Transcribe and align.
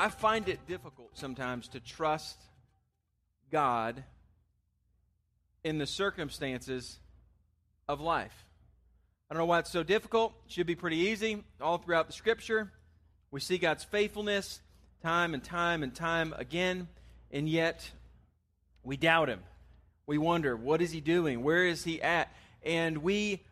I 0.00 0.08
find 0.08 0.48
it 0.48 0.66
difficult 0.66 1.10
sometimes 1.12 1.68
to 1.68 1.78
trust 1.78 2.38
God 3.52 4.02
in 5.62 5.76
the 5.76 5.86
circumstances 5.86 6.98
of 7.86 8.00
life. 8.00 8.46
I 9.30 9.34
don't 9.34 9.42
know 9.42 9.44
why 9.44 9.58
it's 9.58 9.70
so 9.70 9.82
difficult. 9.82 10.32
It 10.46 10.52
should 10.52 10.66
be 10.66 10.74
pretty 10.74 10.96
easy. 10.96 11.44
All 11.60 11.76
throughout 11.76 12.06
the 12.06 12.14
scripture, 12.14 12.72
we 13.30 13.40
see 13.40 13.58
God's 13.58 13.84
faithfulness 13.84 14.62
time 15.02 15.34
and 15.34 15.44
time 15.44 15.82
and 15.82 15.94
time 15.94 16.32
again, 16.38 16.88
and 17.30 17.46
yet 17.46 17.90
we 18.82 18.96
doubt 18.96 19.28
him. 19.28 19.40
We 20.06 20.16
wonder, 20.16 20.56
what 20.56 20.80
is 20.80 20.92
he 20.92 21.02
doing? 21.02 21.42
Where 21.42 21.66
is 21.66 21.84
he 21.84 22.00
at? 22.00 22.34
And 22.62 23.02
we, 23.02 23.42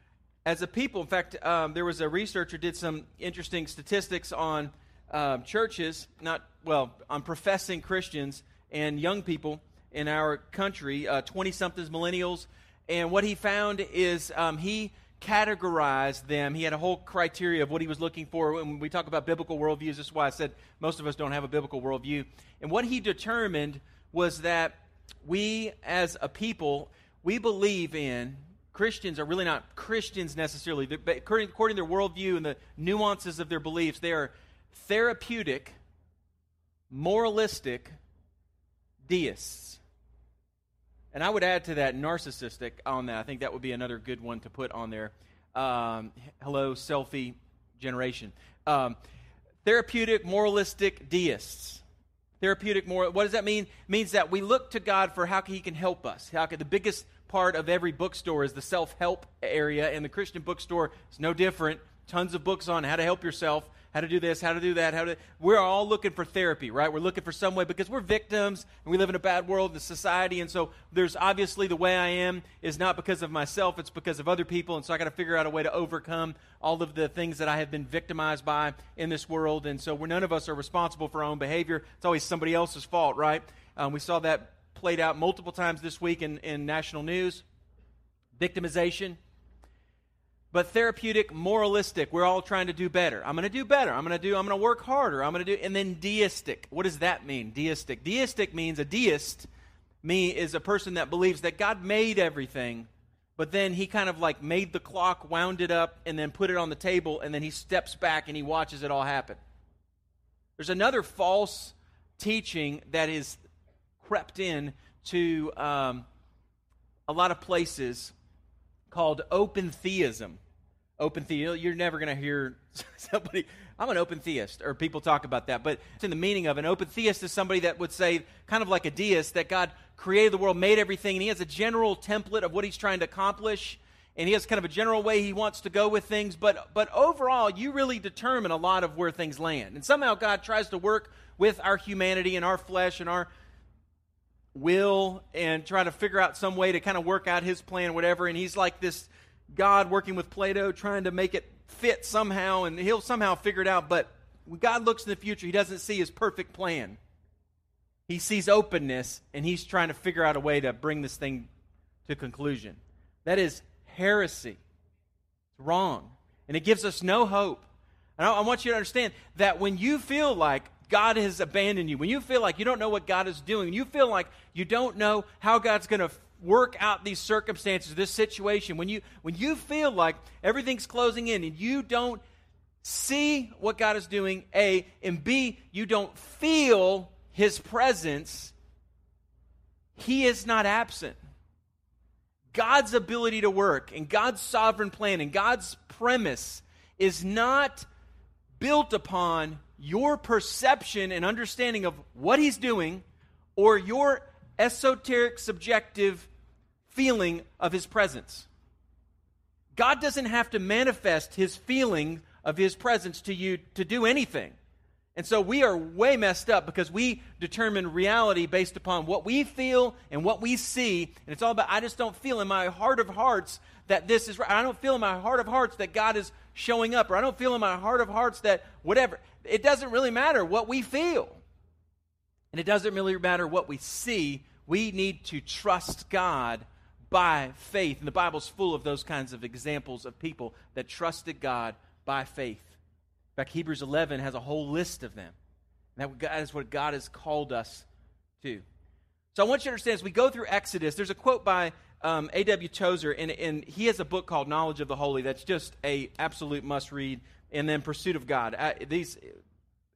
as 0.47 0.63
a 0.63 0.67
people, 0.67 1.03
in 1.03 1.09
fact, 1.09 1.37
um, 1.45 1.75
there 1.75 1.85
was 1.85 2.01
a 2.01 2.09
researcher 2.09 2.57
did 2.57 2.75
some 2.75 3.05
interesting 3.19 3.67
statistics 3.67 4.33
on 4.33 4.71
um, 5.11 5.43
churches, 5.43 6.07
not, 6.21 6.43
well, 6.65 6.95
on 7.09 7.23
professing 7.23 7.81
Christians 7.81 8.43
and 8.71 9.01
young 9.01 9.23
people 9.23 9.61
in 9.93 10.09
our 10.09 10.37
country, 10.37 11.09
20 11.27 11.51
uh, 11.51 11.53
somethings 11.53 11.91
millennials. 11.91 12.47
And 12.89 13.11
what 13.11 13.25
he 13.25 13.35
found 13.35 13.81
is 13.81 14.33
um, 14.37 14.59
he 14.59 14.93
categorized 15.21 16.27
them. 16.27 16.55
He 16.55 16.63
had 16.63 16.73
a 16.73 16.79
whole 16.79 16.97
criteria 16.97 17.63
of 17.63 17.71
what 17.71 17.81
he 17.81 17.89
was 17.89 18.01
looking 18.01 18.27
for. 18.27 18.53
When 18.53 18.79
we 18.79 18.89
talk 18.89 19.07
about 19.07 19.27
biblical 19.27 19.59
worldviews, 19.59 19.97
this 19.97 20.07
is 20.07 20.15
why 20.15 20.27
I 20.27 20.31
said 20.31 20.53
most 20.81 21.01
of 21.01 21.07
us 21.07 21.17
don't 21.17 21.33
have 21.33 21.45
a 21.45 21.49
biblical 21.49 21.83
worldview. 21.83 22.25
And 22.61 22.71
what 22.71 22.85
he 22.85 23.01
determined 23.01 23.81
was 24.13 24.43
that 24.43 24.75
we 25.27 25.73
as 25.83 26.17
a 26.21 26.29
people, 26.29 26.91
we 27.23 27.39
believe 27.39 27.95
in 27.95 28.37
Christians 28.73 29.19
are 29.19 29.25
really 29.25 29.45
not 29.45 29.75
Christians 29.75 30.37
necessarily. 30.37 30.87
But 30.87 31.17
according, 31.17 31.49
according 31.49 31.77
to 31.77 31.83
their 31.83 31.91
worldview 31.91 32.37
and 32.37 32.47
the 32.47 32.57
nuances 32.77 33.41
of 33.41 33.49
their 33.49 33.61
beliefs, 33.61 33.99
they 33.99 34.13
are 34.13 34.31
therapeutic, 34.73 35.73
moralistic 36.91 37.93
deists. 39.09 39.79
And 41.13 41.25
I 41.25 41.31
would 41.31 41.43
add 41.43 41.65
to 41.65 41.75
that 41.77 41.97
narcissistic 41.97 42.73
on 42.87 43.07
that. 43.07 43.19
I 43.19 43.23
think 43.23 43.41
that 43.41 43.53
would 43.53 43.63
be 43.63 43.73
another 43.73 43.99
good 43.99 44.21
one 44.21 44.41
to 44.41 44.51
put 44.51 44.71
on 44.73 44.91
there. 44.91 45.13
Um, 45.55 46.13
hello, 46.43 46.75
selfie 46.75 47.35
generation. 47.81 48.33
Um, 48.67 48.97
therapeutic, 49.65 50.25
moralistic 50.25 51.09
deists. 51.09 51.81
Therapeutic, 52.41 52.87
moral. 52.87 53.11
What 53.11 53.25
does 53.25 53.33
that 53.33 53.45
mean? 53.45 53.65
It 53.65 53.71
means 53.89 54.13
that 54.13 54.31
we 54.31 54.43
look 54.43 54.71
to 54.73 54.81
God 54.81 55.13
for 55.13 55.27
how 55.27 55.43
He 55.43 55.61
can 55.61 55.75
help 55.75 56.07
us. 56.07 56.31
How 56.31 56.47
can, 56.47 56.59
the 56.59 56.65
biggest 56.65 57.05
part 57.27 57.57
of 57.57 57.69
every 57.69 57.91
bookstore 57.91 58.45
is 58.45 58.53
the 58.53 58.63
self 58.63 58.95
help 58.99 59.27
area, 59.43 59.91
and 59.91 60.05
the 60.05 60.09
Christian 60.09 60.43
bookstore 60.43 60.93
is 61.11 61.19
no 61.19 61.35
different. 61.35 61.81
Tons 62.07 62.35
of 62.35 62.45
books 62.45 62.69
on 62.69 62.85
how 62.85 62.97
to 62.97 63.03
help 63.03 63.25
yourself 63.25 63.69
how 63.99 64.03
to 64.03 64.07
do 64.07 64.21
this, 64.21 64.41
how 64.41 64.53
to 64.53 64.61
do 64.61 64.75
that, 64.75 64.95
how 64.95 65.03
to. 65.03 65.17
We're 65.41 65.59
all 65.59 65.89
looking 65.89 66.13
for 66.13 66.25
therapy, 66.25 66.71
right? 66.71 66.93
We're 66.93 67.01
looking 67.01 67.25
for 67.25 67.33
some 67.33 67.57
way 67.57 67.65
because 67.65 67.91
we're 67.91 67.99
victims 67.99 68.65
and 68.85 68.93
we 68.93 68.97
live 68.97 69.09
in 69.09 69.17
a 69.17 69.19
bad 69.19 69.49
world, 69.49 69.75
the 69.75 69.81
society, 69.81 70.41
and 70.41 70.49
so 70.49 70.71
there's 70.93 71.17
obviously 71.17 71.67
the 71.67 71.75
way 71.75 71.97
I 71.97 72.07
am 72.07 72.43
is 72.63 72.79
not 72.79 72.95
because 72.95 73.23
of 73.23 73.33
myself, 73.33 73.77
it's 73.77 73.91
because 73.91 74.21
of 74.21 74.29
other 74.29 74.45
people, 74.45 74.77
and 74.77 74.85
so 74.85 74.95
I 74.95 74.99
got 74.99 75.07
to 75.07 75.11
figure 75.11 75.37
out 75.37 75.47
a 75.47 75.51
way 75.51 75.65
to 75.65 75.73
overcome 75.73 76.37
all 76.63 76.81
of 76.81 76.95
the 76.95 77.09
things 77.09 77.39
that 77.39 77.49
I 77.49 77.57
have 77.57 77.73
been 77.73 77.87
victimized 77.87 78.45
by 78.45 78.75
in 78.97 79.09
this 79.09 79.29
world, 79.29 79.67
and 79.67 79.81
so 79.81 79.97
we're, 79.97 80.07
none 80.07 80.23
of 80.23 80.33
us 80.33 80.49
are 80.49 80.55
responsible 80.55 81.09
for 81.09 81.25
our 81.25 81.31
own 81.31 81.39
behavior. 81.39 81.83
It's 81.97 82.05
always 82.05 82.23
somebody 82.23 82.55
else's 82.55 82.85
fault, 82.85 83.17
right? 83.17 83.43
Um, 83.77 83.93
we 83.93 83.99
saw 83.99 84.21
that 84.21 84.53
played 84.75 85.01
out 85.01 85.19
multiple 85.19 85.51
times 85.51 85.83
this 85.83 86.01
week 86.01 86.23
in, 86.23 86.39
in 86.39 86.67
national 86.67 87.03
news. 87.03 87.43
Victimization 88.41 89.17
but 90.59 90.73
therapeutic, 90.73 91.33
moralistic. 91.33 92.13
We're 92.13 92.25
all 92.25 92.43
trying 92.43 92.67
to 92.67 92.73
do 92.73 92.89
better. 92.89 93.25
I'm 93.25 93.37
going 93.37 93.45
to 93.45 93.49
do 93.49 93.65
better. 93.65 93.93
I'm 93.93 94.05
going 94.05 94.19
to 94.19 94.21
do. 94.21 94.35
I'm 94.35 94.45
going 94.45 94.59
to 94.59 94.61
work 94.61 94.83
harder. 94.83 95.23
I'm 95.23 95.33
going 95.33 95.45
to 95.45 95.57
do. 95.57 95.63
And 95.63 95.73
then 95.77 95.99
deistic. 96.01 96.67
What 96.71 96.83
does 96.83 96.99
that 96.99 97.25
mean? 97.25 97.53
Deistic. 97.53 98.03
Deistic 98.03 98.53
means 98.53 98.81
a 98.81 98.85
deist. 98.85 99.47
Me 100.03 100.31
is 100.31 100.57
a 100.57 100.61
person 100.61 100.95
that 100.95 101.11
believes 101.11 101.43
that 101.43 101.59
God 101.59 101.85
made 101.85 102.19
everything, 102.19 102.89
but 103.37 103.53
then 103.53 103.73
he 103.73 103.87
kind 103.87 104.09
of 104.09 104.19
like 104.19 104.43
made 104.43 104.73
the 104.73 104.81
clock, 104.81 105.31
wound 105.31 105.61
it 105.61 105.71
up, 105.71 106.01
and 106.05 106.19
then 106.19 106.33
put 106.33 106.51
it 106.51 106.57
on 106.57 106.71
the 106.71 106.75
table, 106.75 107.21
and 107.21 107.33
then 107.33 107.45
he 107.45 107.51
steps 107.51 107.95
back 107.95 108.27
and 108.27 108.37
he 108.37 108.43
watches 108.43 108.83
it 108.83 108.91
all 108.91 109.05
happen. 109.05 109.37
There's 110.57 110.71
another 110.71 111.05
false 111.05 111.73
teaching 112.19 112.83
that 112.91 113.09
is 113.09 113.37
crept 114.09 114.41
in 114.41 114.73
to 115.05 115.53
um, 115.57 116.05
a 117.07 117.13
lot 117.13 117.31
of 117.31 117.41
places 117.41 118.13
called 118.91 119.23
open 119.31 119.71
theism. 119.71 120.41
Open 121.01 121.23
theism, 121.23 121.57
you're 121.59 121.77
never 121.77 122.01
going 122.01 122.09
to 122.09 122.21
hear 122.21 122.57
somebody, 122.97 123.47
I'm 123.79 123.89
an 123.89 123.97
open 123.97 124.19
theist, 124.19 124.63
or 124.65 124.75
people 124.75 125.01
talk 125.01 125.25
about 125.25 125.47
that. 125.47 125.63
But 125.63 125.79
it's 125.95 126.03
in 126.03 126.11
the 126.11 126.17
meaning 126.17 126.49
of 126.49 126.59
an 126.59 126.67
open 126.67 126.89
theist 126.89 127.23
is 127.23 127.31
somebody 127.31 127.61
that 127.61 127.79
would 127.79 127.93
say, 127.93 128.25
kind 128.49 128.65
of 128.65 128.69
like 128.69 128.85
a 128.85 128.91
deist, 128.91 129.35
that 129.35 129.49
God 129.49 129.71
created 129.97 130.33
the 130.33 130.39
world, 130.39 130.57
made 130.57 130.81
everything, 130.81 131.15
and 131.15 131.23
he 131.23 131.29
has 131.29 131.41
a 131.41 131.45
general 131.45 131.95
template 131.95 132.43
of 132.43 132.53
what 132.53 132.65
he's 132.65 132.77
trying 132.77 132.99
to 132.99 133.05
accomplish. 133.05 133.79
And 134.17 134.27
he 134.27 134.33
has 134.33 134.45
kind 134.45 134.59
of 134.59 134.65
a 134.65 134.69
general 134.69 135.01
way 135.05 135.23
he 135.23 135.33
wants 135.33 135.61
to 135.61 135.71
go 135.71 135.87
with 135.87 136.05
things, 136.07 136.35
but 136.35 136.75
but 136.75 136.93
overall, 136.93 137.49
you 137.49 137.71
really 137.71 138.01
determine 138.01 138.51
a 138.51 138.57
lot 138.57 138.83
of 138.83 138.97
where 138.97 139.13
things 139.13 139.39
land. 139.39 139.77
And 139.77 139.85
somehow 139.85 140.17
God 140.17 140.43
tries 140.43 140.71
to 140.71 140.79
work 140.79 141.13
with 141.37 141.61
our 141.63 141.77
humanity 141.77 142.35
and 142.35 142.45
our 142.45 142.59
flesh 142.59 142.99
and 142.99 143.09
our 143.09 143.29
will 144.53 145.23
and 145.33 145.65
try 145.65 145.85
to 145.85 145.93
figure 145.93 146.19
out 146.19 146.37
some 146.37 146.57
way 146.57 146.73
to 146.73 146.81
kind 146.81 146.97
of 146.97 147.05
work 147.05 147.29
out 147.29 147.45
his 147.45 147.63
plan, 147.63 147.95
whatever. 147.95 148.27
And 148.27 148.37
he's 148.37 148.57
like 148.57 148.81
this 148.81 149.09
God 149.55 149.91
working 149.91 150.15
with 150.15 150.31
Play-Doh, 150.31 150.73
trying 150.73 151.05
to 151.05 151.11
make 151.11 151.35
it 151.35 151.51
fit 151.67 152.05
somehow, 152.05 152.65
and 152.65 152.79
he'll 152.79 153.01
somehow 153.01 153.35
figure 153.35 153.63
it 153.63 153.69
out. 153.69 153.89
But 153.89 154.09
when 154.45 154.59
God 154.61 154.85
looks 154.85 155.05
in 155.05 155.11
the 155.11 155.17
future, 155.17 155.47
he 155.47 155.53
doesn't 155.53 155.81
see 155.81 155.97
his 155.97 156.11
perfect 156.11 156.53
plan. 156.53 156.99
He 158.07 158.19
sees 158.19 158.49
openness, 158.49 159.21
and 159.35 159.45
he's 159.45 159.65
trying 159.65 159.89
to 159.89 159.95
figure 159.95 160.25
out 160.25 160.37
a 160.37 160.41
way 160.41 160.61
to 160.61 160.73
bring 160.73 161.03
this 161.03 161.17
thing 161.17 161.49
to 162.09 162.17
conclusion. 162.17 162.77
That 163.25 163.39
is 163.39 163.61
heresy. 163.85 164.57
It's 165.51 165.61
wrong. 165.61 166.11
And 166.47 166.57
it 166.57 166.65
gives 166.65 166.85
us 166.85 167.03
no 167.03 167.27
hope. 167.27 167.63
And 168.17 168.27
I, 168.27 168.33
I 168.33 168.41
want 168.41 168.65
you 168.65 168.71
to 168.71 168.77
understand 168.77 169.13
that 169.37 169.61
when 169.61 169.77
you 169.77 169.99
feel 169.99 170.35
like 170.35 170.65
God 170.89 171.19
has 171.19 171.41
abandoned 171.41 171.91
you, 171.91 171.99
when 171.99 172.09
you 172.09 172.23
feel 172.23 172.41
like 172.41 172.59
you 172.59 172.65
don't 172.65 172.79
know 172.79 172.89
what 172.89 173.07
God 173.07 173.29
is 173.29 173.41
doing, 173.43 173.75
you 173.75 173.85
feel 173.85 174.09
like 174.09 174.27
you 174.55 174.65
don't 174.65 174.97
know 174.97 175.27
how 175.41 175.59
God's 175.59 175.87
going 175.87 176.01
to 176.01 176.11
work 176.43 176.77
out 176.79 177.05
these 177.05 177.19
circumstances, 177.19 177.95
this 177.95 178.11
situation, 178.11 178.77
when 178.77 178.89
you 178.89 179.01
when 179.23 179.35
you 179.35 179.57
feel 179.57 179.91
like 179.91 180.17
everything's 180.43 180.87
closing 180.87 181.29
in 181.29 181.45
and 181.45 181.57
you 181.57 181.83
don't 181.83 182.21
see 182.83 183.51
what 183.61 183.77
God 183.77 183.97
is 183.97 184.07
doing, 184.07 184.45
A, 184.55 184.87
and 185.03 185.23
B, 185.23 185.59
you 185.73 185.87
don't 185.87 186.17
feel 186.17 187.11
his 187.33 187.59
presence, 187.59 188.53
he 189.97 190.25
is 190.25 190.47
not 190.47 190.67
absent. 190.67 191.17
God's 192.53 192.95
ability 192.95 193.43
to 193.43 193.51
work 193.51 193.93
and 193.95 194.09
God's 194.09 194.41
sovereign 194.41 194.91
plan 194.91 195.21
and 195.21 195.33
God's 195.33 195.77
premise 195.87 196.63
is 196.99 197.25
not 197.25 197.85
built 198.59 198.93
upon 198.93 199.59
your 199.79 200.17
perception 200.17 201.13
and 201.13 201.25
understanding 201.25 201.85
of 201.85 201.95
what 202.15 202.39
he's 202.39 202.57
doing 202.57 203.05
or 203.55 203.79
your 203.79 204.23
esoteric 204.59 205.39
subjective 205.39 206.27
feeling 206.89 207.43
of 207.61 207.73
his 207.73 207.87
presence. 207.87 208.47
God 209.77 210.01
doesn't 210.01 210.27
have 210.27 210.51
to 210.51 210.59
manifest 210.59 211.35
his 211.35 211.57
feeling 211.57 212.23
of 212.45 212.57
his 212.57 212.75
presence 212.75 213.21
to 213.23 213.35
you 213.35 213.59
to 213.75 213.85
do 213.85 214.07
anything. 214.07 214.53
And 215.19 215.27
so 215.27 215.41
we 215.41 215.65
are 215.65 215.77
way 215.77 216.17
messed 216.17 216.49
up 216.49 216.65
because 216.65 216.93
we 216.93 217.23
determine 217.41 217.93
reality 217.93 218.47
based 218.47 218.77
upon 218.77 219.07
what 219.07 219.25
we 219.25 219.43
feel 219.43 219.97
and 220.13 220.25
what 220.25 220.41
we 220.41 220.57
see. 220.57 221.13
And 221.27 221.33
it's 221.33 221.43
all 221.43 221.51
about, 221.51 221.67
I 221.69 221.81
just 221.81 221.99
don't 221.99 222.15
feel 222.15 222.41
in 222.41 222.47
my 222.47 222.67
heart 222.67 223.01
of 223.01 223.09
hearts 223.09 223.59
that 223.89 224.07
this 224.07 224.29
is 224.29 224.39
right. 224.39 224.49
I 224.49 224.63
don't 224.63 224.79
feel 224.79 224.95
in 224.95 225.01
my 225.01 225.19
heart 225.19 225.41
of 225.41 225.47
hearts 225.47 225.77
that 225.77 225.93
God 225.93 226.17
is 226.17 226.31
showing 226.55 226.95
up, 226.95 227.11
or 227.11 227.17
I 227.17 227.21
don't 227.21 227.37
feel 227.37 227.55
in 227.55 227.61
my 227.61 227.77
heart 227.77 228.01
of 228.01 228.09
hearts 228.09 228.41
that 228.43 228.65
whatever. 228.83 229.19
It 229.45 229.63
doesn't 229.63 229.91
really 229.91 230.11
matter 230.11 230.45
what 230.45 230.69
we 230.69 230.83
feel. 230.83 231.29
And 232.53 232.61
it 232.61 232.65
doesn't 232.65 232.95
really 232.95 233.19
matter 233.19 233.47
what 233.47 233.69
we 233.69 233.79
see. 233.79 234.45
We 234.69 234.91
need 234.91 235.25
to 235.25 235.41
trust 235.41 236.11
God 236.11 236.61
by 237.09 237.53
faith. 237.57 237.99
And 237.99 238.07
the 238.07 238.13
Bible's 238.13 238.47
full 238.47 238.75
of 238.75 238.85
those 238.85 239.03
kinds 239.03 239.33
of 239.33 239.43
examples 239.43 240.05
of 240.05 240.19
people 240.19 240.55
that 240.75 240.87
trusted 240.87 241.41
God 241.41 241.75
by 242.05 242.25
faith. 242.25 242.59
In 242.59 243.37
fact, 243.37 243.51
Hebrews 243.51 243.81
11 243.81 244.21
has 244.21 244.35
a 244.35 244.41
whole 244.41 244.69
list 244.69 245.03
of 245.03 245.15
them. 245.15 245.33
And 245.97 246.21
that 246.21 246.43
is 246.43 246.53
what 246.53 246.69
God 246.69 246.93
has 246.93 247.09
called 247.09 247.51
us 247.51 247.85
to. 248.43 248.61
So 249.35 249.45
I 249.45 249.49
want 249.49 249.63
you 249.63 249.65
to 249.65 249.71
understand 249.71 249.95
as 249.95 250.03
we 250.03 250.11
go 250.11 250.29
through 250.29 250.47
Exodus, 250.49 250.95
there's 250.95 251.11
a 251.11 251.15
quote 251.15 251.47
by 251.47 251.73
um, 252.03 252.29
A.W. 252.35 252.69
Tozer, 252.69 253.13
and, 253.13 253.31
and 253.31 253.65
he 253.65 253.87
has 253.87 254.01
a 254.01 254.05
book 254.05 254.27
called 254.27 254.49
Knowledge 254.49 254.81
of 254.81 254.89
the 254.89 254.97
Holy 254.97 255.23
that's 255.23 255.45
just 255.45 255.75
a 255.83 256.11
absolute 256.19 256.63
must 256.63 256.93
read. 256.93 257.21
And 257.51 257.67
then 257.67 257.81
Pursuit 257.81 258.17
of 258.17 258.27
God. 258.27 258.55
These 258.87 259.17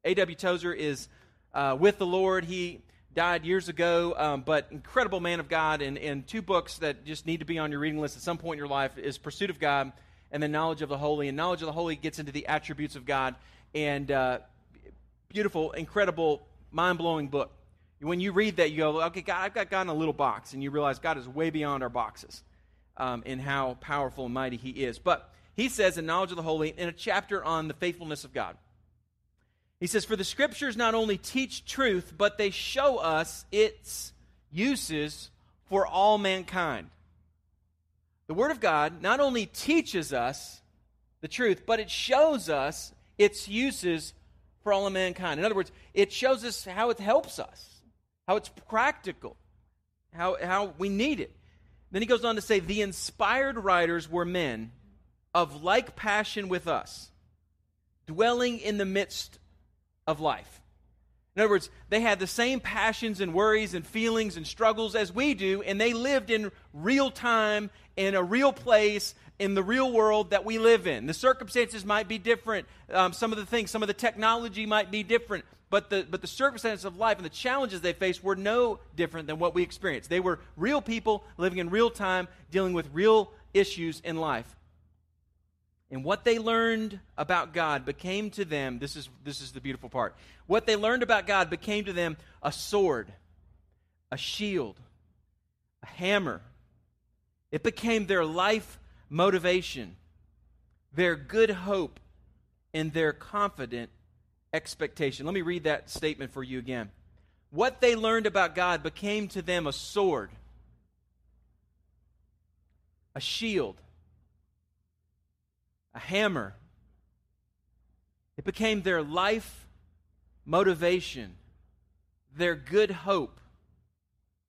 A.W. 0.04 0.34
Tozer 0.34 0.72
is 0.72 1.08
uh, 1.52 1.76
with 1.78 1.98
the 1.98 2.06
Lord. 2.06 2.46
He 2.46 2.80
died 3.14 3.44
years 3.44 3.68
ago, 3.68 4.14
um, 4.16 4.42
but 4.42 4.68
incredible 4.70 5.20
man 5.20 5.40
of 5.40 5.48
God. 5.48 5.82
And, 5.82 5.98
and 5.98 6.26
two 6.26 6.42
books 6.42 6.78
that 6.78 7.04
just 7.04 7.26
need 7.26 7.40
to 7.40 7.46
be 7.46 7.58
on 7.58 7.70
your 7.70 7.80
reading 7.80 8.00
list 8.00 8.16
at 8.16 8.22
some 8.22 8.38
point 8.38 8.56
in 8.56 8.58
your 8.58 8.68
life 8.68 8.98
is 8.98 9.18
Pursuit 9.18 9.50
of 9.50 9.58
God 9.58 9.92
and 10.30 10.42
then 10.42 10.52
Knowledge 10.52 10.82
of 10.82 10.88
the 10.88 10.98
Holy. 10.98 11.28
And 11.28 11.36
Knowledge 11.36 11.62
of 11.62 11.66
the 11.66 11.72
Holy 11.72 11.96
gets 11.96 12.18
into 12.18 12.32
the 12.32 12.46
attributes 12.46 12.96
of 12.96 13.04
God. 13.04 13.34
And 13.74 14.10
uh, 14.10 14.38
beautiful, 15.28 15.72
incredible, 15.72 16.42
mind 16.70 16.98
blowing 16.98 17.28
book. 17.28 17.52
When 18.00 18.20
you 18.20 18.32
read 18.32 18.56
that, 18.56 18.70
you 18.70 18.78
go, 18.78 19.02
okay, 19.02 19.20
God, 19.20 19.42
I've 19.42 19.54
got 19.54 19.70
God 19.70 19.82
in 19.82 19.88
a 19.88 19.94
little 19.94 20.12
box. 20.12 20.54
And 20.54 20.62
you 20.62 20.70
realize 20.70 20.98
God 20.98 21.18
is 21.18 21.28
way 21.28 21.50
beyond 21.50 21.82
our 21.82 21.88
boxes 21.88 22.42
um, 22.96 23.22
in 23.26 23.38
how 23.38 23.76
powerful 23.80 24.24
and 24.24 24.34
mighty 24.34 24.56
He 24.56 24.70
is. 24.70 24.98
But 24.98 25.32
he 25.54 25.68
says 25.68 25.98
in 25.98 26.06
Knowledge 26.06 26.30
of 26.30 26.36
the 26.36 26.42
Holy, 26.42 26.70
in 26.70 26.88
a 26.88 26.92
chapter 26.92 27.44
on 27.44 27.68
the 27.68 27.74
faithfulness 27.74 28.24
of 28.24 28.32
God, 28.32 28.56
he 29.82 29.88
says, 29.88 30.04
For 30.04 30.14
the 30.14 30.22
scriptures 30.22 30.76
not 30.76 30.94
only 30.94 31.16
teach 31.16 31.64
truth, 31.64 32.14
but 32.16 32.38
they 32.38 32.50
show 32.50 32.98
us 32.98 33.44
its 33.50 34.12
uses 34.52 35.28
for 35.68 35.84
all 35.84 36.18
mankind. 36.18 36.88
The 38.28 38.34
Word 38.34 38.52
of 38.52 38.60
God 38.60 39.02
not 39.02 39.18
only 39.18 39.44
teaches 39.46 40.12
us 40.12 40.60
the 41.20 41.26
truth, 41.26 41.64
but 41.66 41.80
it 41.80 41.90
shows 41.90 42.48
us 42.48 42.92
its 43.18 43.48
uses 43.48 44.14
for 44.62 44.72
all 44.72 44.86
of 44.86 44.92
mankind. 44.92 45.40
In 45.40 45.44
other 45.44 45.56
words, 45.56 45.72
it 45.94 46.12
shows 46.12 46.44
us 46.44 46.64
how 46.64 46.90
it 46.90 47.00
helps 47.00 47.40
us, 47.40 47.80
how 48.28 48.36
it's 48.36 48.50
practical, 48.50 49.36
how, 50.14 50.36
how 50.40 50.74
we 50.78 50.90
need 50.90 51.18
it. 51.18 51.34
Then 51.90 52.02
he 52.02 52.06
goes 52.06 52.24
on 52.24 52.36
to 52.36 52.40
say, 52.40 52.60
The 52.60 52.82
inspired 52.82 53.58
writers 53.58 54.08
were 54.08 54.24
men 54.24 54.70
of 55.34 55.64
like 55.64 55.96
passion 55.96 56.48
with 56.48 56.68
us, 56.68 57.10
dwelling 58.06 58.60
in 58.60 58.78
the 58.78 58.84
midst 58.84 59.40
of 60.06 60.20
life. 60.20 60.60
In 61.34 61.40
other 61.42 61.50
words, 61.50 61.70
they 61.88 62.00
had 62.00 62.18
the 62.18 62.26
same 62.26 62.60
passions 62.60 63.20
and 63.20 63.32
worries 63.32 63.72
and 63.72 63.86
feelings 63.86 64.36
and 64.36 64.46
struggles 64.46 64.94
as 64.94 65.12
we 65.12 65.32
do, 65.32 65.62
and 65.62 65.80
they 65.80 65.94
lived 65.94 66.30
in 66.30 66.52
real 66.74 67.10
time, 67.10 67.70
in 67.96 68.14
a 68.14 68.22
real 68.22 68.52
place, 68.52 69.14
in 69.38 69.54
the 69.54 69.62
real 69.62 69.90
world 69.90 70.30
that 70.30 70.44
we 70.44 70.58
live 70.58 70.86
in. 70.86 71.06
The 71.06 71.14
circumstances 71.14 71.86
might 71.86 72.06
be 72.06 72.18
different. 72.18 72.66
Um, 72.92 73.14
some 73.14 73.32
of 73.32 73.38
the 73.38 73.46
things, 73.46 73.70
some 73.70 73.82
of 73.82 73.88
the 73.88 73.94
technology 73.94 74.66
might 74.66 74.90
be 74.90 75.02
different, 75.02 75.46
but 75.70 75.88
the, 75.88 76.06
but 76.08 76.20
the 76.20 76.26
circumstances 76.26 76.84
of 76.84 76.98
life 76.98 77.16
and 77.16 77.24
the 77.24 77.30
challenges 77.30 77.80
they 77.80 77.94
faced 77.94 78.22
were 78.22 78.36
no 78.36 78.78
different 78.94 79.26
than 79.26 79.38
what 79.38 79.54
we 79.54 79.62
experienced. 79.62 80.10
They 80.10 80.20
were 80.20 80.38
real 80.58 80.82
people 80.82 81.24
living 81.38 81.58
in 81.58 81.70
real 81.70 81.88
time, 81.88 82.28
dealing 82.50 82.74
with 82.74 82.90
real 82.92 83.32
issues 83.54 84.00
in 84.04 84.18
life. 84.18 84.54
And 85.92 86.04
what 86.04 86.24
they 86.24 86.38
learned 86.38 86.98
about 87.18 87.52
God 87.52 87.84
became 87.84 88.30
to 88.30 88.46
them, 88.46 88.78
this 88.78 88.96
is, 88.96 89.10
this 89.24 89.42
is 89.42 89.52
the 89.52 89.60
beautiful 89.60 89.90
part. 89.90 90.16
What 90.46 90.64
they 90.66 90.74
learned 90.74 91.02
about 91.02 91.26
God 91.26 91.50
became 91.50 91.84
to 91.84 91.92
them 91.92 92.16
a 92.42 92.50
sword, 92.50 93.12
a 94.10 94.16
shield, 94.16 94.80
a 95.82 95.86
hammer. 95.86 96.40
It 97.50 97.62
became 97.62 98.06
their 98.06 98.24
life 98.24 98.78
motivation, 99.10 99.96
their 100.94 101.14
good 101.14 101.50
hope, 101.50 102.00
and 102.72 102.90
their 102.94 103.12
confident 103.12 103.90
expectation. 104.54 105.26
Let 105.26 105.34
me 105.34 105.42
read 105.42 105.64
that 105.64 105.90
statement 105.90 106.32
for 106.32 106.42
you 106.42 106.58
again. 106.58 106.90
What 107.50 107.82
they 107.82 107.96
learned 107.96 108.24
about 108.24 108.54
God 108.54 108.82
became 108.82 109.28
to 109.28 109.42
them 109.42 109.66
a 109.66 109.74
sword, 109.74 110.30
a 113.14 113.20
shield, 113.20 113.81
a 115.94 115.98
hammer. 115.98 116.54
It 118.36 118.44
became 118.44 118.82
their 118.82 119.02
life 119.02 119.66
motivation, 120.44 121.34
their 122.34 122.54
good 122.54 122.90
hope, 122.90 123.40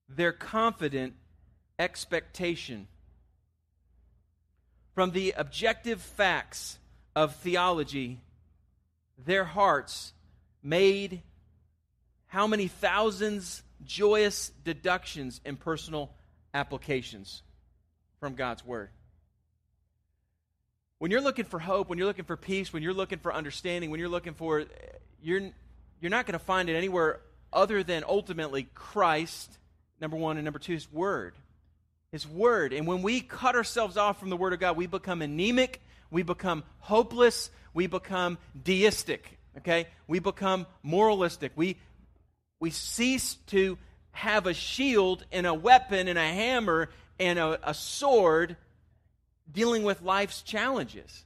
their 0.10 0.32
confident 0.32 1.14
expectation. 1.78 2.88
From 4.96 5.12
the 5.12 5.34
objective 5.38 6.02
facts 6.02 6.78
of 7.16 7.36
theology, 7.38 8.20
their 9.18 9.44
hearts 9.44 10.14
made 10.62 11.22
how 12.28 12.48
many 12.48 12.68
thousands 12.68 13.64
joyous 13.84 14.52
deductions 14.64 15.42
and 15.46 15.60
personal 15.60 16.12
applications 16.54 17.44
from 18.20 18.36
God's 18.36 18.66
Word. 18.66 18.90
When 21.04 21.12
you're 21.12 21.20
looking 21.20 21.44
for 21.44 21.60
hope, 21.60 21.90
when 21.90 21.98
you're 21.98 22.08
looking 22.08 22.24
for 22.24 22.38
peace, 22.38 22.72
when 22.72 22.82
you're 22.82 22.94
looking 22.94 23.20
for 23.20 23.34
understanding, 23.34 23.92
when 23.92 24.00
you're 24.00 24.08
looking 24.08 24.36
for, 24.36 24.64
you're, 25.22 25.42
you're 26.00 26.10
not 26.10 26.26
going 26.26 26.40
to 26.40 26.46
find 26.46 26.70
it 26.70 26.78
anywhere 26.78 27.20
other 27.52 27.84
than 27.84 28.06
ultimately 28.08 28.70
Christ, 28.74 29.58
number 30.00 30.16
one, 30.16 30.38
and 30.38 30.46
number 30.46 30.60
two, 30.60 30.72
His 30.72 30.90
Word. 30.90 31.36
His 32.14 32.26
Word. 32.26 32.72
And 32.72 32.88
when 32.88 33.02
we 33.02 33.20
cut 33.20 33.54
ourselves 33.54 33.98
off 33.98 34.18
from 34.18 34.30
the 34.30 34.38
Word 34.38 34.54
of 34.54 34.62
God, 34.62 34.78
we 34.78 34.88
become 34.88 35.22
anemic, 35.22 35.82
we 36.10 36.24
become 36.24 36.64
hopeless, 36.80 37.50
we 37.74 37.88
become 37.88 38.38
deistic, 38.64 39.38
okay? 39.58 39.88
We 40.08 40.20
become 40.20 40.68
moralistic. 40.84 41.52
We, 41.58 41.80
we 42.62 42.70
cease 42.70 43.36
to 43.48 43.78
have 44.12 44.48
a 44.48 44.54
shield 44.54 45.26
and 45.34 45.46
a 45.46 45.54
weapon 45.54 46.08
and 46.08 46.18
a 46.18 46.22
hammer 46.22 46.88
and 47.20 47.38
a, 47.38 47.72
a 47.72 47.74
sword 47.74 48.56
dealing 49.52 49.84
with 49.84 50.02
life's 50.02 50.42
challenges. 50.42 51.26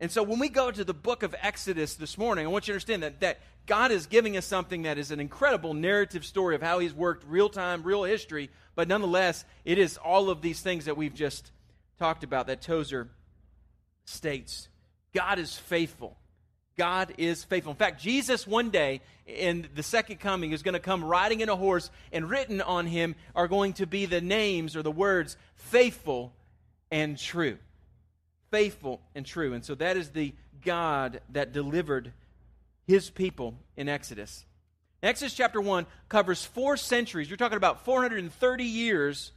And 0.00 0.10
so 0.10 0.22
when 0.22 0.38
we 0.38 0.48
go 0.48 0.70
to 0.70 0.84
the 0.84 0.94
book 0.94 1.22
of 1.22 1.34
Exodus 1.40 1.94
this 1.94 2.18
morning, 2.18 2.46
I 2.46 2.48
want 2.48 2.66
you 2.68 2.72
to 2.72 2.74
understand 2.74 3.02
that, 3.02 3.20
that 3.20 3.40
God 3.66 3.90
is 3.90 4.06
giving 4.06 4.36
us 4.36 4.44
something 4.44 4.82
that 4.82 4.98
is 4.98 5.10
an 5.10 5.20
incredible 5.20 5.74
narrative 5.74 6.24
story 6.24 6.54
of 6.54 6.62
how 6.62 6.78
He's 6.78 6.92
worked 6.92 7.24
real 7.26 7.48
time, 7.48 7.82
real 7.82 8.04
history, 8.04 8.50
but 8.74 8.88
nonetheless, 8.88 9.44
it 9.64 9.78
is 9.78 9.96
all 9.96 10.28
of 10.28 10.42
these 10.42 10.60
things 10.60 10.84
that 10.84 10.96
we've 10.96 11.14
just 11.14 11.50
talked 11.98 12.24
about 12.24 12.46
that 12.48 12.60
Tozer 12.60 13.08
states. 14.04 14.68
God 15.14 15.38
is 15.38 15.56
faithful. 15.56 16.16
God 16.76 17.14
is 17.16 17.42
faithful. 17.42 17.72
In 17.72 17.78
fact, 17.78 18.02
Jesus 18.02 18.46
one 18.46 18.68
day 18.68 19.00
in 19.26 19.66
the 19.74 19.82
second 19.82 20.20
coming 20.20 20.52
is 20.52 20.62
going 20.62 20.74
to 20.74 20.80
come 20.80 21.02
riding 21.02 21.40
in 21.40 21.48
a 21.48 21.56
horse, 21.56 21.90
and 22.12 22.28
written 22.28 22.60
on 22.60 22.86
him 22.86 23.14
are 23.34 23.48
going 23.48 23.72
to 23.74 23.86
be 23.86 24.04
the 24.04 24.20
names 24.20 24.76
or 24.76 24.82
the 24.82 24.90
words 24.90 25.38
faithful 25.54 26.32
and 26.90 27.18
true. 27.18 27.58
Faithful 28.50 29.00
and 29.14 29.26
true. 29.26 29.52
And 29.52 29.64
so 29.64 29.74
that 29.76 29.96
is 29.96 30.10
the 30.10 30.34
God 30.64 31.20
that 31.30 31.52
delivered 31.52 32.12
his 32.86 33.10
people 33.10 33.54
in 33.76 33.88
Exodus. 33.88 34.44
Exodus 35.02 35.34
chapter 35.34 35.60
1 35.60 35.86
covers 36.08 36.44
four 36.44 36.76
centuries. 36.76 37.28
You're 37.28 37.36
talking 37.36 37.56
about 37.56 37.84
430 37.84 38.64
years 38.64 39.32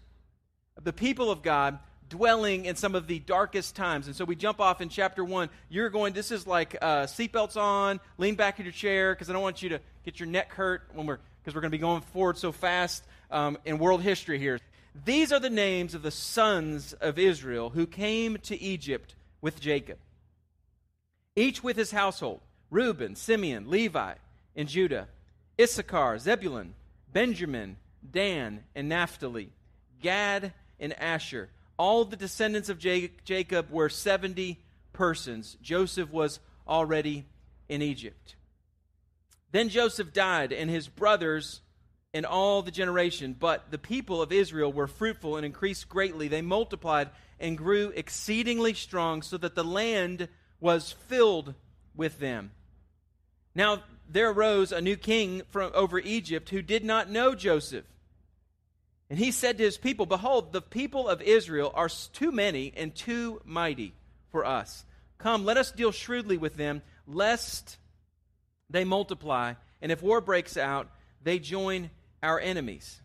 of 0.78 0.84
the 0.84 0.94
people 0.94 1.30
of 1.30 1.44
God 1.44 1.80
dwelling 2.08 2.66
in 2.66 2.76
some 2.76 2.96
of 2.96 3.08
the 3.08 3.20
darkest 3.20 3.76
times. 3.76 4.08
And 4.08 4.16
so 4.16 4.26
we 4.26 4.36
jump 4.36 4.60
off 4.60 4.82
in 4.82 4.90
chapter 4.90 5.24
1. 5.24 5.50
You're 5.70 5.90
going, 5.90 6.14
this 6.14 6.32
is 6.32 6.48
like 6.48 6.76
uh, 6.82 7.04
seatbelts 7.04 7.56
on, 7.56 8.00
lean 8.18 8.36
back 8.36 8.60
in 8.60 8.66
your 8.66 8.72
chair, 8.74 9.14
because 9.14 9.30
I 9.30 9.34
don't 9.34 9.44
want 9.44 9.62
you 9.62 9.70
to 9.70 9.80
get 10.04 10.20
your 10.20 10.28
neck 10.28 10.54
hurt 10.54 10.84
when 10.94 11.06
we're, 11.06 11.20
because 11.42 11.54
we're 11.54 11.62
going 11.62 11.72
to 11.72 11.78
be 11.78 11.82
going 11.82 12.02
forward 12.02 12.38
so 12.38 12.52
fast 12.52 13.04
um, 13.30 13.58
in 13.66 13.78
world 13.78 14.02
history 14.02 14.40
here. 14.40 14.60
These 15.06 15.32
are 15.32 15.40
the 15.40 15.50
names 15.50 15.94
of 15.94 16.02
the 16.02 16.12
sons 16.12 16.94
of 16.94 17.20
Israel 17.20 17.72
who 17.72 17.86
came 17.86 18.38
to 18.40 18.60
Egypt 18.60 19.16
with 19.42 19.62
Jacob, 19.62 19.98
each 21.36 21.64
with 21.64 21.78
his 21.78 21.92
household 21.92 22.42
Reuben, 22.70 23.16
Simeon, 23.16 23.70
Levi, 23.70 24.14
and 24.56 24.68
Judah, 24.68 25.08
Issachar, 25.60 26.20
Zebulun, 26.20 26.74
Benjamin, 27.12 27.78
Dan, 28.12 28.64
and 28.76 28.90
Naphtali, 28.90 29.52
Gad, 30.02 30.54
and 30.80 30.94
Asher. 31.00 31.50
All 31.78 32.06
the 32.06 32.16
descendants 32.16 32.70
of 32.70 32.78
Jacob 32.78 33.72
were 33.72 33.90
70 33.90 34.60
persons. 34.94 35.58
Joseph 35.62 36.12
was 36.12 36.40
already 36.68 37.26
in 37.68 37.82
Egypt. 37.82 38.36
Then 39.52 39.70
Joseph 39.70 40.14
died, 40.14 40.52
and 40.52 40.70
his 40.70 40.88
brothers 40.88 41.62
in 42.14 42.26
all 42.26 42.62
the 42.62 42.72
generation. 42.72 43.36
But 43.38 43.72
the 43.72 43.78
people 43.78 44.22
of 44.22 44.32
Israel 44.32 44.72
were 44.72 44.88
fruitful 44.88 45.38
and 45.38 45.46
increased 45.46 45.90
greatly. 45.90 46.28
They 46.28 46.42
multiplied 46.42 47.10
and 47.40 47.58
grew 47.58 47.92
exceedingly 47.96 48.74
strong, 48.74 49.22
so 49.22 49.38
that 49.38 49.56
the 49.56 49.64
land 49.64 50.28
was 50.60 50.92
filled 51.08 51.54
with 51.96 52.20
them. 52.20 52.52
Now 53.56 53.84
there 54.10 54.32
arose 54.32 54.72
a 54.72 54.82
new 54.82 54.98
king 54.98 55.44
from 55.50 55.72
over 55.74 56.00
Egypt 56.00 56.50
who 56.50 56.62
did 56.62 56.84
not 56.84 57.10
know 57.10 57.36
Joseph. 57.36 57.86
And 59.10 59.18
he 59.18 59.32
said 59.32 59.58
to 59.58 59.64
his 59.64 59.78
people, 59.78 60.06
Behold, 60.06 60.52
the 60.52 60.62
people 60.62 61.08
of 61.08 61.22
Israel 61.22 61.72
are 61.74 61.90
too 61.90 62.32
many 62.32 62.74
and 62.76 62.94
too 62.94 63.42
mighty 63.44 63.94
for 64.32 64.46
us. 64.46 64.86
Come, 65.18 65.46
let 65.46 65.58
us 65.58 65.72
deal 65.72 65.92
shrewdly 65.92 66.38
with 66.38 66.56
them, 66.56 66.82
lest 67.08 67.78
they 68.70 68.84
multiply. 68.84 69.54
And 69.82 69.92
if 69.92 70.04
war 70.04 70.22
breaks 70.22 70.58
out, 70.58 70.90
they 71.24 71.40
join 71.40 71.90
our 72.22 72.40
enemies 72.40 73.02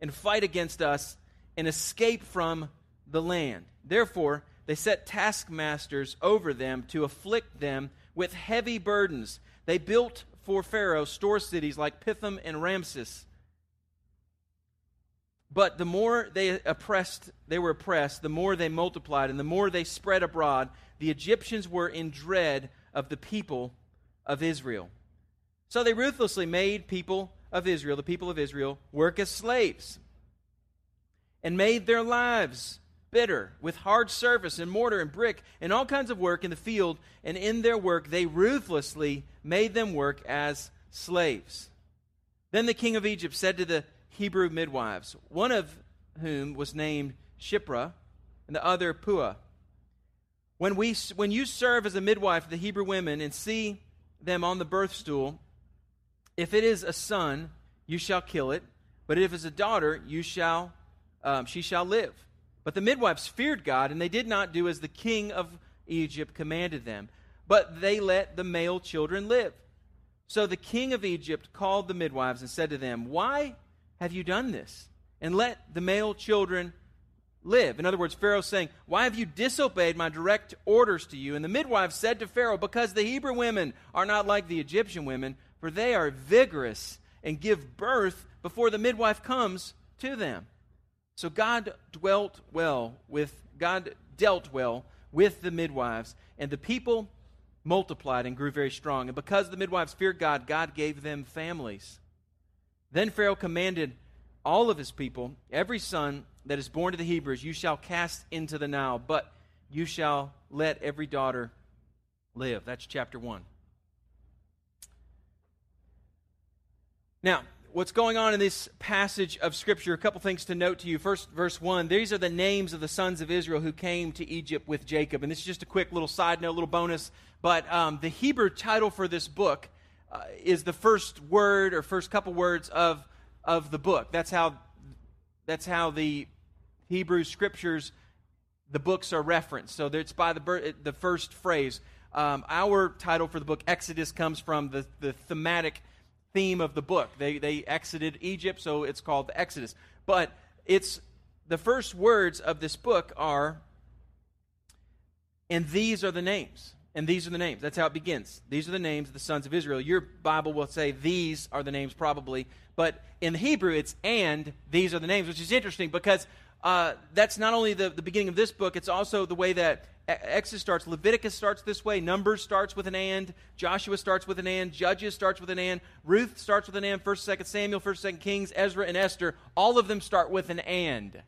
and 0.00 0.12
fight 0.12 0.44
against 0.44 0.82
us 0.82 1.16
and 1.56 1.66
escape 1.66 2.22
from 2.24 2.68
the 3.06 3.22
land. 3.22 3.64
Therefore, 3.84 4.44
they 4.66 4.74
set 4.74 5.06
taskmasters 5.06 6.16
over 6.22 6.52
them 6.54 6.84
to 6.88 7.04
afflict 7.04 7.60
them 7.60 7.90
with 8.14 8.32
heavy 8.32 8.78
burdens. 8.78 9.40
They 9.66 9.78
built 9.78 10.24
for 10.42 10.62
Pharaoh 10.62 11.04
store 11.04 11.40
cities 11.40 11.78
like 11.78 12.04
Pithom 12.04 12.38
and 12.44 12.62
Ramses. 12.62 13.26
But 15.50 15.78
the 15.78 15.84
more 15.84 16.28
they 16.32 16.60
oppressed, 16.64 17.30
they 17.46 17.58
were 17.58 17.70
oppressed, 17.70 18.22
the 18.22 18.28
more 18.28 18.56
they 18.56 18.68
multiplied, 18.68 19.30
and 19.30 19.38
the 19.38 19.44
more 19.44 19.70
they 19.70 19.84
spread 19.84 20.22
abroad. 20.22 20.68
The 20.98 21.10
Egyptians 21.10 21.68
were 21.68 21.88
in 21.88 22.10
dread 22.10 22.70
of 22.92 23.08
the 23.08 23.16
people 23.16 23.72
of 24.26 24.42
Israel. 24.42 24.88
So 25.68 25.84
they 25.84 25.94
ruthlessly 25.94 26.46
made 26.46 26.88
people 26.88 27.32
of 27.54 27.68
Israel, 27.68 27.96
the 27.96 28.02
people 28.02 28.28
of 28.28 28.38
Israel, 28.38 28.78
work 28.92 29.18
as 29.18 29.30
slaves 29.30 30.00
and 31.42 31.56
made 31.56 31.86
their 31.86 32.02
lives 32.02 32.80
bitter 33.12 33.52
with 33.60 33.76
hard 33.76 34.10
service 34.10 34.58
and 34.58 34.68
mortar 34.68 35.00
and 35.00 35.12
brick 35.12 35.40
and 35.60 35.72
all 35.72 35.86
kinds 35.86 36.10
of 36.10 36.18
work 36.18 36.42
in 36.42 36.50
the 36.50 36.56
field. 36.56 36.98
And 37.22 37.36
in 37.36 37.62
their 37.62 37.78
work, 37.78 38.10
they 38.10 38.26
ruthlessly 38.26 39.22
made 39.44 39.72
them 39.72 39.94
work 39.94 40.20
as 40.26 40.72
slaves. 40.90 41.70
Then 42.50 42.66
the 42.66 42.74
king 42.74 42.96
of 42.96 43.06
Egypt 43.06 43.34
said 43.34 43.56
to 43.58 43.64
the 43.64 43.84
Hebrew 44.08 44.50
midwives, 44.50 45.16
one 45.28 45.52
of 45.52 45.76
whom 46.20 46.54
was 46.54 46.74
named 46.74 47.14
Shiphrah 47.40 47.92
and 48.48 48.56
the 48.56 48.64
other 48.64 48.92
Puah, 48.92 49.36
when, 50.58 50.74
we, 50.76 50.94
when 51.14 51.30
you 51.30 51.46
serve 51.46 51.86
as 51.86 51.94
a 51.94 52.00
midwife 52.00 52.44
to 52.44 52.50
the 52.50 52.56
Hebrew 52.56 52.84
women 52.84 53.20
and 53.20 53.32
see 53.32 53.80
them 54.20 54.42
on 54.42 54.58
the 54.58 54.64
birth 54.64 54.94
stool, 54.94 55.40
if 56.36 56.54
it 56.54 56.64
is 56.64 56.82
a 56.82 56.92
son, 56.92 57.50
you 57.86 57.98
shall 57.98 58.20
kill 58.20 58.50
it, 58.50 58.62
but 59.06 59.18
if 59.18 59.32
it's 59.32 59.44
a 59.44 59.50
daughter, 59.50 60.00
you 60.06 60.22
shall, 60.22 60.72
um, 61.22 61.46
she 61.46 61.62
shall 61.62 61.84
live. 61.84 62.12
But 62.64 62.74
the 62.74 62.80
midwives 62.80 63.26
feared 63.26 63.64
God, 63.64 63.90
and 63.90 64.00
they 64.00 64.08
did 64.08 64.26
not 64.26 64.52
do 64.52 64.68
as 64.68 64.80
the 64.80 64.88
king 64.88 65.32
of 65.32 65.48
Egypt 65.86 66.34
commanded 66.34 66.84
them, 66.84 67.08
but 67.46 67.80
they 67.80 68.00
let 68.00 68.36
the 68.36 68.44
male 68.44 68.80
children 68.80 69.28
live. 69.28 69.52
So 70.26 70.46
the 70.46 70.56
king 70.56 70.94
of 70.94 71.04
Egypt 71.04 71.52
called 71.52 71.86
the 71.86 71.94
midwives 71.94 72.40
and 72.40 72.48
said 72.48 72.70
to 72.70 72.78
them, 72.78 73.10
Why 73.10 73.54
have 74.00 74.12
you 74.12 74.24
done 74.24 74.52
this? 74.52 74.88
And 75.20 75.34
let 75.34 75.58
the 75.72 75.82
male 75.82 76.14
children 76.14 76.72
live. 77.42 77.78
In 77.78 77.86
other 77.86 77.98
words, 77.98 78.14
Pharaoh 78.14 78.40
saying, 78.40 78.70
Why 78.86 79.04
have 79.04 79.14
you 79.14 79.26
disobeyed 79.26 79.96
my 79.96 80.08
direct 80.08 80.54
orders 80.64 81.06
to 81.08 81.18
you? 81.18 81.36
And 81.36 81.44
the 81.44 81.50
midwives 81.50 81.94
said 81.94 82.18
to 82.20 82.26
Pharaoh, 82.26 82.56
Because 82.56 82.94
the 82.94 83.02
Hebrew 83.02 83.34
women 83.34 83.74
are 83.94 84.06
not 84.06 84.26
like 84.26 84.48
the 84.48 84.60
Egyptian 84.60 85.04
women, 85.04 85.36
for 85.64 85.70
they 85.70 85.94
are 85.94 86.10
vigorous 86.10 86.98
and 87.22 87.40
give 87.40 87.78
birth 87.78 88.26
before 88.42 88.68
the 88.68 88.76
midwife 88.76 89.22
comes 89.22 89.72
to 89.98 90.14
them. 90.14 90.46
So 91.14 91.30
God 91.30 91.72
dwelt 91.90 92.38
well 92.52 92.96
with 93.08 93.34
God 93.58 93.94
dealt 94.18 94.52
well 94.52 94.84
with 95.10 95.40
the 95.40 95.50
midwives, 95.50 96.16
and 96.38 96.50
the 96.50 96.58
people 96.58 97.08
multiplied 97.64 98.26
and 98.26 98.36
grew 98.36 98.50
very 98.50 98.70
strong. 98.70 99.08
And 99.08 99.14
because 99.14 99.48
the 99.48 99.56
midwives 99.56 99.94
feared 99.94 100.18
God, 100.18 100.46
God 100.46 100.74
gave 100.74 101.02
them 101.02 101.24
families. 101.24 101.98
Then 102.92 103.08
Pharaoh 103.08 103.34
commanded 103.34 103.94
all 104.44 104.68
of 104.68 104.76
his 104.76 104.90
people, 104.90 105.34
every 105.50 105.78
son 105.78 106.26
that 106.44 106.58
is 106.58 106.68
born 106.68 106.92
to 106.92 106.98
the 106.98 107.04
Hebrews, 107.04 107.42
you 107.42 107.54
shall 107.54 107.78
cast 107.78 108.26
into 108.30 108.58
the 108.58 108.68
Nile, 108.68 108.98
but 108.98 109.32
you 109.70 109.86
shall 109.86 110.34
let 110.50 110.82
every 110.82 111.06
daughter 111.06 111.50
live. 112.34 112.66
That's 112.66 112.84
chapter 112.84 113.18
1. 113.18 113.40
Now, 117.24 117.40
what's 117.72 117.90
going 117.90 118.18
on 118.18 118.34
in 118.34 118.38
this 118.38 118.68
passage 118.78 119.38
of 119.38 119.54
Scripture, 119.54 119.94
a 119.94 119.96
couple 119.96 120.20
things 120.20 120.44
to 120.44 120.54
note 120.54 120.80
to 120.80 120.88
you. 120.88 120.98
First, 120.98 121.30
verse 121.30 121.58
1 121.58 121.88
these 121.88 122.12
are 122.12 122.18
the 122.18 122.28
names 122.28 122.74
of 122.74 122.80
the 122.80 122.86
sons 122.86 123.22
of 123.22 123.30
Israel 123.30 123.62
who 123.62 123.72
came 123.72 124.12
to 124.12 124.28
Egypt 124.28 124.68
with 124.68 124.84
Jacob. 124.84 125.22
And 125.22 125.32
this 125.32 125.38
is 125.38 125.46
just 125.46 125.62
a 125.62 125.66
quick 125.66 125.90
little 125.90 126.06
side 126.06 126.42
note, 126.42 126.50
little 126.50 126.66
bonus. 126.66 127.10
But 127.40 127.72
um, 127.72 127.98
the 128.02 128.10
Hebrew 128.10 128.50
title 128.50 128.90
for 128.90 129.08
this 129.08 129.26
book 129.26 129.70
uh, 130.12 130.20
is 130.44 130.64
the 130.64 130.74
first 130.74 131.18
word 131.22 131.72
or 131.72 131.80
first 131.80 132.10
couple 132.10 132.34
words 132.34 132.68
of, 132.68 133.02
of 133.42 133.70
the 133.70 133.78
book. 133.78 134.12
That's 134.12 134.30
how, 134.30 134.58
that's 135.46 135.64
how 135.64 135.92
the 135.92 136.26
Hebrew 136.90 137.24
scriptures, 137.24 137.92
the 138.70 138.80
books 138.80 139.14
are 139.14 139.22
referenced. 139.22 139.74
So 139.74 139.86
it's 139.86 140.12
by 140.12 140.34
the, 140.34 140.74
the 140.82 140.92
first 140.92 141.32
phrase. 141.32 141.80
Um, 142.12 142.44
our 142.50 142.90
title 142.98 143.28
for 143.28 143.38
the 143.38 143.46
book, 143.46 143.64
Exodus, 143.66 144.12
comes 144.12 144.40
from 144.40 144.68
the, 144.68 144.84
the 145.00 145.14
thematic 145.14 145.80
theme 146.34 146.60
of 146.60 146.74
the 146.74 146.82
book. 146.82 147.10
They, 147.18 147.38
they 147.38 147.64
exited 147.64 148.18
Egypt, 148.20 148.60
so 148.60 148.84
it's 148.84 149.00
called 149.00 149.28
the 149.28 149.40
Exodus. 149.40 149.74
But 150.04 150.30
it's 150.66 151.00
the 151.48 151.56
first 151.56 151.94
words 151.94 152.40
of 152.40 152.60
this 152.60 152.76
book 152.76 153.12
are, 153.16 153.60
and 155.48 155.66
these 155.68 156.04
are 156.04 156.10
the 156.10 156.22
names. 156.22 156.74
And 156.96 157.08
these 157.08 157.26
are 157.26 157.30
the 157.30 157.38
names. 157.38 157.60
That's 157.60 157.76
how 157.76 157.86
it 157.86 157.92
begins. 157.92 158.40
These 158.48 158.68
are 158.68 158.72
the 158.72 158.78
names 158.78 159.08
of 159.08 159.14
the 159.14 159.20
sons 159.20 159.46
of 159.46 159.54
Israel. 159.54 159.80
Your 159.80 160.00
Bible 160.00 160.52
will 160.52 160.68
say 160.68 160.92
these 160.92 161.48
are 161.50 161.62
the 161.62 161.72
names, 161.72 161.92
probably. 161.92 162.46
But 162.76 163.02
in 163.20 163.32
the 163.32 163.38
Hebrew, 163.38 163.72
it's 163.72 163.96
and 164.04 164.52
these 164.70 164.94
are 164.94 165.00
the 165.00 165.08
names, 165.08 165.26
which 165.26 165.40
is 165.40 165.50
interesting 165.50 165.90
because 165.90 166.26
uh, 166.62 166.94
that's 167.12 167.36
not 167.36 167.52
only 167.52 167.74
the, 167.74 167.90
the 167.90 168.02
beginning 168.02 168.28
of 168.28 168.36
this 168.36 168.52
book, 168.52 168.76
it's 168.76 168.88
also 168.88 169.26
the 169.26 169.34
way 169.34 169.52
that 169.54 169.86
Exodus 170.06 170.60
starts. 170.60 170.86
Leviticus 170.86 171.34
starts 171.34 171.62
this 171.62 171.84
way. 171.84 172.00
Numbers 172.00 172.42
starts 172.42 172.76
with 172.76 172.86
an 172.86 172.94
and. 172.94 173.32
Joshua 173.56 173.96
starts 173.96 174.26
with 174.26 174.38
an 174.38 174.46
and. 174.46 174.70
Judges 174.70 175.14
starts 175.14 175.40
with 175.40 175.48
an 175.50 175.58
and. 175.58 175.80
Ruth 176.04 176.38
starts 176.38 176.66
with 176.66 176.76
an 176.76 176.84
and. 176.84 177.02
First, 177.02 177.24
Second 177.24 177.46
Samuel, 177.46 177.80
First, 177.80 178.02
Second 178.02 178.20
Kings, 178.20 178.52
Ezra, 178.54 178.86
and 178.86 178.96
Esther. 178.96 179.34
All 179.56 179.78
of 179.78 179.88
them 179.88 180.00
start 180.00 180.30
with 180.30 180.50
an 180.50 180.60
and. 180.60 181.22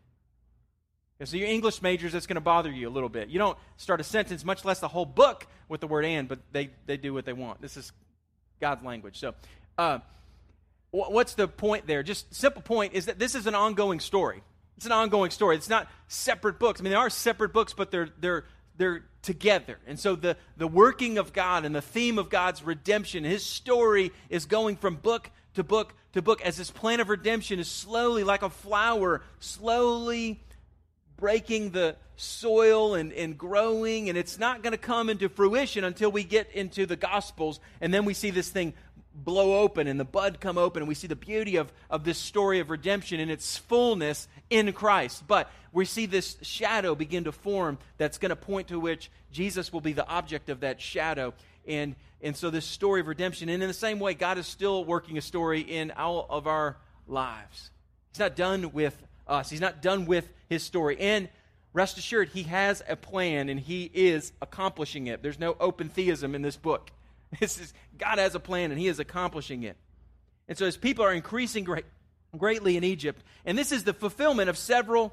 so 1.25 1.37
your 1.37 1.49
English 1.49 1.81
majors, 1.81 2.13
that's 2.13 2.27
going 2.27 2.35
to 2.35 2.43
bother 2.43 2.71
you 2.71 2.89
a 2.89 2.91
little 2.91 3.09
bit. 3.09 3.31
You 3.31 3.39
don't 3.39 3.59
start 3.79 4.01
a 4.01 4.05
sentence, 4.05 4.45
much 4.45 4.65
less 4.65 4.81
the 4.81 4.89
whole 4.89 5.07
book, 5.07 5.47
with 5.69 5.81
the 5.81 5.87
word 5.87 6.05
and, 6.05 6.29
but 6.29 6.39
they, 6.53 6.71
they 6.87 6.97
do 6.97 7.13
what 7.13 7.25
they 7.25 7.33
want. 7.33 7.61
This 7.61 7.77
is 7.77 7.93
God's 8.61 8.85
language. 8.85 9.19
So, 9.19 9.35
uh, 9.79 9.99
what's 10.91 11.35
the 11.35 11.49
point 11.49 11.87
there? 11.87 12.03
Just 12.03 12.35
simple 12.35 12.63
point 12.63 12.95
is 12.95 13.07
that 13.07 13.19
this 13.19 13.35
is 13.35 13.47
an 13.47 13.55
ongoing 13.55 14.01
story. 14.01 14.43
It's 14.77 14.87
an 14.87 14.93
ongoing 14.93 15.31
story. 15.31 15.57
It's 15.57 15.69
not 15.69 15.89
separate 16.07 16.59
books. 16.59 16.81
I 16.81 16.85
mean, 16.85 16.91
they 16.91 16.97
are 16.97 17.11
separate 17.11 17.53
books, 17.53 17.73
but 17.73 17.91
they're, 17.91 18.11
they're, 18.21 18.45
they're 18.77 19.05
together. 19.23 19.79
And 19.87 19.99
so 19.99 20.15
the, 20.15 20.37
the 20.57 20.69
working 20.69 21.19
of 21.19 21.33
God 21.33 21.65
and 21.65 21.75
the 21.75 21.83
theme 21.83 22.19
of 22.19 22.31
God's 22.31 22.63
redemption, 22.63 23.25
his 23.25 23.45
story 23.45 24.13
is 24.31 24.47
going 24.47 24.77
from 24.77 24.97
book 24.97 25.31
to 25.55 25.65
book 25.65 25.95
to 26.13 26.23
book 26.23 26.41
as 26.41 26.57
this 26.57 26.71
plan 26.71 27.01
of 27.01 27.11
redemption 27.11 27.59
is 27.59 27.71
slowly, 27.71 28.25
like 28.25 28.43
a 28.43 28.49
flower, 28.49 29.23
slowly 29.39 30.41
breaking 31.19 31.71
the 31.71 31.95
soil 32.17 32.95
and, 32.95 33.13
and 33.13 33.37
growing. 33.37 34.09
And 34.09 34.17
it's 34.17 34.39
not 34.39 34.63
going 34.63 34.73
to 34.73 34.79
come 34.79 35.11
into 35.11 35.29
fruition 35.29 35.85
until 35.85 36.11
we 36.11 36.25
get 36.25 36.51
into 36.53 36.87
the 36.87 36.97
Gospels. 36.97 37.61
And 37.83 37.93
then 37.93 38.07
we 38.07 38.15
see 38.15 38.31
this 38.31 38.49
thing 38.49 38.73
blow 39.25 39.61
open 39.61 39.87
and 39.87 39.99
the 39.99 40.05
bud 40.05 40.41
come 40.41 40.59
open 40.59 40.83
and 40.83 40.89
we 40.89 40.95
see 40.95 41.07
the 41.07 41.17
beauty 41.17 41.57
of, 41.57 41.73
of 41.91 42.05
this 42.05 42.19
story 42.19 42.61
of 42.61 42.71
redemption 42.71 43.19
in 43.21 43.31
its 43.31 43.57
fullness 43.57 44.29
in 44.51 44.73
Christ. 44.73 45.27
But 45.27 45.51
we 45.73 45.85
see 45.85 46.07
this 46.07 46.37
shadow 46.43 46.95
begin 46.95 47.25
to 47.25 47.33
form 47.33 47.79
that's 47.99 48.19
going 48.19 48.31
to 48.31 48.37
point 48.37 48.69
to 48.69 48.81
which 48.81 49.11
Jesus 49.33 49.73
will 49.73 49.81
be 49.81 49.93
the 49.93 50.07
object 50.07 50.49
of 50.49 50.61
that 50.61 50.81
shadow. 50.81 51.35
And, 51.67 51.97
and 52.23 52.37
so 52.37 52.51
this 52.51 52.65
story 52.65 53.01
of 53.01 53.09
redemption, 53.09 53.49
and 53.49 53.63
in 53.63 53.69
the 53.69 53.75
same 53.75 53.99
way, 53.99 54.15
God 54.15 54.39
is 54.39 54.47
still 54.47 54.85
working 54.85 55.19
a 55.19 55.23
story 55.23 55.61
in 55.61 55.91
all 55.91 56.27
of 56.31 56.47
our 56.47 56.77
lives. 57.07 57.71
He's 58.13 58.21
not 58.21 58.37
done 58.37 58.73
with 58.73 59.01
us. 59.27 59.51
He's 59.51 59.61
not 59.61 59.83
done 59.83 60.07
with 60.07 60.29
his 60.49 60.63
story. 60.63 60.99
And 60.99 61.29
rest 61.73 61.99
assured, 61.99 62.31
he 62.31 62.45
has 62.45 62.83
a 62.89 62.97
plan 62.97 63.49
and 63.49 63.61
he 63.61 63.91
is 63.93 64.33
accomplishing 64.41 65.09
it. 65.09 65.23
There's 65.23 65.39
no 65.39 65.57
open 65.61 65.89
theism 65.89 66.35
in 66.35 66.43
this 66.43 66.57
book. 66.57 66.91
This 67.41 67.61
is, 67.61 67.75
God 67.99 68.19
has 68.19 68.35
a 68.35 68.41
plan 68.41 68.71
and 68.71 68.81
He 68.81 68.87
is 68.87 68.99
accomplishing 68.99 69.65
it. 69.65 69.77
And 70.49 70.57
so 70.57 70.65
His 70.65 70.77
people 70.77 71.05
are 71.05 71.13
increasing 71.13 71.65
great, 71.65 71.85
greatly 72.37 72.77
in 72.77 72.85
Egypt. 72.85 73.23
And 73.45 73.59
this 73.59 73.73
is 73.73 73.85
the 73.85 73.93
fulfillment 73.93 74.49
of 74.49 74.57
several 74.57 75.13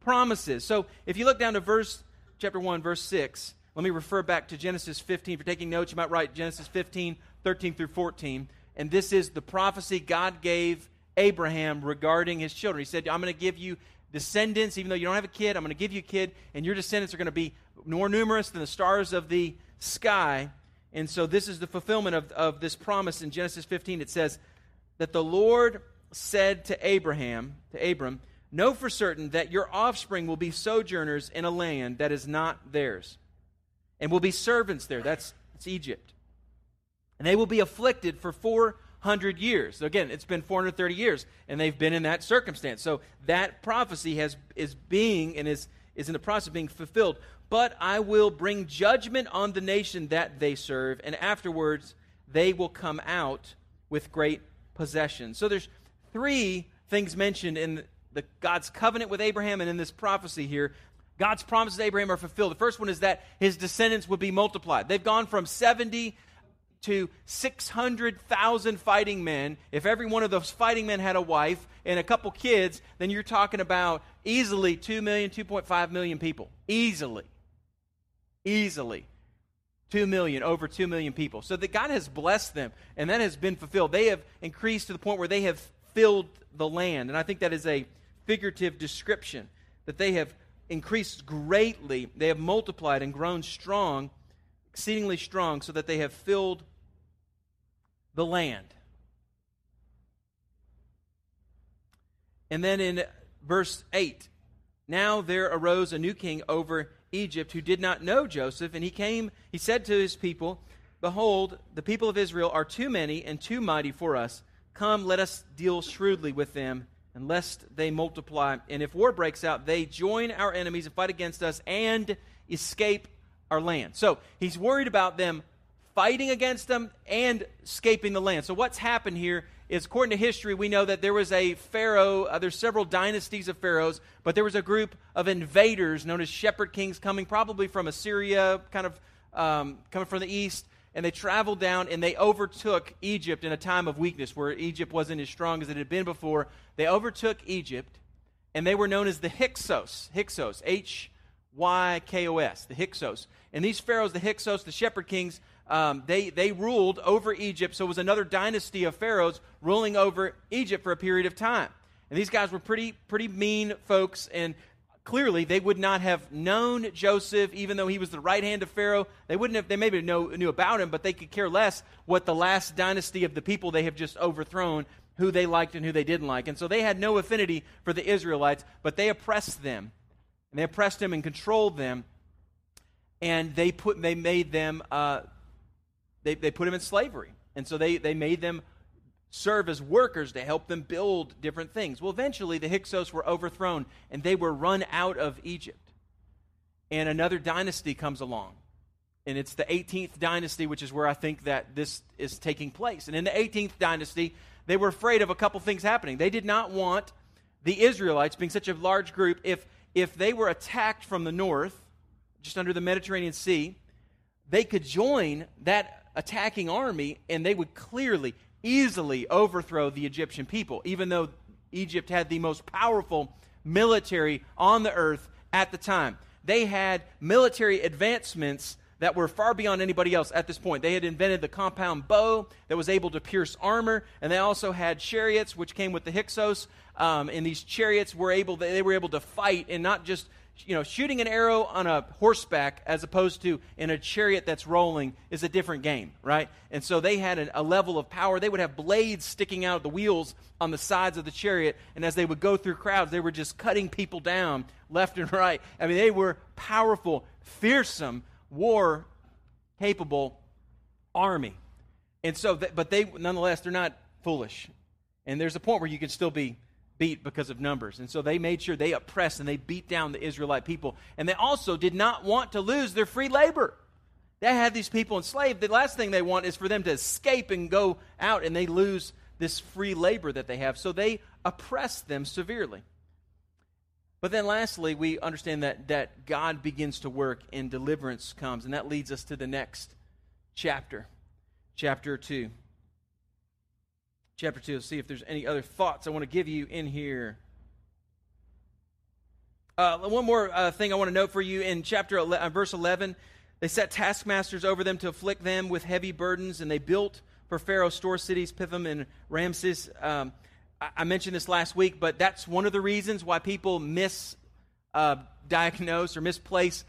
promises. 0.00 0.64
So 0.64 0.86
if 1.06 1.16
you 1.16 1.24
look 1.24 1.38
down 1.38 1.54
to 1.54 1.60
verse 1.60 2.02
chapter 2.38 2.60
1, 2.60 2.82
verse 2.82 3.00
6, 3.02 3.54
let 3.74 3.82
me 3.82 3.90
refer 3.90 4.22
back 4.22 4.48
to 4.48 4.56
Genesis 4.56 5.00
15. 5.00 5.34
If 5.34 5.38
you're 5.40 5.44
taking 5.44 5.70
notes, 5.70 5.90
you 5.90 5.96
might 5.96 6.10
write 6.10 6.34
Genesis 6.34 6.68
15, 6.68 7.16
13 7.42 7.74
through 7.74 7.88
14. 7.88 8.48
And 8.76 8.90
this 8.90 9.12
is 9.12 9.30
the 9.30 9.42
prophecy 9.42 10.00
God 10.00 10.40
gave 10.42 10.88
Abraham 11.16 11.84
regarding 11.84 12.40
his 12.40 12.52
children. 12.52 12.80
He 12.80 12.84
said, 12.84 13.08
I'm 13.08 13.20
going 13.20 13.32
to 13.32 13.38
give 13.38 13.58
you 13.58 13.76
descendants, 14.12 14.78
even 14.78 14.90
though 14.90 14.94
you 14.94 15.06
don't 15.06 15.14
have 15.14 15.24
a 15.24 15.28
kid, 15.28 15.56
I'm 15.56 15.62
going 15.62 15.74
to 15.74 15.78
give 15.78 15.92
you 15.92 15.98
a 15.98 16.02
kid, 16.02 16.32
and 16.54 16.64
your 16.64 16.74
descendants 16.74 17.12
are 17.14 17.16
going 17.16 17.26
to 17.26 17.32
be 17.32 17.54
more 17.84 18.08
numerous 18.08 18.50
than 18.50 18.60
the 18.60 18.66
stars 18.66 19.12
of 19.12 19.28
the 19.28 19.56
sky. 19.80 20.50
And 20.94 21.10
so 21.10 21.26
this 21.26 21.48
is 21.48 21.58
the 21.58 21.66
fulfillment 21.66 22.14
of, 22.14 22.30
of 22.32 22.60
this 22.60 22.76
promise 22.76 23.20
in 23.20 23.30
Genesis 23.30 23.64
15. 23.64 24.00
It 24.00 24.08
says 24.08 24.38
that 24.98 25.12
the 25.12 25.24
Lord 25.24 25.82
said 26.12 26.64
to 26.66 26.86
Abraham, 26.86 27.56
to 27.72 27.90
Abram, 27.90 28.20
Know 28.52 28.72
for 28.72 28.88
certain 28.88 29.30
that 29.30 29.50
your 29.50 29.68
offspring 29.72 30.28
will 30.28 30.36
be 30.36 30.52
sojourners 30.52 31.28
in 31.28 31.44
a 31.44 31.50
land 31.50 31.98
that 31.98 32.12
is 32.12 32.28
not 32.28 32.70
theirs, 32.70 33.18
and 33.98 34.12
will 34.12 34.20
be 34.20 34.30
servants 34.30 34.86
there. 34.86 35.02
That's, 35.02 35.34
that's 35.52 35.66
Egypt. 35.66 36.12
And 37.18 37.26
they 37.26 37.34
will 37.34 37.46
be 37.46 37.58
afflicted 37.58 38.20
for 38.20 38.30
400 38.30 39.40
years. 39.40 39.78
So 39.78 39.86
again, 39.86 40.12
it's 40.12 40.24
been 40.24 40.42
430 40.42 40.94
years, 40.94 41.26
and 41.48 41.60
they've 41.60 41.76
been 41.76 41.92
in 41.92 42.04
that 42.04 42.22
circumstance. 42.22 42.80
So 42.80 43.00
that 43.26 43.60
prophecy 43.60 44.14
has, 44.16 44.36
is 44.54 44.76
being 44.76 45.36
and 45.36 45.48
is, 45.48 45.66
is 45.96 46.08
in 46.08 46.12
the 46.12 46.20
process 46.20 46.46
of 46.46 46.52
being 46.52 46.68
fulfilled 46.68 47.18
but 47.54 47.76
I 47.80 48.00
will 48.00 48.30
bring 48.30 48.66
judgment 48.66 49.28
on 49.30 49.52
the 49.52 49.60
nation 49.60 50.08
that 50.08 50.40
they 50.40 50.56
serve, 50.56 51.00
and 51.04 51.14
afterwards 51.14 51.94
they 52.26 52.52
will 52.52 52.68
come 52.68 53.00
out 53.06 53.54
with 53.88 54.10
great 54.10 54.40
possessions. 54.74 55.38
So 55.38 55.46
there's 55.46 55.68
three 56.12 56.66
things 56.88 57.16
mentioned 57.16 57.56
in 57.56 57.84
the, 58.12 58.24
God's 58.40 58.70
covenant 58.70 59.08
with 59.08 59.20
Abraham 59.20 59.60
and 59.60 59.70
in 59.70 59.76
this 59.76 59.92
prophecy 59.92 60.48
here. 60.48 60.74
God's 61.16 61.44
promises 61.44 61.78
to 61.78 61.84
Abraham 61.84 62.10
are 62.10 62.16
fulfilled. 62.16 62.50
The 62.50 62.56
first 62.56 62.80
one 62.80 62.88
is 62.88 62.98
that 63.00 63.22
his 63.38 63.56
descendants 63.56 64.08
would 64.08 64.18
be 64.18 64.32
multiplied. 64.32 64.88
They've 64.88 65.04
gone 65.04 65.28
from 65.28 65.46
70 65.46 66.16
to 66.82 67.08
600,000 67.26 68.80
fighting 68.80 69.22
men, 69.22 69.58
if 69.70 69.86
every 69.86 70.06
one 70.06 70.24
of 70.24 70.32
those 70.32 70.50
fighting 70.50 70.86
men 70.88 70.98
had 70.98 71.14
a 71.14 71.22
wife 71.22 71.68
and 71.84 72.00
a 72.00 72.02
couple 72.02 72.32
kids, 72.32 72.82
then 72.98 73.10
you're 73.10 73.22
talking 73.22 73.60
about 73.60 74.02
easily 74.24 74.76
2 74.76 75.02
million, 75.02 75.30
2.5 75.30 75.92
million 75.92 76.18
people. 76.18 76.50
Easily. 76.66 77.22
Easily. 78.44 79.06
2 79.90 80.06
million, 80.06 80.42
over 80.42 80.66
2 80.66 80.88
million 80.88 81.12
people. 81.12 81.40
So 81.40 81.56
that 81.56 81.72
God 81.72 81.90
has 81.90 82.08
blessed 82.08 82.54
them, 82.54 82.72
and 82.96 83.10
that 83.10 83.20
has 83.20 83.36
been 83.36 83.56
fulfilled. 83.56 83.92
They 83.92 84.06
have 84.06 84.22
increased 84.42 84.88
to 84.88 84.92
the 84.92 84.98
point 84.98 85.18
where 85.18 85.28
they 85.28 85.42
have 85.42 85.60
filled 85.92 86.26
the 86.56 86.68
land. 86.68 87.10
And 87.10 87.16
I 87.16 87.22
think 87.22 87.40
that 87.40 87.52
is 87.52 87.66
a 87.66 87.86
figurative 88.26 88.78
description 88.78 89.48
that 89.86 89.98
they 89.98 90.12
have 90.12 90.34
increased 90.68 91.26
greatly. 91.26 92.08
They 92.16 92.28
have 92.28 92.38
multiplied 92.38 93.02
and 93.02 93.12
grown 93.12 93.42
strong, 93.42 94.10
exceedingly 94.72 95.16
strong, 95.16 95.62
so 95.62 95.72
that 95.72 95.86
they 95.86 95.98
have 95.98 96.12
filled 96.12 96.64
the 98.14 98.26
land. 98.26 98.66
And 102.50 102.62
then 102.62 102.80
in 102.80 103.04
verse 103.46 103.84
8, 103.92 104.28
now 104.86 105.20
there 105.20 105.46
arose 105.46 105.92
a 105.92 105.98
new 105.98 106.14
king 106.14 106.42
over 106.48 106.90
Egypt 107.14 107.52
who 107.52 107.60
did 107.60 107.80
not 107.80 108.02
know 108.02 108.26
Joseph, 108.26 108.74
and 108.74 108.84
he 108.84 108.90
came, 108.90 109.30
he 109.52 109.58
said 109.58 109.84
to 109.86 109.92
his 109.92 110.16
people, 110.16 110.60
Behold, 111.00 111.58
the 111.74 111.82
people 111.82 112.08
of 112.08 112.18
Israel 112.18 112.50
are 112.52 112.64
too 112.64 112.90
many 112.90 113.24
and 113.24 113.40
too 113.40 113.60
mighty 113.60 113.92
for 113.92 114.16
us. 114.16 114.42
Come, 114.72 115.06
let 115.06 115.20
us 115.20 115.44
deal 115.56 115.82
shrewdly 115.82 116.32
with 116.32 116.54
them, 116.54 116.86
and 117.14 117.28
lest 117.28 117.64
they 117.76 117.90
multiply. 117.90 118.56
And 118.68 118.82
if 118.82 118.94
war 118.94 119.12
breaks 119.12 119.44
out, 119.44 119.66
they 119.66 119.84
join 119.84 120.30
our 120.30 120.52
enemies 120.52 120.86
and 120.86 120.94
fight 120.94 121.10
against 121.10 121.42
us 121.42 121.62
and 121.66 122.16
escape 122.50 123.06
our 123.50 123.60
land. 123.60 123.94
So 123.94 124.18
he's 124.40 124.58
worried 124.58 124.88
about 124.88 125.16
them 125.16 125.42
fighting 125.94 126.30
against 126.30 126.68
them 126.68 126.90
and 127.06 127.46
escaping 127.62 128.12
the 128.12 128.20
land. 128.20 128.44
So 128.44 128.54
what's 128.54 128.78
happened 128.78 129.16
here 129.16 129.44
is, 129.68 129.86
according 129.86 130.10
to 130.10 130.16
history, 130.16 130.54
we 130.54 130.68
know 130.68 130.84
that 130.84 131.00
there 131.00 131.14
was 131.14 131.32
a 131.32 131.54
pharaoh. 131.54 132.24
Uh, 132.24 132.38
there's 132.38 132.56
several 132.56 132.84
dynasties 132.84 133.48
of 133.48 133.56
pharaohs, 133.58 134.00
but 134.22 134.34
there 134.34 134.44
was 134.44 134.54
a 134.54 134.62
group 134.62 134.94
of 135.14 135.26
invaders 135.26 136.04
known 136.04 136.20
as 136.20 136.28
shepherd 136.28 136.72
kings 136.72 136.98
coming 136.98 137.24
probably 137.24 137.66
from 137.66 137.88
Assyria, 137.88 138.60
kind 138.70 138.86
of 138.86 139.00
um, 139.32 139.78
coming 139.90 140.06
from 140.06 140.20
the 140.20 140.32
east. 140.32 140.66
And 140.94 141.04
they 141.04 141.10
traveled 141.10 141.58
down 141.58 141.88
and 141.88 142.02
they 142.02 142.14
overtook 142.14 142.94
Egypt 143.02 143.42
in 143.42 143.50
a 143.52 143.56
time 143.56 143.88
of 143.88 143.98
weakness 143.98 144.36
where 144.36 144.52
Egypt 144.52 144.92
wasn't 144.92 145.20
as 145.20 145.28
strong 145.28 145.60
as 145.60 145.68
it 145.68 145.76
had 145.76 145.88
been 145.88 146.04
before. 146.04 146.46
They 146.76 146.86
overtook 146.86 147.38
Egypt, 147.46 147.98
and 148.54 148.64
they 148.66 148.76
were 148.76 148.86
known 148.86 149.08
as 149.08 149.18
the 149.18 149.28
Hyksos. 149.28 150.10
Hyksos, 150.14 150.62
H 150.64 151.10
Y 151.56 152.00
K 152.06 152.28
O 152.28 152.38
S, 152.38 152.66
the 152.66 152.74
Hyksos. 152.74 153.26
And 153.52 153.64
these 153.64 153.80
pharaohs, 153.80 154.12
the 154.12 154.20
Hyksos, 154.20 154.64
the 154.64 154.72
shepherd 154.72 155.08
kings, 155.08 155.40
um, 155.68 156.02
they, 156.06 156.30
they 156.30 156.52
ruled 156.52 156.98
over 157.00 157.32
Egypt. 157.32 157.74
So 157.74 157.84
it 157.84 157.88
was 157.88 157.98
another 157.98 158.24
dynasty 158.24 158.84
of 158.84 158.96
pharaohs 158.96 159.40
ruling 159.62 159.96
over 159.96 160.34
Egypt 160.50 160.82
for 160.82 160.92
a 160.92 160.96
period 160.96 161.26
of 161.26 161.34
time. 161.34 161.68
And 162.10 162.18
these 162.18 162.30
guys 162.30 162.52
were 162.52 162.58
pretty, 162.58 162.92
pretty 163.08 163.28
mean 163.28 163.74
folks, 163.86 164.28
and 164.28 164.54
clearly 165.04 165.44
they 165.44 165.60
would 165.60 165.78
not 165.78 166.00
have 166.00 166.32
known 166.32 166.90
Joseph, 166.92 167.52
even 167.54 167.76
though 167.76 167.86
he 167.86 167.98
was 167.98 168.10
the 168.10 168.20
right 168.20 168.44
hand 168.44 168.62
of 168.62 168.70
Pharaoh. 168.70 169.06
They 169.26 169.36
wouldn't 169.36 169.56
have, 169.56 169.68
they 169.68 169.76
maybe 169.76 170.00
know, 170.02 170.26
knew 170.26 170.48
about 170.48 170.80
him, 170.80 170.90
but 170.90 171.02
they 171.02 171.12
could 171.12 171.30
care 171.30 171.48
less 171.48 171.82
what 172.04 172.26
the 172.26 172.34
last 172.34 172.76
dynasty 172.76 173.24
of 173.24 173.34
the 173.34 173.42
people 173.42 173.70
they 173.70 173.84
have 173.84 173.96
just 173.96 174.16
overthrown, 174.18 174.86
who 175.16 175.30
they 175.30 175.46
liked 175.46 175.74
and 175.74 175.84
who 175.84 175.92
they 175.92 176.04
didn't 176.04 176.26
like. 176.26 176.48
And 176.48 176.58
so 176.58 176.68
they 176.68 176.82
had 176.82 176.98
no 176.98 177.18
affinity 177.18 177.64
for 177.84 177.92
the 177.92 178.06
Israelites, 178.06 178.64
but 178.82 178.96
they 178.96 179.08
oppressed 179.08 179.62
them. 179.62 179.92
And 180.52 180.58
they 180.58 180.64
oppressed 180.64 181.00
them 181.00 181.12
and 181.12 181.22
controlled 181.22 181.76
them. 181.76 182.04
And 183.20 183.54
they, 183.54 183.72
put, 183.72 184.00
they 184.00 184.14
made 184.14 184.52
them 184.52 184.82
uh, 184.90 185.20
they, 186.24 186.34
they 186.34 186.50
put 186.50 186.64
them 186.64 186.74
in 186.74 186.80
slavery. 186.80 187.32
And 187.54 187.66
so 187.66 187.78
they, 187.78 187.98
they 187.98 188.14
made 188.14 188.40
them 188.40 188.62
serve 189.30 189.68
as 189.68 189.80
workers 189.80 190.32
to 190.32 190.40
help 190.40 190.66
them 190.66 190.82
build 190.82 191.40
different 191.40 191.72
things. 191.72 192.00
Well, 192.00 192.10
eventually 192.10 192.58
the 192.58 192.68
Hyksos 192.68 193.12
were 193.12 193.26
overthrown 193.28 193.86
and 194.10 194.22
they 194.22 194.36
were 194.36 194.52
run 194.52 194.84
out 194.90 195.18
of 195.18 195.38
Egypt. 195.42 195.92
And 196.90 197.08
another 197.08 197.38
dynasty 197.38 197.94
comes 197.94 198.20
along. 198.20 198.52
And 199.26 199.38
it's 199.38 199.54
the 199.54 199.64
18th 199.64 200.18
dynasty, 200.18 200.66
which 200.66 200.82
is 200.82 200.92
where 200.92 201.06
I 201.06 201.14
think 201.14 201.44
that 201.44 201.74
this 201.74 202.02
is 202.18 202.38
taking 202.38 202.70
place. 202.70 203.08
And 203.08 203.16
in 203.16 203.24
the 203.24 203.30
18th 203.30 203.72
dynasty, 203.78 204.34
they 204.66 204.76
were 204.76 204.88
afraid 204.88 205.22
of 205.22 205.30
a 205.30 205.34
couple 205.34 205.60
things 205.60 205.82
happening. 205.82 206.18
They 206.18 206.30
did 206.30 206.44
not 206.44 206.70
want 206.70 207.12
the 207.64 207.82
Israelites, 207.82 208.36
being 208.36 208.50
such 208.50 208.68
a 208.68 208.74
large 208.74 209.14
group, 209.14 209.40
if, 209.42 209.66
if 209.94 210.14
they 210.14 210.32
were 210.32 210.48
attacked 210.48 211.04
from 211.04 211.24
the 211.24 211.32
north, 211.32 211.80
just 212.42 212.58
under 212.58 212.74
the 212.74 212.80
Mediterranean 212.80 213.32
Sea, 213.32 213.76
they 214.50 214.64
could 214.64 214.84
join 214.84 215.46
that 215.62 216.03
attacking 216.14 216.68
army, 216.68 217.18
and 217.28 217.44
they 217.44 217.54
would 217.54 217.74
clearly, 217.74 218.34
easily 218.62 219.28
overthrow 219.28 219.90
the 219.90 220.06
Egyptian 220.06 220.46
people, 220.46 220.82
even 220.84 221.08
though 221.08 221.28
Egypt 221.72 222.08
had 222.08 222.28
the 222.28 222.38
most 222.38 222.66
powerful 222.66 223.32
military 223.64 224.42
on 224.56 224.82
the 224.82 224.92
earth 224.92 225.28
at 225.52 225.70
the 225.70 225.78
time. 225.78 226.18
They 226.44 226.66
had 226.66 227.02
military 227.20 227.80
advancements 227.80 228.76
that 229.00 229.16
were 229.16 229.28
far 229.28 229.54
beyond 229.54 229.82
anybody 229.82 230.14
else 230.14 230.30
at 230.34 230.46
this 230.46 230.58
point. 230.58 230.82
They 230.82 230.94
had 230.94 231.04
invented 231.04 231.40
the 231.40 231.48
compound 231.48 232.06
bow 232.06 232.48
that 232.68 232.76
was 232.76 232.88
able 232.88 233.10
to 233.10 233.20
pierce 233.20 233.56
armor, 233.60 234.04
and 234.22 234.30
they 234.30 234.38
also 234.38 234.72
had 234.72 234.98
chariots, 234.98 235.56
which 235.56 235.74
came 235.74 235.92
with 235.92 236.04
the 236.04 236.12
Hyksos. 236.12 236.68
Um, 236.96 237.28
and 237.28 237.44
these 237.44 237.62
chariots 237.62 238.14
were 238.14 238.30
able, 238.30 238.56
they 238.56 238.82
were 238.82 238.92
able 238.92 239.08
to 239.10 239.20
fight 239.20 239.66
and 239.68 239.82
not 239.82 240.04
just 240.04 240.28
you 240.58 240.74
know, 240.74 240.82
shooting 240.82 241.20
an 241.20 241.26
arrow 241.26 241.64
on 241.64 241.86
a 241.86 242.02
horseback 242.18 242.82
as 242.86 243.02
opposed 243.02 243.42
to 243.42 243.60
in 243.76 243.90
a 243.90 243.98
chariot 243.98 244.46
that's 244.46 244.66
rolling 244.66 245.14
is 245.30 245.42
a 245.42 245.48
different 245.48 245.82
game, 245.82 246.12
right? 246.22 246.48
And 246.70 246.82
so 246.82 247.00
they 247.00 247.18
had 247.18 247.38
a, 247.38 247.60
a, 247.60 247.62
level 247.62 247.98
of 247.98 248.08
power. 248.08 248.38
They 248.38 248.48
would 248.48 248.60
have 248.60 248.76
blades 248.76 249.24
sticking 249.24 249.64
out 249.64 249.76
of 249.76 249.82
the 249.82 249.88
wheels 249.88 250.34
on 250.60 250.70
the 250.70 250.78
sides 250.78 251.18
of 251.18 251.24
the 251.24 251.30
chariot, 251.30 251.76
and 251.96 252.04
as 252.04 252.14
they 252.14 252.24
would 252.24 252.40
go 252.40 252.56
through 252.56 252.76
crowds, 252.76 253.10
they 253.10 253.20
were 253.20 253.32
just 253.32 253.58
cutting 253.58 253.88
people 253.88 254.20
down 254.20 254.64
left 254.88 255.18
and 255.18 255.30
right. 255.32 255.60
I 255.80 255.86
mean, 255.86 255.96
they 255.96 256.10
were 256.10 256.38
powerful, 256.56 257.24
fearsome, 257.42 258.22
war 258.50 259.06
capable 259.78 260.40
army. 261.14 261.54
And 262.22 262.36
so, 262.36 262.56
th- 262.56 262.72
but 262.74 262.90
they, 262.90 263.04
nonetheless, 263.04 263.60
they're 263.60 263.72
not 263.72 263.96
foolish. 264.22 264.68
And 265.26 265.40
there's 265.40 265.56
a 265.56 265.60
point 265.60 265.80
where 265.80 265.90
you 265.90 265.98
can 265.98 266.08
still 266.08 266.30
be 266.30 266.56
beat 266.98 267.24
because 267.24 267.50
of 267.50 267.60
numbers. 267.60 267.98
And 267.98 268.08
so 268.08 268.22
they 268.22 268.38
made 268.38 268.62
sure 268.62 268.76
they 268.76 268.92
oppressed 268.92 269.40
and 269.40 269.48
they 269.48 269.56
beat 269.56 269.88
down 269.88 270.12
the 270.12 270.22
Israelite 270.22 270.64
people. 270.64 270.96
And 271.16 271.28
they 271.28 271.34
also 271.34 271.76
did 271.76 271.94
not 271.94 272.24
want 272.24 272.52
to 272.52 272.60
lose 272.60 272.94
their 272.94 273.06
free 273.06 273.28
labor. 273.28 273.74
They 274.40 274.54
had 274.54 274.74
these 274.74 274.88
people 274.88 275.16
enslaved. 275.16 275.60
The 275.60 275.68
last 275.68 275.96
thing 275.96 276.10
they 276.10 276.22
want 276.22 276.46
is 276.46 276.56
for 276.56 276.68
them 276.68 276.82
to 276.84 276.90
escape 276.90 277.50
and 277.50 277.70
go 277.70 277.98
out 278.20 278.44
and 278.44 278.54
they 278.54 278.66
lose 278.66 279.12
this 279.38 279.58
free 279.58 279.94
labor 279.94 280.30
that 280.32 280.46
they 280.46 280.58
have. 280.58 280.78
So 280.78 280.92
they 280.92 281.20
oppress 281.44 282.02
them 282.02 282.24
severely. 282.24 282.82
But 284.20 284.30
then 284.30 284.46
lastly, 284.46 284.94
we 284.94 285.18
understand 285.18 285.62
that, 285.64 285.88
that 285.88 286.24
God 286.24 286.62
begins 286.62 287.00
to 287.00 287.10
work 287.10 287.42
and 287.52 287.70
deliverance 287.70 288.32
comes. 288.32 288.64
And 288.64 288.72
that 288.72 288.88
leads 288.88 289.12
us 289.12 289.24
to 289.24 289.36
the 289.36 289.46
next 289.46 289.94
chapter, 290.54 291.08
chapter 291.76 292.16
2 292.16 292.50
chapter 294.36 294.58
2. 294.58 294.80
See 294.80 294.98
if 294.98 295.06
there's 295.06 295.22
any 295.26 295.46
other 295.46 295.62
thoughts 295.62 296.06
I 296.06 296.10
want 296.10 296.24
to 296.24 296.28
give 296.28 296.48
you 296.48 296.66
in 296.68 296.86
here. 296.86 297.38
Uh, 299.78 299.98
one 299.98 300.24
more 300.24 300.50
uh, 300.52 300.70
thing 300.72 300.92
I 300.92 300.96
want 300.96 301.08
to 301.08 301.14
note 301.14 301.30
for 301.30 301.40
you 301.40 301.60
in 301.60 301.82
chapter 301.82 302.18
11, 302.18 302.44
uh, 302.44 302.48
verse 302.48 302.72
11. 302.72 303.14
They 303.60 303.68
set 303.68 303.92
taskmasters 303.92 304.64
over 304.64 304.82
them 304.82 304.98
to 304.98 305.08
afflict 305.08 305.44
them 305.44 305.68
with 305.68 305.84
heavy 305.84 306.10
burdens, 306.10 306.60
and 306.60 306.68
they 306.70 306.78
built 306.78 307.20
for 307.48 307.58
Pharaoh 307.58 307.90
store 307.90 308.18
cities, 308.18 308.50
Pithom 308.50 308.86
and 308.86 309.06
Ramses. 309.28 309.88
Um, 310.00 310.32
I, 310.80 310.90
I, 310.98 311.04
mentioned 311.04 311.36
this 311.36 311.48
last 311.48 311.76
week, 311.76 312.00
but 312.00 312.18
that's 312.18 312.48
one 312.48 312.66
of 312.66 312.72
the 312.72 312.80
reasons 312.80 313.24
why 313.24 313.38
people 313.38 313.78
misdiagnose 313.78 314.36
uh, 314.94 316.18
or 316.18 316.20
misplace 316.20 316.84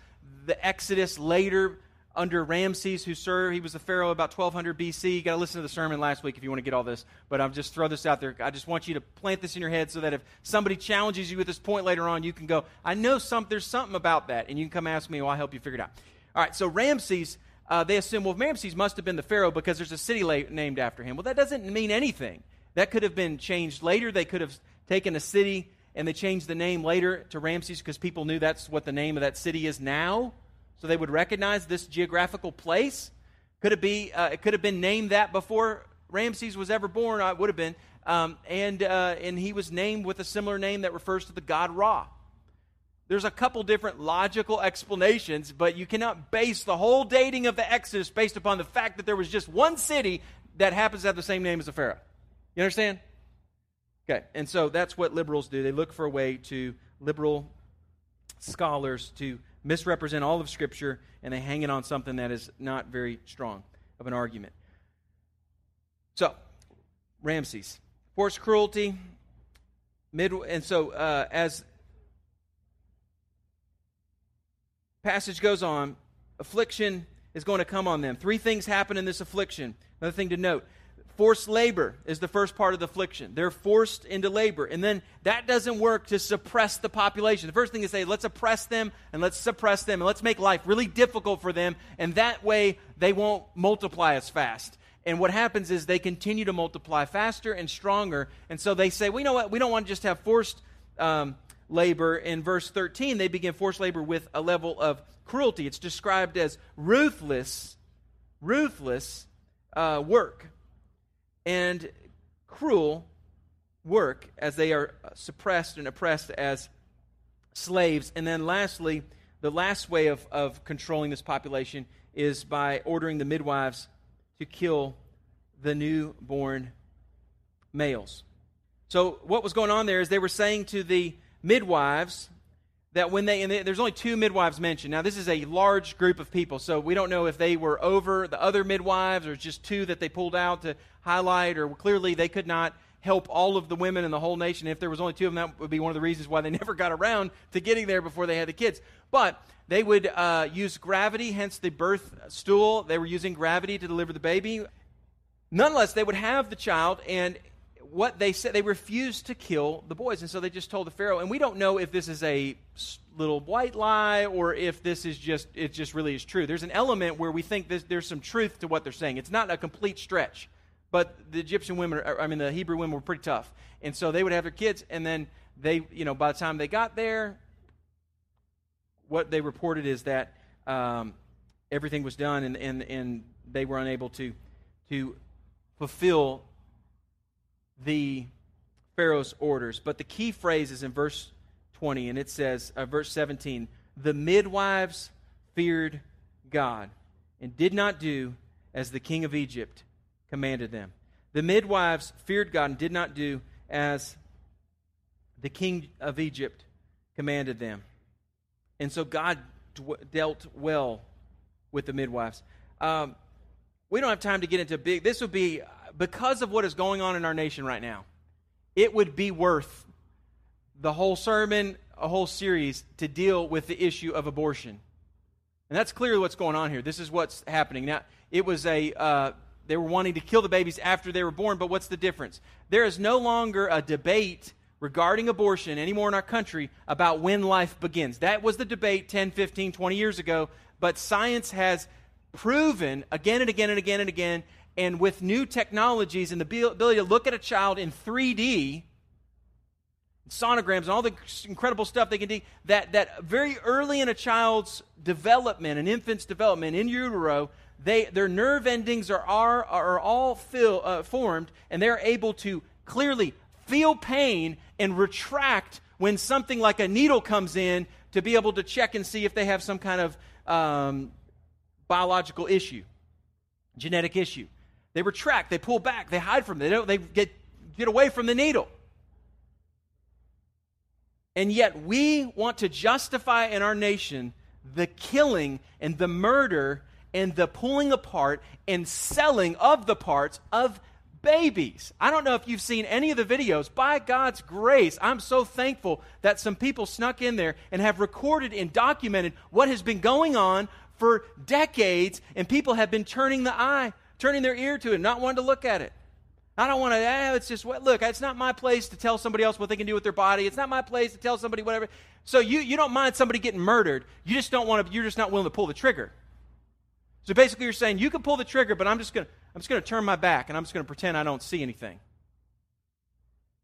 the 0.45 0.65
Exodus 0.65 1.19
later 1.19 1.79
under 2.15 2.43
Ramses, 2.43 3.03
who 3.03 3.13
served, 3.13 3.53
he 3.53 3.59
was 3.59 3.73
the 3.73 3.79
Pharaoh 3.79 4.11
about 4.11 4.37
1200 4.37 4.77
BC. 4.77 5.15
You 5.15 5.21
got 5.21 5.31
to 5.31 5.37
listen 5.37 5.59
to 5.59 5.61
the 5.61 5.69
sermon 5.69 5.99
last 5.99 6.23
week 6.23 6.37
if 6.37 6.43
you 6.43 6.49
want 6.49 6.59
to 6.59 6.63
get 6.63 6.73
all 6.73 6.83
this. 6.83 7.05
But 7.29 7.41
I'll 7.41 7.49
just 7.49 7.73
throw 7.73 7.87
this 7.87 8.05
out 8.05 8.21
there. 8.21 8.35
I 8.39 8.51
just 8.51 8.67
want 8.67 8.87
you 8.87 8.95
to 8.95 9.01
plant 9.01 9.41
this 9.41 9.55
in 9.55 9.61
your 9.61 9.69
head 9.69 9.91
so 9.91 10.01
that 10.01 10.13
if 10.13 10.21
somebody 10.43 10.75
challenges 10.75 11.31
you 11.31 11.39
at 11.39 11.47
this 11.47 11.59
point 11.59 11.85
later 11.85 12.07
on, 12.07 12.23
you 12.23 12.33
can 12.33 12.47
go, 12.47 12.63
I 12.83 12.93
know 12.93 13.17
some, 13.17 13.45
there's 13.49 13.65
something 13.65 13.95
about 13.95 14.29
that. 14.29 14.49
And 14.49 14.57
you 14.57 14.65
can 14.65 14.71
come 14.71 14.87
ask 14.87 15.09
me, 15.09 15.19
and 15.19 15.27
I'll 15.27 15.35
help 15.35 15.53
you 15.53 15.59
figure 15.59 15.79
it 15.79 15.81
out. 15.81 15.91
All 16.35 16.43
right, 16.43 16.55
so 16.55 16.67
Ramses, 16.67 17.37
uh, 17.69 17.83
they 17.83 17.97
assume, 17.97 18.23
well, 18.23 18.35
Ramses 18.35 18.75
must 18.75 18.95
have 18.95 19.05
been 19.05 19.15
the 19.15 19.23
Pharaoh 19.23 19.51
because 19.51 19.77
there's 19.77 19.91
a 19.91 19.97
city 19.97 20.23
la- 20.23 20.49
named 20.49 20.79
after 20.79 21.03
him. 21.03 21.15
Well, 21.15 21.23
that 21.23 21.35
doesn't 21.35 21.65
mean 21.65 21.91
anything. 21.91 22.43
That 22.75 22.91
could 22.91 23.03
have 23.03 23.15
been 23.15 23.37
changed 23.37 23.83
later. 23.83 24.11
They 24.11 24.25
could 24.25 24.41
have 24.41 24.57
taken 24.87 25.15
a 25.15 25.19
city 25.19 25.71
and 25.95 26.07
they 26.07 26.13
changed 26.13 26.47
the 26.47 26.55
name 26.55 26.83
later 26.83 27.25
to 27.29 27.39
Ramses 27.39 27.79
because 27.79 27.97
people 27.97 28.25
knew 28.25 28.37
that's 28.37 28.69
what 28.69 28.83
the 28.83 28.91
name 28.91 29.15
of 29.17 29.21
that 29.21 29.37
city 29.37 29.65
is 29.65 29.79
now 29.79 30.33
so 30.77 30.87
they 30.87 30.97
would 30.97 31.09
recognize 31.09 31.65
this 31.65 31.85
geographical 31.85 32.51
place. 32.51 33.11
Could 33.61 33.71
it 33.71 33.81
be? 33.81 34.11
Uh, 34.13 34.29
it 34.29 34.41
could 34.41 34.53
have 34.53 34.61
been 34.61 34.81
named 34.81 35.09
that 35.09 35.31
before 35.31 35.85
Ramses 36.09 36.55
was 36.55 36.69
ever 36.69 36.87
born. 36.87 37.21
Uh, 37.21 37.31
it 37.31 37.37
would 37.37 37.49
have 37.49 37.55
been, 37.55 37.75
um, 38.05 38.37
and 38.47 38.83
uh, 38.83 39.15
and 39.21 39.39
he 39.39 39.53
was 39.53 39.71
named 39.71 40.05
with 40.05 40.19
a 40.19 40.23
similar 40.23 40.59
name 40.59 40.81
that 40.81 40.93
refers 40.93 41.25
to 41.25 41.33
the 41.33 41.41
god 41.41 41.71
Ra. 41.71 42.07
There's 43.07 43.25
a 43.25 43.31
couple 43.31 43.61
different 43.63 43.99
logical 43.99 44.59
explanations, 44.59 45.51
but 45.51 45.77
you 45.77 45.85
cannot 45.85 46.31
base 46.31 46.63
the 46.63 46.75
whole 46.75 47.03
dating 47.03 47.45
of 47.45 47.55
the 47.55 47.71
Exodus 47.71 48.09
based 48.09 48.35
upon 48.35 48.57
the 48.57 48.63
fact 48.63 48.97
that 48.97 49.05
there 49.05 49.15
was 49.15 49.29
just 49.29 49.47
one 49.47 49.77
city 49.77 50.21
that 50.57 50.73
happens 50.73 51.03
to 51.03 51.09
have 51.09 51.15
the 51.15 51.21
same 51.21 51.43
name 51.43 51.59
as 51.59 51.67
the 51.67 51.71
Pharaoh. 51.71 51.99
You 52.55 52.63
understand? 52.63 52.99
Okay, 54.09 54.23
and 54.33 54.49
so 54.49 54.69
that's 54.69 54.97
what 54.97 55.13
liberals 55.13 55.49
do. 55.49 55.61
They 55.61 55.71
look 55.71 55.93
for 55.93 56.05
a 56.05 56.09
way 56.09 56.37
to, 56.37 56.73
liberal 56.99 57.51
scholars, 58.39 59.11
to 59.17 59.39
misrepresent 59.65 60.23
all 60.23 60.39
of 60.39 60.49
Scripture, 60.49 61.01
and 61.23 61.33
they 61.33 61.41
hang 61.41 61.63
it 61.63 61.69
on 61.69 61.83
something 61.83 62.17
that 62.17 62.31
is 62.31 62.51
not 62.59 62.87
very 62.87 63.19
strong 63.25 63.63
of 63.99 64.07
an 64.07 64.13
argument. 64.13 64.53
So, 66.13 66.33
Ramses. 67.21 67.79
Forced 68.15 68.39
cruelty. 68.39 68.95
Mid, 70.13 70.31
and 70.31 70.63
so, 70.63 70.91
uh, 70.91 71.27
as 71.29 71.65
passage 75.03 75.41
goes 75.41 75.61
on, 75.61 75.97
affliction 76.39 77.05
is 77.33 77.43
going 77.43 77.59
to 77.59 77.65
come 77.65 77.87
on 77.87 78.01
them. 78.01 78.15
Three 78.15 78.37
things 78.37 78.65
happen 78.65 78.95
in 78.95 79.03
this 79.03 79.19
affliction. 79.19 79.75
Another 79.99 80.15
thing 80.15 80.29
to 80.29 80.37
note 80.37 80.63
forced 81.17 81.47
labor 81.47 81.95
is 82.05 82.19
the 82.19 82.27
first 82.27 82.55
part 82.55 82.73
of 82.73 82.79
the 82.79 82.85
affliction. 82.85 83.33
They're 83.33 83.51
forced 83.51 84.05
into 84.05 84.29
labor. 84.29 84.65
And 84.65 84.83
then 84.83 85.01
that 85.23 85.47
doesn't 85.47 85.79
work 85.79 86.07
to 86.07 86.19
suppress 86.19 86.77
the 86.77 86.89
population. 86.89 87.47
The 87.47 87.53
first 87.53 87.71
thing 87.71 87.83
is 87.83 87.91
say, 87.91 88.05
let's 88.05 88.23
oppress 88.23 88.65
them 88.65 88.91
and 89.11 89.21
let's 89.21 89.37
suppress 89.37 89.83
them 89.83 90.01
and 90.01 90.05
let's 90.05 90.23
make 90.23 90.39
life 90.39 90.61
really 90.65 90.87
difficult 90.87 91.41
for 91.41 91.53
them. 91.53 91.75
And 91.97 92.15
that 92.15 92.43
way 92.43 92.79
they 92.97 93.13
won't 93.13 93.43
multiply 93.55 94.15
as 94.15 94.29
fast. 94.29 94.77
And 95.05 95.19
what 95.19 95.31
happens 95.31 95.71
is 95.71 95.85
they 95.85 95.99
continue 95.99 96.45
to 96.45 96.53
multiply 96.53 97.05
faster 97.05 97.53
and 97.53 97.69
stronger. 97.69 98.29
And 98.49 98.59
so 98.59 98.73
they 98.73 98.89
say, 98.89 99.09
well, 99.09 99.19
you 99.19 99.25
know 99.25 99.33
what? 99.33 99.51
We 99.51 99.59
don't 99.59 99.71
want 99.71 99.85
to 99.85 99.89
just 99.89 100.03
have 100.03 100.19
forced 100.21 100.61
um, 100.97 101.35
labor 101.69 102.15
in 102.17 102.43
verse 102.43 102.69
13, 102.69 103.17
they 103.17 103.27
begin 103.27 103.53
forced 103.53 103.79
labor 103.79 104.01
with 104.01 104.27
a 104.33 104.41
level 104.41 104.79
of 104.79 105.01
cruelty. 105.25 105.67
It's 105.67 105.79
described 105.79 106.37
as 106.37 106.57
ruthless, 106.77 107.75
ruthless 108.41 109.25
uh, 109.75 110.01
work 110.05 110.47
and 111.45 111.89
cruel 112.47 113.05
work 113.83 114.27
as 114.37 114.55
they 114.55 114.73
are 114.73 114.95
suppressed 115.13 115.77
and 115.77 115.87
oppressed 115.87 116.31
as 116.31 116.69
slaves. 117.53 118.11
And 118.15 118.25
then 118.25 118.45
lastly, 118.45 119.03
the 119.41 119.51
last 119.51 119.89
way 119.89 120.07
of, 120.07 120.25
of 120.31 120.63
controlling 120.63 121.11
this 121.11 121.21
population 121.21 121.85
is 122.13 122.43
by 122.43 122.81
ordering 122.85 123.17
the 123.17 123.25
midwives 123.25 123.87
to 124.39 124.45
kill 124.45 124.95
the 125.61 125.75
newborn 125.75 126.71
males. 127.73 128.23
So, 128.87 129.19
what 129.23 129.43
was 129.43 129.53
going 129.53 129.71
on 129.71 129.85
there 129.85 130.01
is 130.01 130.09
they 130.09 130.19
were 130.19 130.27
saying 130.27 130.65
to 130.65 130.83
the 130.83 131.15
midwives 131.43 132.29
that 132.93 133.11
when 133.11 133.25
they, 133.25 133.41
and 133.41 133.51
there's 133.51 133.79
only 133.79 133.91
two 133.91 134.15
midwives 134.15 134.59
mentioned. 134.59 134.91
Now, 134.91 135.01
this 135.01 135.17
is 135.17 135.27
a 135.27 135.43
large 135.45 135.97
group 135.97 136.19
of 136.19 136.31
people, 136.31 136.59
so 136.59 136.79
we 136.79 136.93
don't 136.93 137.09
know 137.09 137.25
if 137.25 137.37
they 137.37 137.57
were 137.57 137.83
over 137.83 138.27
the 138.27 138.41
other 138.41 138.63
midwives 138.63 139.27
or 139.27 139.35
just 139.35 139.63
two 139.63 139.85
that 139.87 139.99
they 139.99 140.07
pulled 140.07 140.35
out 140.35 140.61
to 140.61 140.75
highlight, 141.05 141.57
or 141.57 141.69
clearly 141.69 142.15
they 142.15 142.27
could 142.27 142.47
not 142.47 142.73
help 142.99 143.27
all 143.29 143.55
of 143.55 143.69
the 143.69 143.75
women 143.75 144.03
in 144.03 144.11
the 144.11 144.19
whole 144.19 144.35
nation. 144.35 144.67
If 144.67 144.79
there 144.79 144.89
was 144.89 144.99
only 144.99 145.13
two 145.13 145.27
of 145.27 145.33
them, 145.33 145.49
that 145.51 145.59
would 145.59 145.69
be 145.69 145.79
one 145.79 145.91
of 145.91 145.93
the 145.93 146.01
reasons 146.01 146.27
why 146.27 146.41
they 146.41 146.49
never 146.61 146.73
got 146.73 146.91
around 146.91 147.31
to 147.53 147.61
getting 147.61 147.87
there 147.87 148.01
before 148.01 148.25
they 148.25 148.37
had 148.37 148.47
the 148.47 148.53
kids. 148.53 148.81
But 149.11 149.41
they 149.67 149.83
would 149.83 150.07
uh, 150.07 150.49
use 150.51 150.77
gravity, 150.77 151.31
hence 151.31 151.59
the 151.59 151.69
birth 151.69 152.15
stool. 152.29 152.83
They 152.83 152.97
were 152.97 153.05
using 153.05 153.33
gravity 153.33 153.77
to 153.77 153.87
deliver 153.87 154.11
the 154.11 154.19
baby. 154.19 154.65
Nonetheless, 155.51 155.93
they 155.93 156.03
would 156.03 156.15
have 156.15 156.49
the 156.49 156.55
child, 156.55 156.99
and 157.07 157.37
what 157.91 158.19
they 158.19 158.33
said, 158.33 158.53
they 158.53 158.61
refused 158.61 159.27
to 159.27 159.35
kill 159.35 159.83
the 159.87 159.95
boys. 159.95 160.21
And 160.21 160.29
so 160.29 160.39
they 160.39 160.49
just 160.49 160.69
told 160.69 160.87
the 160.87 160.91
Pharaoh. 160.91 161.19
And 161.19 161.29
we 161.29 161.37
don't 161.37 161.57
know 161.57 161.77
if 161.77 161.91
this 161.91 162.07
is 162.07 162.23
a 162.23 162.57
little 163.17 163.39
white 163.39 163.75
lie 163.75 164.25
or 164.25 164.53
if 164.53 164.83
this 164.83 165.05
is 165.05 165.17
just, 165.17 165.47
it 165.53 165.71
just 165.71 165.93
really 165.93 166.15
is 166.15 166.25
true. 166.25 166.45
There's 166.45 166.63
an 166.63 166.71
element 166.71 167.17
where 167.17 167.31
we 167.31 167.41
think 167.41 167.69
this, 167.69 167.83
there's 167.83 168.07
some 168.07 168.19
truth 168.19 168.59
to 168.59 168.67
what 168.67 168.83
they're 168.83 168.91
saying. 168.91 169.17
It's 169.17 169.31
not 169.31 169.49
a 169.49 169.57
complete 169.57 169.97
stretch. 169.97 170.49
But 170.95 171.29
the 171.29 171.41
Egyptian 171.41 171.75
women, 171.75 172.01
I 172.05 172.25
mean, 172.27 172.39
the 172.39 172.53
Hebrew 172.53 172.77
women 172.77 172.93
were 172.93 173.01
pretty 173.01 173.21
tough. 173.21 173.51
And 173.81 173.93
so 173.93 174.13
they 174.13 174.23
would 174.23 174.31
have 174.31 174.45
their 174.45 174.51
kids, 174.51 174.85
and 174.89 175.05
then 175.05 175.27
they, 175.57 175.85
you 175.91 176.05
know, 176.05 176.15
by 176.15 176.31
the 176.31 176.39
time 176.39 176.57
they 176.57 176.69
got 176.69 176.95
there, 176.95 177.37
what 179.09 179.29
they 179.29 179.41
reported 179.41 179.85
is 179.85 180.03
that 180.03 180.31
um, 180.65 181.13
everything 181.69 182.01
was 182.01 182.15
done 182.15 182.45
and, 182.45 182.55
and, 182.55 182.81
and 182.83 183.25
they 183.51 183.65
were 183.65 183.77
unable 183.77 184.07
to, 184.11 184.31
to 184.87 185.17
fulfill 185.79 186.43
the 187.83 188.25
Pharaoh's 188.95 189.35
orders. 189.39 189.81
But 189.83 189.97
the 189.97 190.05
key 190.05 190.31
phrase 190.31 190.71
is 190.71 190.81
in 190.81 190.93
verse 190.93 191.29
20, 191.73 192.07
and 192.07 192.17
it 192.17 192.29
says, 192.29 192.71
uh, 192.77 192.85
verse 192.85 193.11
17, 193.11 193.67
the 193.97 194.13
midwives 194.13 195.09
feared 195.55 195.99
God 196.49 196.89
and 197.41 197.57
did 197.57 197.73
not 197.73 197.99
do 197.99 198.35
as 198.73 198.91
the 198.91 199.01
king 199.01 199.25
of 199.25 199.35
Egypt 199.35 199.83
commanded 200.29 200.71
them. 200.71 200.91
The 201.33 201.43
midwives 201.43 202.13
feared 202.25 202.51
God 202.51 202.65
and 202.65 202.77
did 202.77 202.91
not 202.91 203.13
do 203.13 203.41
as 203.69 204.15
the 205.41 205.49
king 205.49 205.87
of 205.99 206.19
Egypt 206.19 206.63
commanded 207.15 207.59
them. 207.59 207.83
And 208.79 208.91
so 208.91 209.03
God 209.03 209.39
d- 209.73 209.83
dealt 210.11 210.45
well 210.55 211.01
with 211.71 211.85
the 211.85 211.93
midwives. 211.93 212.41
Um, 212.81 213.15
we 213.89 214.01
don't 214.01 214.09
have 214.09 214.19
time 214.19 214.41
to 214.41 214.47
get 214.47 214.59
into 214.59 214.77
big. 214.77 215.03
This 215.03 215.21
would 215.21 215.31
be 215.31 215.61
because 215.97 216.41
of 216.41 216.51
what 216.51 216.65
is 216.65 216.73
going 216.73 217.01
on 217.01 217.15
in 217.15 217.25
our 217.25 217.33
nation 217.33 217.65
right 217.65 217.81
now, 217.81 218.05
it 218.75 218.93
would 218.93 219.15
be 219.15 219.31
worth 219.31 219.85
the 220.79 220.91
whole 220.91 221.15
sermon, 221.15 221.77
a 221.97 222.07
whole 222.07 222.27
series 222.27 222.83
to 222.97 223.07
deal 223.07 223.47
with 223.47 223.67
the 223.67 223.81
issue 223.81 224.11
of 224.11 224.27
abortion. 224.27 224.79
And 225.69 225.77
that's 225.77 225.91
clearly 225.91 226.19
what's 226.19 226.35
going 226.35 226.55
on 226.55 226.69
here. 226.69 226.81
This 226.81 226.99
is 226.99 227.09
what's 227.09 227.43
happening. 227.47 227.85
Now, 227.85 228.01
it 228.31 228.45
was 228.45 228.65
a, 228.65 228.93
uh, 228.93 229.31
they 229.67 229.77
were 229.77 229.87
wanting 229.87 230.13
to 230.15 230.19
kill 230.19 230.41
the 230.41 230.49
babies 230.49 230.79
after 230.79 231.11
they 231.11 231.23
were 231.23 231.31
born, 231.31 231.57
but 231.57 231.69
what's 231.69 231.87
the 231.87 231.97
difference? 231.97 232.41
There 232.69 232.85
is 232.85 232.99
no 232.99 233.17
longer 233.17 233.67
a 233.67 233.81
debate 233.81 234.53
regarding 234.79 235.29
abortion 235.29 235.79
anymore 235.79 236.07
in 236.07 236.13
our 236.13 236.21
country 236.21 236.69
about 236.87 237.19
when 237.19 237.43
life 237.43 237.79
begins. 237.79 238.19
That 238.19 238.43
was 238.43 238.57
the 238.57 238.65
debate 238.65 239.09
10, 239.09 239.31
15, 239.31 239.71
20 239.71 239.95
years 239.95 240.19
ago, 240.19 240.49
but 240.79 240.97
science 240.97 241.51
has 241.51 241.87
proven 242.33 243.05
again 243.11 243.41
and 243.41 243.49
again 243.49 243.69
and 243.69 243.79
again 243.79 243.99
and 244.01 244.09
again 244.09 244.43
and 244.77 244.99
with 244.99 245.21
new 245.21 245.45
technologies 245.45 246.31
and 246.31 246.41
the 246.41 246.45
ability 246.45 246.99
to 246.99 247.03
look 247.03 247.27
at 247.27 247.33
a 247.33 247.39
child 247.39 247.79
in 247.79 247.91
3D, 248.05 248.83
sonograms 250.29 250.81
and 250.81 250.89
all 250.89 251.01
the 251.01 251.13
incredible 251.47 251.85
stuff 251.85 252.09
they 252.09 252.17
can 252.17 252.27
do, 252.27 252.41
that, 252.65 252.91
that 252.91 253.23
very 253.23 253.57
early 253.59 254.01
in 254.01 254.09
a 254.09 254.13
child's 254.13 254.83
development, 255.01 255.79
an 255.79 255.87
infant's 255.87 256.25
development 256.25 256.75
in 256.75 256.89
utero, 256.89 257.49
they, 257.85 258.05
their 258.05 258.27
nerve 258.27 258.65
endings 258.65 259.11
are, 259.11 259.21
are, 259.21 259.63
are 259.63 259.99
all 259.99 260.33
fill, 260.33 260.81
uh, 260.83 261.03
formed, 261.03 261.51
and 261.69 261.79
they're 261.79 261.99
able 262.01 262.33
to 262.33 262.63
clearly 262.83 263.35
feel 263.67 263.95
pain 263.95 264.57
and 264.79 264.97
retract 264.97 265.81
when 265.99 266.17
something 266.17 266.59
like 266.59 266.79
a 266.79 266.87
needle 266.87 267.21
comes 267.21 267.55
in 267.55 267.85
to 268.11 268.23
be 268.23 268.35
able 268.35 268.53
to 268.53 268.63
check 268.63 268.95
and 268.95 269.05
see 269.05 269.23
if 269.23 269.35
they 269.35 269.45
have 269.45 269.61
some 269.61 269.77
kind 269.77 270.01
of 270.01 270.17
um, 270.47 271.11
biological 271.87 272.47
issue, 272.47 272.83
genetic 273.77 274.15
issue. 274.15 274.47
They 274.93 275.03
retract, 275.03 275.51
they 275.51 275.59
pull 275.59 275.77
back, 275.77 276.09
they 276.09 276.17
hide 276.17 276.43
from 276.43 276.63
it, 276.63 276.69
they, 276.87 276.97
they 276.97 276.97
get, 276.97 277.31
get 277.77 277.87
away 277.87 278.09
from 278.09 278.25
the 278.25 278.33
needle. 278.33 278.67
And 281.35 281.51
yet, 281.51 281.83
we 281.83 282.25
want 282.35 282.59
to 282.59 282.69
justify 282.69 283.47
in 283.47 283.61
our 283.61 283.75
nation 283.75 284.33
the 284.73 284.87
killing 284.87 285.59
and 285.79 285.99
the 285.99 286.07
murder 286.07 286.81
and 287.15 287.35
the 287.35 287.47
pulling 287.47 287.91
apart 287.91 288.43
and 288.67 288.87
selling 288.87 289.55
of 289.55 289.87
the 289.87 289.95
parts 289.95 290.39
of 290.51 290.79
babies. 291.23 291.91
I 291.99 292.11
don't 292.11 292.23
know 292.23 292.35
if 292.35 292.47
you've 292.47 292.61
seen 292.61 292.85
any 292.85 293.09
of 293.09 293.17
the 293.17 293.25
videos. 293.25 293.73
By 293.73 293.97
God's 293.97 294.43
grace, 294.43 294.99
I'm 295.01 295.19
so 295.19 295.43
thankful 295.43 296.03
that 296.21 296.39
some 296.39 296.55
people 296.55 296.85
snuck 296.85 297.23
in 297.23 297.35
there 297.35 297.55
and 297.71 297.81
have 297.81 297.99
recorded 297.99 298.53
and 298.53 298.71
documented 298.71 299.33
what 299.49 299.69
has 299.69 299.81
been 299.81 299.99
going 299.99 300.35
on 300.35 300.67
for 300.97 301.25
decades, 301.43 302.21
and 302.35 302.47
people 302.47 302.75
have 302.75 302.91
been 302.91 303.03
turning 303.03 303.43
the 303.43 303.53
eye 303.53 303.91
turning 304.19 304.41
their 304.41 304.55
ear 304.55 304.77
to 304.77 304.93
it, 304.93 304.99
not 304.99 305.21
wanting 305.21 305.37
to 305.37 305.41
look 305.41 305.65
at 305.65 305.81
it. 305.81 305.93
I 306.57 306.67
don't 306.67 306.79
want 306.79 306.93
to, 306.93 306.97
eh, 306.97 307.35
it's 307.35 307.49
just, 307.49 307.65
look, 307.65 308.01
it's 308.01 308.21
not 308.21 308.37
my 308.37 308.53
place 308.53 308.87
to 308.89 308.95
tell 308.95 309.17
somebody 309.17 309.43
else 309.43 309.59
what 309.59 309.67
they 309.67 309.75
can 309.75 309.85
do 309.85 309.93
with 309.93 310.03
their 310.03 310.13
body. 310.13 310.47
It's 310.47 310.55
not 310.55 310.69
my 310.69 310.81
place 310.81 311.11
to 311.11 311.17
tell 311.17 311.37
somebody 311.37 311.63
whatever. 311.63 311.89
So 312.23 312.39
you, 312.39 312.59
you 312.59 312.77
don't 312.77 312.93
mind 312.93 313.15
somebody 313.15 313.39
getting 313.39 313.59
murdered. 313.59 314.05
You 314.23 314.35
just 314.35 314.51
don't 314.51 314.67
want 314.67 314.87
to, 314.87 314.93
you're 314.93 315.03
just 315.03 315.17
not 315.17 315.31
willing 315.31 315.45
to 315.45 315.49
pull 315.49 315.67
the 315.67 315.73
trigger. 315.73 316.13
So 317.25 317.33
basically 317.33 317.65
you're 317.65 317.73
saying, 317.73 317.97
you 317.97 318.09
can 318.09 318.21
pull 318.21 318.37
the 318.37 318.45
trigger, 318.45 318.75
but 318.75 318.87
I'm 318.87 318.97
just 318.97 319.13
going 319.13 319.25
to, 319.25 319.31
I'm 319.53 319.59
just 319.59 319.69
going 319.69 319.81
to 319.81 319.87
turn 319.87 320.05
my 320.05 320.15
back 320.15 320.49
and 320.49 320.57
I'm 320.57 320.63
just 320.63 320.73
going 320.73 320.83
to 320.83 320.87
pretend 320.87 321.17
I 321.17 321.23
don't 321.23 321.41
see 321.41 321.61
anything. 321.61 321.99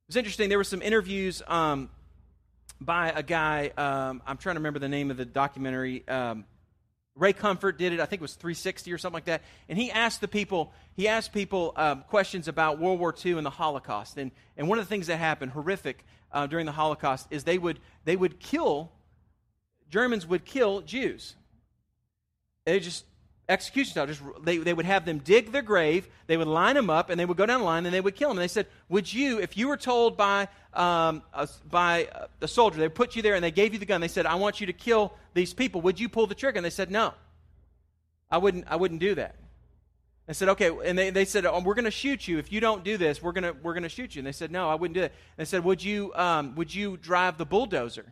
It's 0.08 0.17
interesting. 0.17 0.50
There 0.50 0.58
were 0.58 0.63
some 0.63 0.82
interviews 0.82 1.41
um, 1.47 1.89
by 2.80 3.12
a 3.12 3.24
guy, 3.24 3.71
um, 3.78 4.21
I'm 4.26 4.38
trying 4.38 4.56
to 4.56 4.60
remember 4.60 4.80
the 4.80 4.89
name 4.89 5.12
of 5.12 5.17
the 5.17 5.26
documentary. 5.26 6.08
Um, 6.08 6.45
Ray 7.15 7.34
Comfort 7.34 7.78
did 7.78 7.93
it. 7.93 8.00
I 8.00 8.06
think 8.06 8.21
it 8.21 8.24
was 8.24 8.34
360 8.34 8.91
or 8.91 8.97
something 8.97 9.15
like 9.15 9.26
that. 9.26 9.43
And 9.69 9.78
he 9.78 9.91
asked 9.91 10.21
the 10.21 10.28
people, 10.28 10.74
he 10.95 11.08
asked 11.08 11.32
people 11.32 11.74
um, 11.76 12.04
questions 12.10 12.47
about 12.47 12.80
World 12.80 13.00
War 13.00 13.13
II 13.26 13.34
and 13.34 13.45
the 13.45 13.52
Holocaust. 13.52 14.17
And, 14.17 14.32
and 14.58 14.67
one 14.67 14.80
of 14.80 14.86
the 14.86 14.89
things 14.89 15.08
that 15.08 15.17
happened, 15.17 15.52
horrific, 15.52 16.04
uh, 16.32 16.47
during 16.47 16.65
the 16.65 16.71
Holocaust, 16.71 17.28
is 17.30 17.43
they 17.43 17.58
would, 17.58 17.80
they 18.06 18.15
would 18.15 18.39
kill 18.39 18.91
Germans 19.91 20.26
would 20.26 20.45
kill 20.45 20.82
Jews. 20.82 21.36
They 22.65 22.80
just 22.80 23.04
execution 23.52 23.92
style. 23.92 24.08
Just 24.08 24.22
they, 24.44 24.58
they 24.58 24.74
would 24.74 24.86
have 24.86 25.06
them 25.06 25.20
dig 25.20 25.52
their 25.52 25.62
grave, 25.62 26.08
they 26.28 26.38
would 26.38 26.48
line 26.48 26.76
them 26.76 26.90
up, 26.90 27.10
and 27.10 27.20
they 27.20 27.26
would 27.26 27.38
go 27.38 27.46
down 27.46 27.60
the 27.60 27.66
line 27.66 27.86
and 27.86 27.94
they 27.94 28.02
would 28.02 28.16
kill 28.16 28.30
them. 28.30 28.38
And 28.38 28.44
they 28.44 28.48
said, 28.48 28.68
"Would 28.90 29.14
you, 29.14 29.40
if 29.40 29.58
you 29.58 29.68
were 29.68 29.78
told 29.78 30.18
by 30.18 30.48
um, 30.74 31.22
a, 31.34 31.48
by 31.70 32.08
a 32.42 32.48
soldier, 32.48 32.80
they 32.80 32.90
put 32.90 33.16
you 33.16 33.22
there 33.22 33.36
and 33.36 33.44
they 33.44 33.52
gave 33.52 33.74
you 33.74 33.80
the 33.80 33.86
gun, 33.86 34.02
they 34.02 34.08
said, 34.08 34.26
"I 34.26 34.36
want 34.36 34.62
you 34.62 34.68
to 34.68 34.74
kill 34.74 35.14
these 35.34 35.54
people," 35.54 35.82
would 35.82 36.00
you 36.00 36.10
pull 36.10 36.28
the 36.28 36.36
trigger? 36.36 36.58
And 36.58 36.66
they 36.66 36.72
said, 36.72 36.90
"No, 36.90 37.14
I 38.30 38.38
wouldn't. 38.38 38.66
I 38.70 38.78
wouldn't 38.78 39.02
do 39.02 39.16
that." 39.16 39.36
I 40.30 40.34
said, 40.34 40.50
"Okay," 40.50 40.72
and 40.86 40.98
they, 40.98 41.10
they 41.10 41.26
said, 41.26 41.46
oh, 41.46 41.60
"We're 41.60 41.74
going 41.74 41.86
to 41.86 41.92
shoot 41.92 42.28
you 42.28 42.38
if 42.38 42.52
you 42.52 42.62
don't 42.62 42.84
do 42.84 42.96
this. 42.96 43.22
We're 43.22 43.34
going 43.34 43.44
to 43.44 43.54
we're 43.62 43.74
going 43.74 43.84
to 43.84 43.90
shoot 43.90 44.16
you." 44.16 44.20
And 44.22 44.28
they 44.28 44.32
said, 44.32 44.52
"No, 44.52 44.70
I 44.70 44.76
wouldn't 44.76 44.96
do 44.96 45.04
it." 45.04 45.14
They 45.36 45.46
said, 45.46 45.64
"Would 45.64 45.84
you 45.84 46.14
um, 46.16 46.56
would 46.56 46.74
you 46.74 46.98
drive 46.98 47.38
the 47.38 47.46
bulldozer 47.46 48.06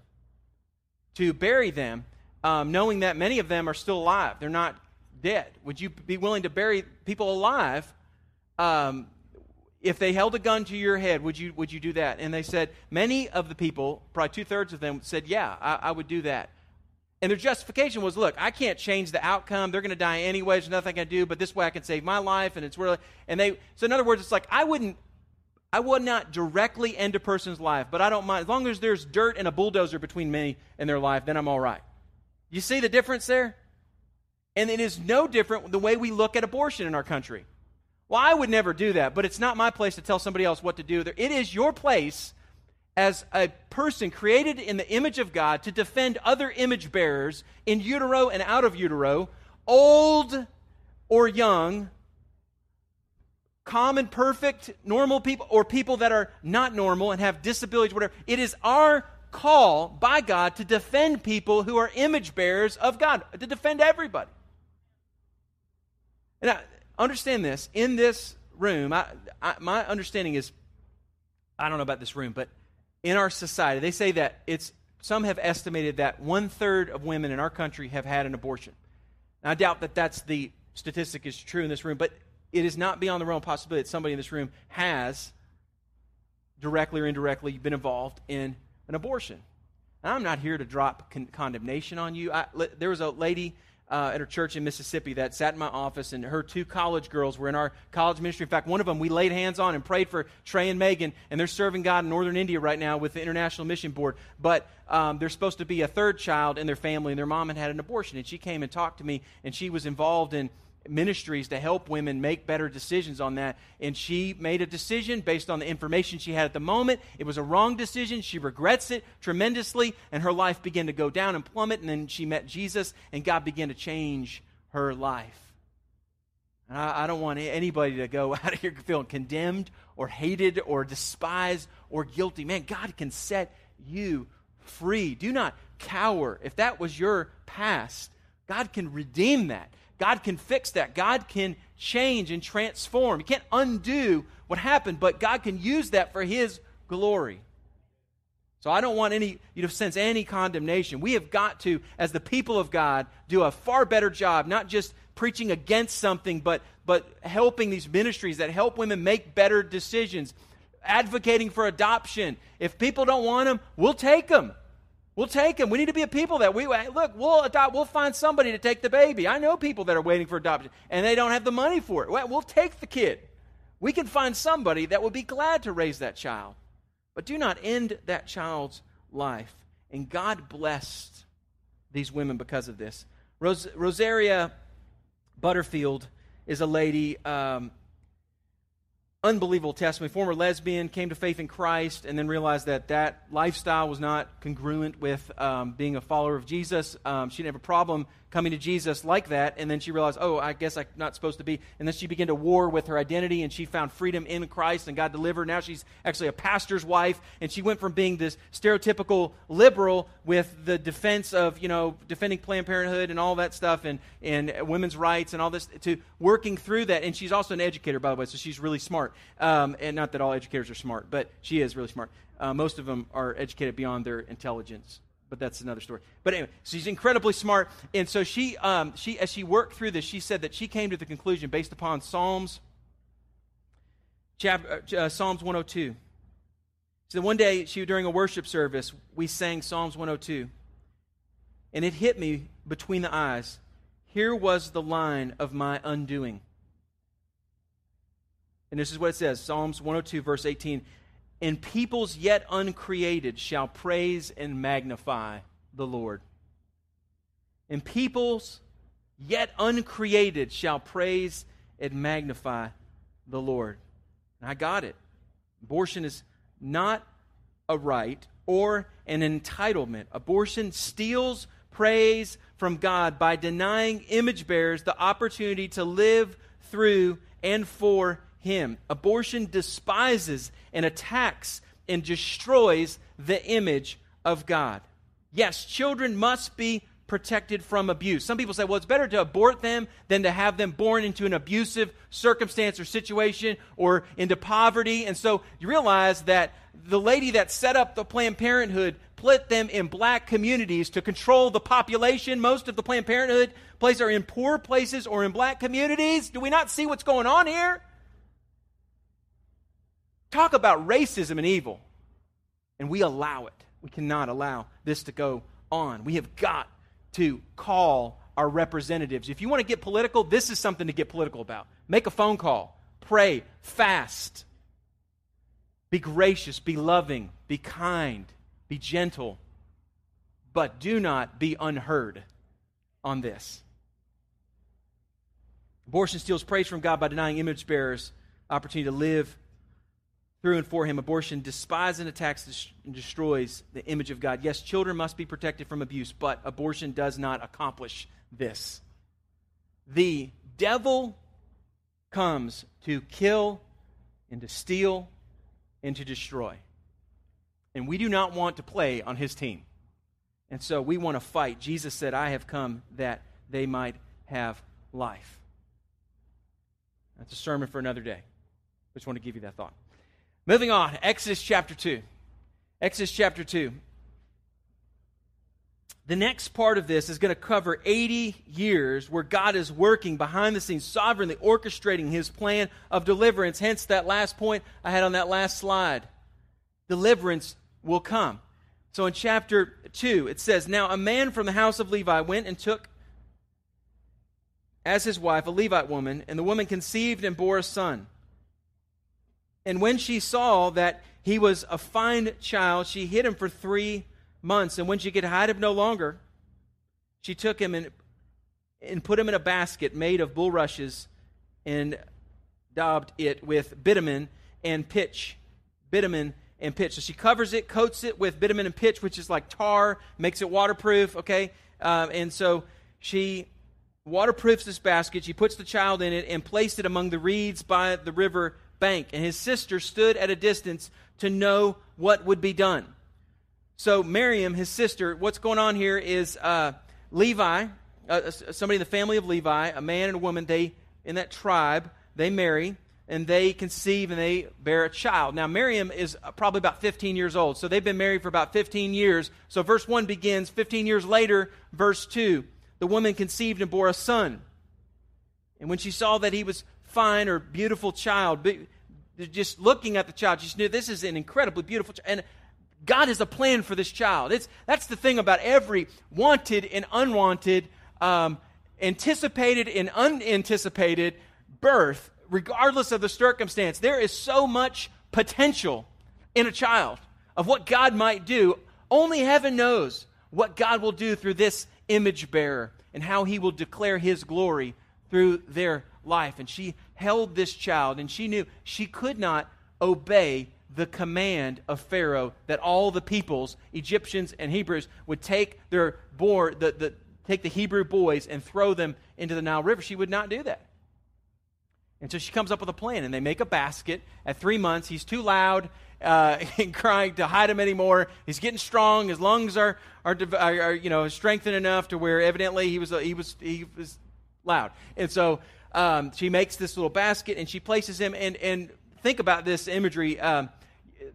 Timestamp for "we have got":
151.00-151.62, 316.04-316.68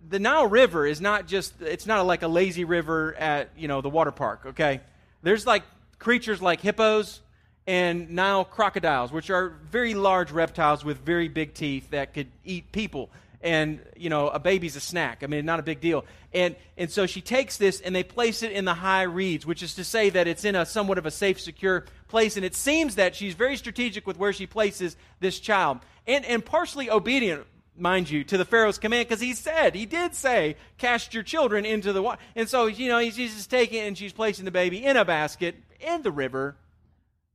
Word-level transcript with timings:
the 0.09 0.19
Nile 0.19 0.47
River 0.47 0.87
is 0.87 1.01
not 1.01 1.27
just, 1.27 1.61
it's 1.61 1.87
not 1.87 2.07
like 2.07 2.23
a 2.23 2.29
lazy 2.29 2.65
river 2.65 3.15
at, 3.15 3.51
you 3.57 3.69
know, 3.69 3.81
the 3.81 3.91
water 3.91 4.11
park, 4.11 4.43
okay? 4.47 4.81
There's 5.23 5.47
like 5.47 5.63
creatures 5.99 6.43
like 6.43 6.61
hippos 6.61 7.21
and 7.67 8.11
Nile 8.11 8.45
crocodiles, 8.45 9.13
which 9.13 9.31
are 9.31 9.51
very 9.71 9.95
large 9.95 10.31
reptiles 10.31 10.85
with 10.85 10.99
very 10.99 11.29
big 11.29 11.55
teeth 11.55 11.91
that 11.91 12.13
could 12.13 12.29
eat 12.45 12.73
people. 12.73 13.11
And, 13.41 13.81
you 13.97 14.09
know, 14.09 14.29
a 14.29 14.39
baby's 14.39 14.77
a 14.77 14.81
snack. 14.81 15.23
I 15.23 15.27
mean, 15.27 15.45
not 15.45 15.61
a 15.61 15.63
big 15.63 15.81
deal. 15.81 16.05
And, 16.33 16.57
and 16.79 16.91
so 16.91 17.07
she 17.07 17.21
takes 17.21 17.59
this 17.59 17.81
and 17.81 17.95
they 17.95 18.03
place 18.03 18.43
it 18.43 18.53
in 18.53 18.65
the 18.65 18.75
high 18.75 19.03
reeds, 19.03 19.45
which 19.45 19.63
is 19.63 19.75
to 19.75 19.85
say 19.85 20.11
that 20.11 20.27
it's 20.27 20.45
in 20.45 20.55
a 20.55 20.65
somewhat 20.65 20.97
of 20.97 21.05
a 21.05 21.11
safe, 21.11 21.41
secure 21.41 21.85
place. 22.15 22.37
And 22.37 22.45
it 22.45 22.55
seems 22.55 22.95
that 22.95 23.17
she's 23.17 23.35
very 23.35 23.57
strategic 23.57 24.07
with 24.07 24.17
where 24.17 24.33
she 24.33 24.47
places 24.47 24.97
this 25.19 25.41
child. 25.41 25.81
And, 26.07 26.25
and 26.25 26.45
partially 26.45 26.89
obedient 26.89 27.45
mind 27.77 28.09
you, 28.09 28.23
to 28.23 28.39
the 28.39 28.45
Pharaoh's 28.45 28.79
command 28.79 29.09
because 29.09 29.21
he 29.21 29.35
said, 29.35 29.75
he 29.75 29.85
did 29.85 30.15
say, 30.15 30.55
cast 30.79 31.13
your 31.13 31.25
children 31.25 31.65
into 31.65 31.93
the 31.93 32.01
water. 32.01 32.21
And 32.37 32.49
so, 32.49 32.67
you 32.67 32.89
know, 32.89 33.01
he's 33.01 33.17
just 33.17 33.51
taking 33.51 33.81
and 33.81 33.99
she's 33.99 34.13
placing 34.13 34.45
the 34.45 34.53
baby 34.53 34.85
in 34.85 34.97
a 34.97 35.05
basket 35.05 35.57
in 35.81 36.03
the 36.03 36.13
river, 36.13 36.55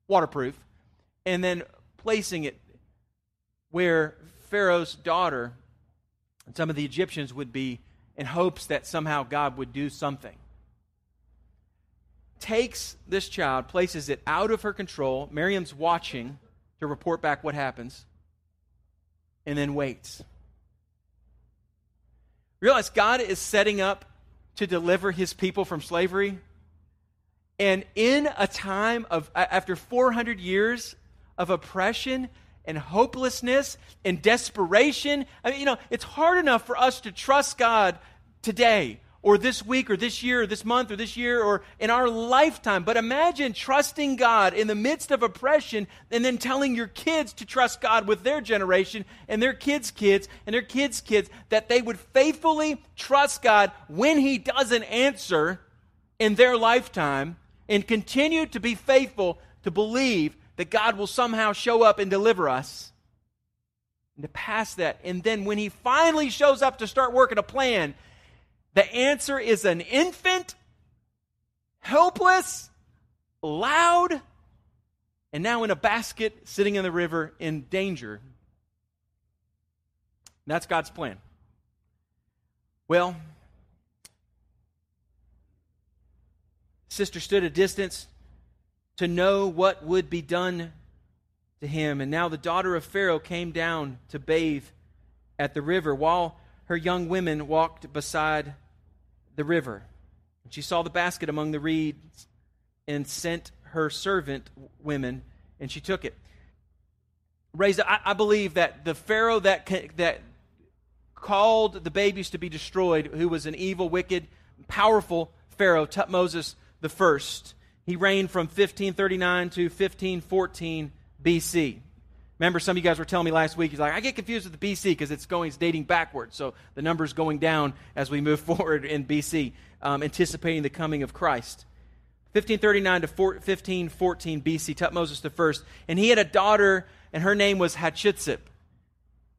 waterproof, 0.08 0.58
and 1.26 1.44
then 1.44 1.64
placing 1.98 2.46
it 2.46 2.58
where 3.72 4.16
Pharaoh's 4.50 4.96
daughter 4.96 5.52
and 6.46 6.56
some 6.56 6.70
of 6.70 6.78
the 6.78 6.86
Egyptians 6.86 7.34
would 7.34 7.52
be 7.52 7.80
in 8.16 8.26
hopes 8.26 8.68
that 8.68 8.88
somehow 8.88 9.24
God 9.24 9.58
would 9.58 9.74
do 9.74 9.90
something. 9.90 10.38
Takes 12.40 12.96
this 13.08 13.30
child, 13.30 13.68
places 13.68 14.10
it 14.10 14.22
out 14.26 14.52
of 14.52 14.62
her 14.62 14.74
control. 14.74 15.30
Miriam's 15.32 15.74
watching 15.74 16.40
to 16.80 16.88
report 16.88 17.22
back 17.22 17.44
what 17.44 17.56
happens, 17.56 18.06
and 19.46 19.58
then 19.58 19.74
waits. 19.74 20.24
Realize 22.62 22.90
God 22.90 23.22
is 23.22 23.40
setting 23.40 23.82
up 23.82 24.06
to 24.56 24.68
deliver 24.68 25.12
his 25.12 25.34
people 25.34 25.66
from 25.66 25.82
slavery. 25.82 26.38
And 27.58 27.86
in 27.96 28.30
a 28.38 28.48
time 28.48 29.06
of, 29.10 29.30
after 29.36 29.76
400 29.76 30.40
years 30.40 30.96
of 31.38 31.50
oppression 31.50 32.30
and 32.66 32.78
hopelessness 32.78 33.78
and 34.04 34.22
desperation, 34.22 35.26
I 35.44 35.52
mean, 35.52 35.60
you 35.60 35.66
know, 35.66 35.78
it's 35.90 36.04
hard 36.04 36.38
enough 36.38 36.66
for 36.66 36.78
us 36.78 37.02
to 37.02 37.12
trust 37.12 37.58
God 37.58 37.98
today 38.42 39.00
or 39.22 39.38
this 39.38 39.66
week 39.66 39.90
or 39.90 39.98
this 39.98 40.24
year 40.24 40.42
or 40.42 40.48
this 40.48 40.64
month 40.64 40.92
or 40.92 40.96
this 40.96 41.18
year 41.18 41.44
or 41.44 41.62
in 41.80 41.90
our 41.90 42.08
lifetime. 42.08 42.84
But 42.84 42.98
imagine 42.98 43.54
trusting 43.54 44.16
God 44.16 44.54
in 44.54 44.68
the 44.68 44.76
midst 44.76 45.12
of 45.12 45.24
oppression 45.24 45.88
and 46.10 46.24
then 46.24 46.38
telling 46.38 46.76
your 46.76 46.88
kids 46.88 47.34
to 47.34 47.46
trust 47.46 47.82
God 47.82 48.08
with 48.08 48.24
their 48.24 48.40
generation 48.40 49.06
and 49.28 49.44
their 49.44 49.54
kids' 49.54 49.92
kids 49.92 50.28
and 50.46 50.54
their 50.54 50.62
kids' 50.62 51.02
kids 51.02 51.30
that 51.50 51.68
they 51.68 51.82
would 51.82 52.00
faithfully 52.00 52.82
trust 52.96 53.42
God 53.42 53.72
when 53.88 54.18
He 54.20 54.38
doesn't 54.38 54.84
answer 54.84 55.60
in 56.18 56.36
their 56.36 56.58
lifetime 56.58 57.38
and 57.68 57.88
continue 57.88 58.46
to 58.48 58.60
be 58.60 58.76
faithful 58.76 59.40
to 59.64 59.72
believe 59.72 60.36
that 60.56 60.70
God 60.70 60.98
will 60.98 61.08
somehow 61.08 61.54
show 61.54 61.84
up 61.84 62.00
and 62.00 62.10
deliver 62.10 62.48
us. 62.48 62.92
And 64.16 64.24
to 64.24 64.30
pass 64.30 64.76
that. 64.76 65.00
And 65.04 65.24
then 65.24 65.46
when 65.46 65.58
He 65.58 65.70
finally 65.70 66.30
shows 66.30 66.62
up 66.62 66.80
to 66.80 66.88
start 66.88 67.14
working 67.14 67.38
a 67.38 67.44
plan, 67.44 67.96
the 68.74 68.94
answer 68.94 69.40
is 69.40 69.66
an 69.66 69.82
infant, 69.82 70.56
helpless, 71.80 72.70
loud, 73.42 74.22
and 75.34 75.44
now 75.44 75.64
in 75.64 75.72
a 75.72 75.76
basket 75.76 76.48
sitting 76.48 76.76
in 76.76 76.84
the 76.84 76.92
river 76.92 77.34
in 77.40 77.62
danger. 77.70 78.20
that's 80.46 80.66
God's 80.66 80.90
plan. 80.90 81.18
Well, 82.88 83.16
sister 86.88 87.20
stood 87.20 87.44
a 87.44 87.50
distance 87.50 88.08
to 88.98 89.08
know 89.08 89.48
what 89.48 89.86
would 89.86 90.10
be 90.10 90.22
done 90.22 90.74
to 91.62 91.68
him. 91.68 92.02
And 92.02 92.10
now 92.10 92.30
the 92.30 92.38
daughter 92.38 92.76
of 92.76 92.84
Pharaoh 92.84 93.20
came 93.20 93.52
down 93.52 94.00
to 94.10 94.20
bathe 94.20 94.66
at 95.38 95.54
the 95.54 95.62
river 95.62 95.94
while 95.94 96.39
her 96.70 96.78
young 96.78 97.10
women 97.10 97.48
walked 97.48 97.92
beside 97.92 98.54
the 99.36 99.44
river. 99.44 99.84
And 100.44 100.54
she 100.54 100.62
saw 100.62 100.84
the 100.84 100.92
basket 100.92 101.28
among 101.28 101.52
the 101.52 101.60
reeds 101.60 102.28
and 102.88 103.08
sent 103.08 103.52
her 103.64 103.90
servant 103.90 104.52
women, 104.80 105.24
and 105.60 105.72
she 105.72 105.82
took 105.82 106.06
it. 106.06 106.16
Raised, 107.56 107.82
I, 107.82 108.00
I 108.06 108.14
believe 108.14 108.54
that 108.54 108.86
the 108.86 108.94
Pharaoh 108.94 109.40
that, 109.40 109.68
that 109.98 110.22
called 111.16 111.84
the 111.84 111.92
babies 111.92 112.30
to 112.30 112.38
be 112.38 112.50
destroyed, 112.50 113.08
who 113.08 113.28
was 113.28 113.48
an 113.48 113.56
evil, 113.56 113.90
wicked, 113.90 114.28
powerful 114.68 115.32
Pharaoh, 115.50 115.88
Tutmosis 115.88 116.54
the 116.82 116.90
first, 116.90 117.56
he 117.84 117.96
reigned 117.96 118.30
from 118.30 118.46
1539 118.46 119.50
to 119.50 119.64
1514 119.64 120.92
BC. 121.24 121.80
Remember, 122.40 122.60
some 122.60 122.74
of 122.74 122.78
you 122.78 122.84
guys 122.84 122.98
were 122.98 123.06
telling 123.06 123.26
me 123.26 123.32
last 123.32 123.58
week, 123.58 123.72
he's 123.72 123.82
like, 123.82 123.94
I 123.94 124.00
get 124.00 124.16
confused 124.16 124.50
with 124.50 124.58
the 124.58 124.74
BC 124.74 124.84
because 124.84 125.12
it's 125.12 125.26
going, 125.26 125.50
it's 125.50 125.58
dating 125.58 125.84
backwards. 125.84 126.38
So 126.38 126.54
the 126.74 126.82
number's 126.82 127.12
going 127.12 127.40
down 127.40 127.74
as 127.98 128.10
we 128.10 128.22
move 128.22 128.40
forward 128.40 128.86
in 128.86 129.06
BC, 129.06 129.52
um, 129.82 130.02
anticipating 130.02 130.64
the 130.64 130.70
coming 130.70 131.04
of 131.04 131.14
Christ. 131.14 131.66
1539 132.32 133.02
to 133.02 133.08
1514 133.08 134.42
BC, 134.42 134.76
Tutmosis 134.76 135.30
first. 135.32 135.64
And 135.88 136.00
he 136.00 136.10
had 136.10 136.18
a 136.18 136.24
daughter, 136.24 136.88
and 137.12 137.24
her 137.24 137.36
name 137.36 137.58
was 137.58 137.76
Hatshepsut. 137.76 138.38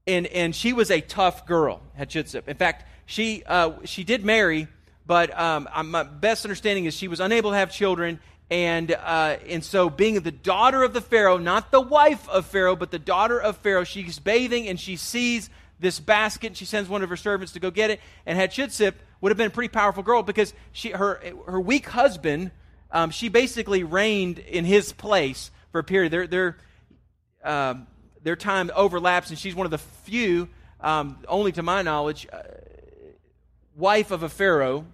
And, 0.06 0.26
and 0.26 0.54
she 0.54 0.72
was 0.72 0.90
a 0.90 1.00
tough 1.00 1.46
girl, 1.46 1.80
Hatshepsut. 1.98 2.48
In 2.48 2.56
fact, 2.56 2.84
she, 3.06 3.42
uh, 3.46 3.72
she 3.84 4.04
did 4.04 4.24
marry, 4.24 4.68
but 5.06 5.38
um, 5.38 5.68
my 5.86 6.02
best 6.02 6.44
understanding 6.44 6.84
is 6.84 6.94
she 6.94 7.08
was 7.08 7.20
unable 7.20 7.50
to 7.50 7.56
have 7.56 7.72
children, 7.72 8.20
and, 8.50 8.90
uh, 8.90 9.36
and 9.48 9.64
so, 9.64 9.88
being 9.88 10.20
the 10.20 10.32
daughter 10.32 10.82
of 10.82 10.92
the 10.92 11.00
Pharaoh, 11.00 11.38
not 11.38 11.70
the 11.70 11.80
wife 11.80 12.28
of 12.28 12.46
Pharaoh, 12.46 12.74
but 12.74 12.90
the 12.90 12.98
daughter 12.98 13.40
of 13.40 13.56
Pharaoh, 13.58 13.84
she's 13.84 14.18
bathing 14.18 14.66
and 14.66 14.78
she 14.78 14.96
sees 14.96 15.48
this 15.78 16.00
basket. 16.00 16.48
And 16.48 16.56
she 16.56 16.64
sends 16.64 16.88
one 16.88 17.02
of 17.02 17.08
her 17.10 17.16
servants 17.16 17.52
to 17.52 17.60
go 17.60 17.70
get 17.70 17.90
it. 17.90 18.00
And 18.26 18.36
Hatshepsut 18.36 18.94
would 19.20 19.30
have 19.30 19.36
been 19.36 19.46
a 19.46 19.50
pretty 19.50 19.68
powerful 19.68 20.02
girl 20.02 20.24
because 20.24 20.52
she, 20.72 20.90
her, 20.90 21.22
her 21.46 21.60
weak 21.60 21.88
husband, 21.88 22.50
um, 22.90 23.10
she 23.10 23.28
basically 23.28 23.84
reigned 23.84 24.40
in 24.40 24.64
his 24.64 24.92
place 24.92 25.52
for 25.70 25.78
a 25.78 25.84
period. 25.84 26.10
Their, 26.10 26.26
their, 26.26 26.56
um, 27.44 27.86
their 28.24 28.36
time 28.36 28.72
overlaps, 28.74 29.30
and 29.30 29.38
she's 29.38 29.54
one 29.54 29.66
of 29.66 29.70
the 29.70 29.78
few, 29.78 30.48
um, 30.80 31.18
only 31.28 31.52
to 31.52 31.62
my 31.62 31.82
knowledge, 31.82 32.26
uh, 32.32 32.42
wife 33.76 34.10
of 34.10 34.24
a 34.24 34.28
Pharaoh, 34.28 34.86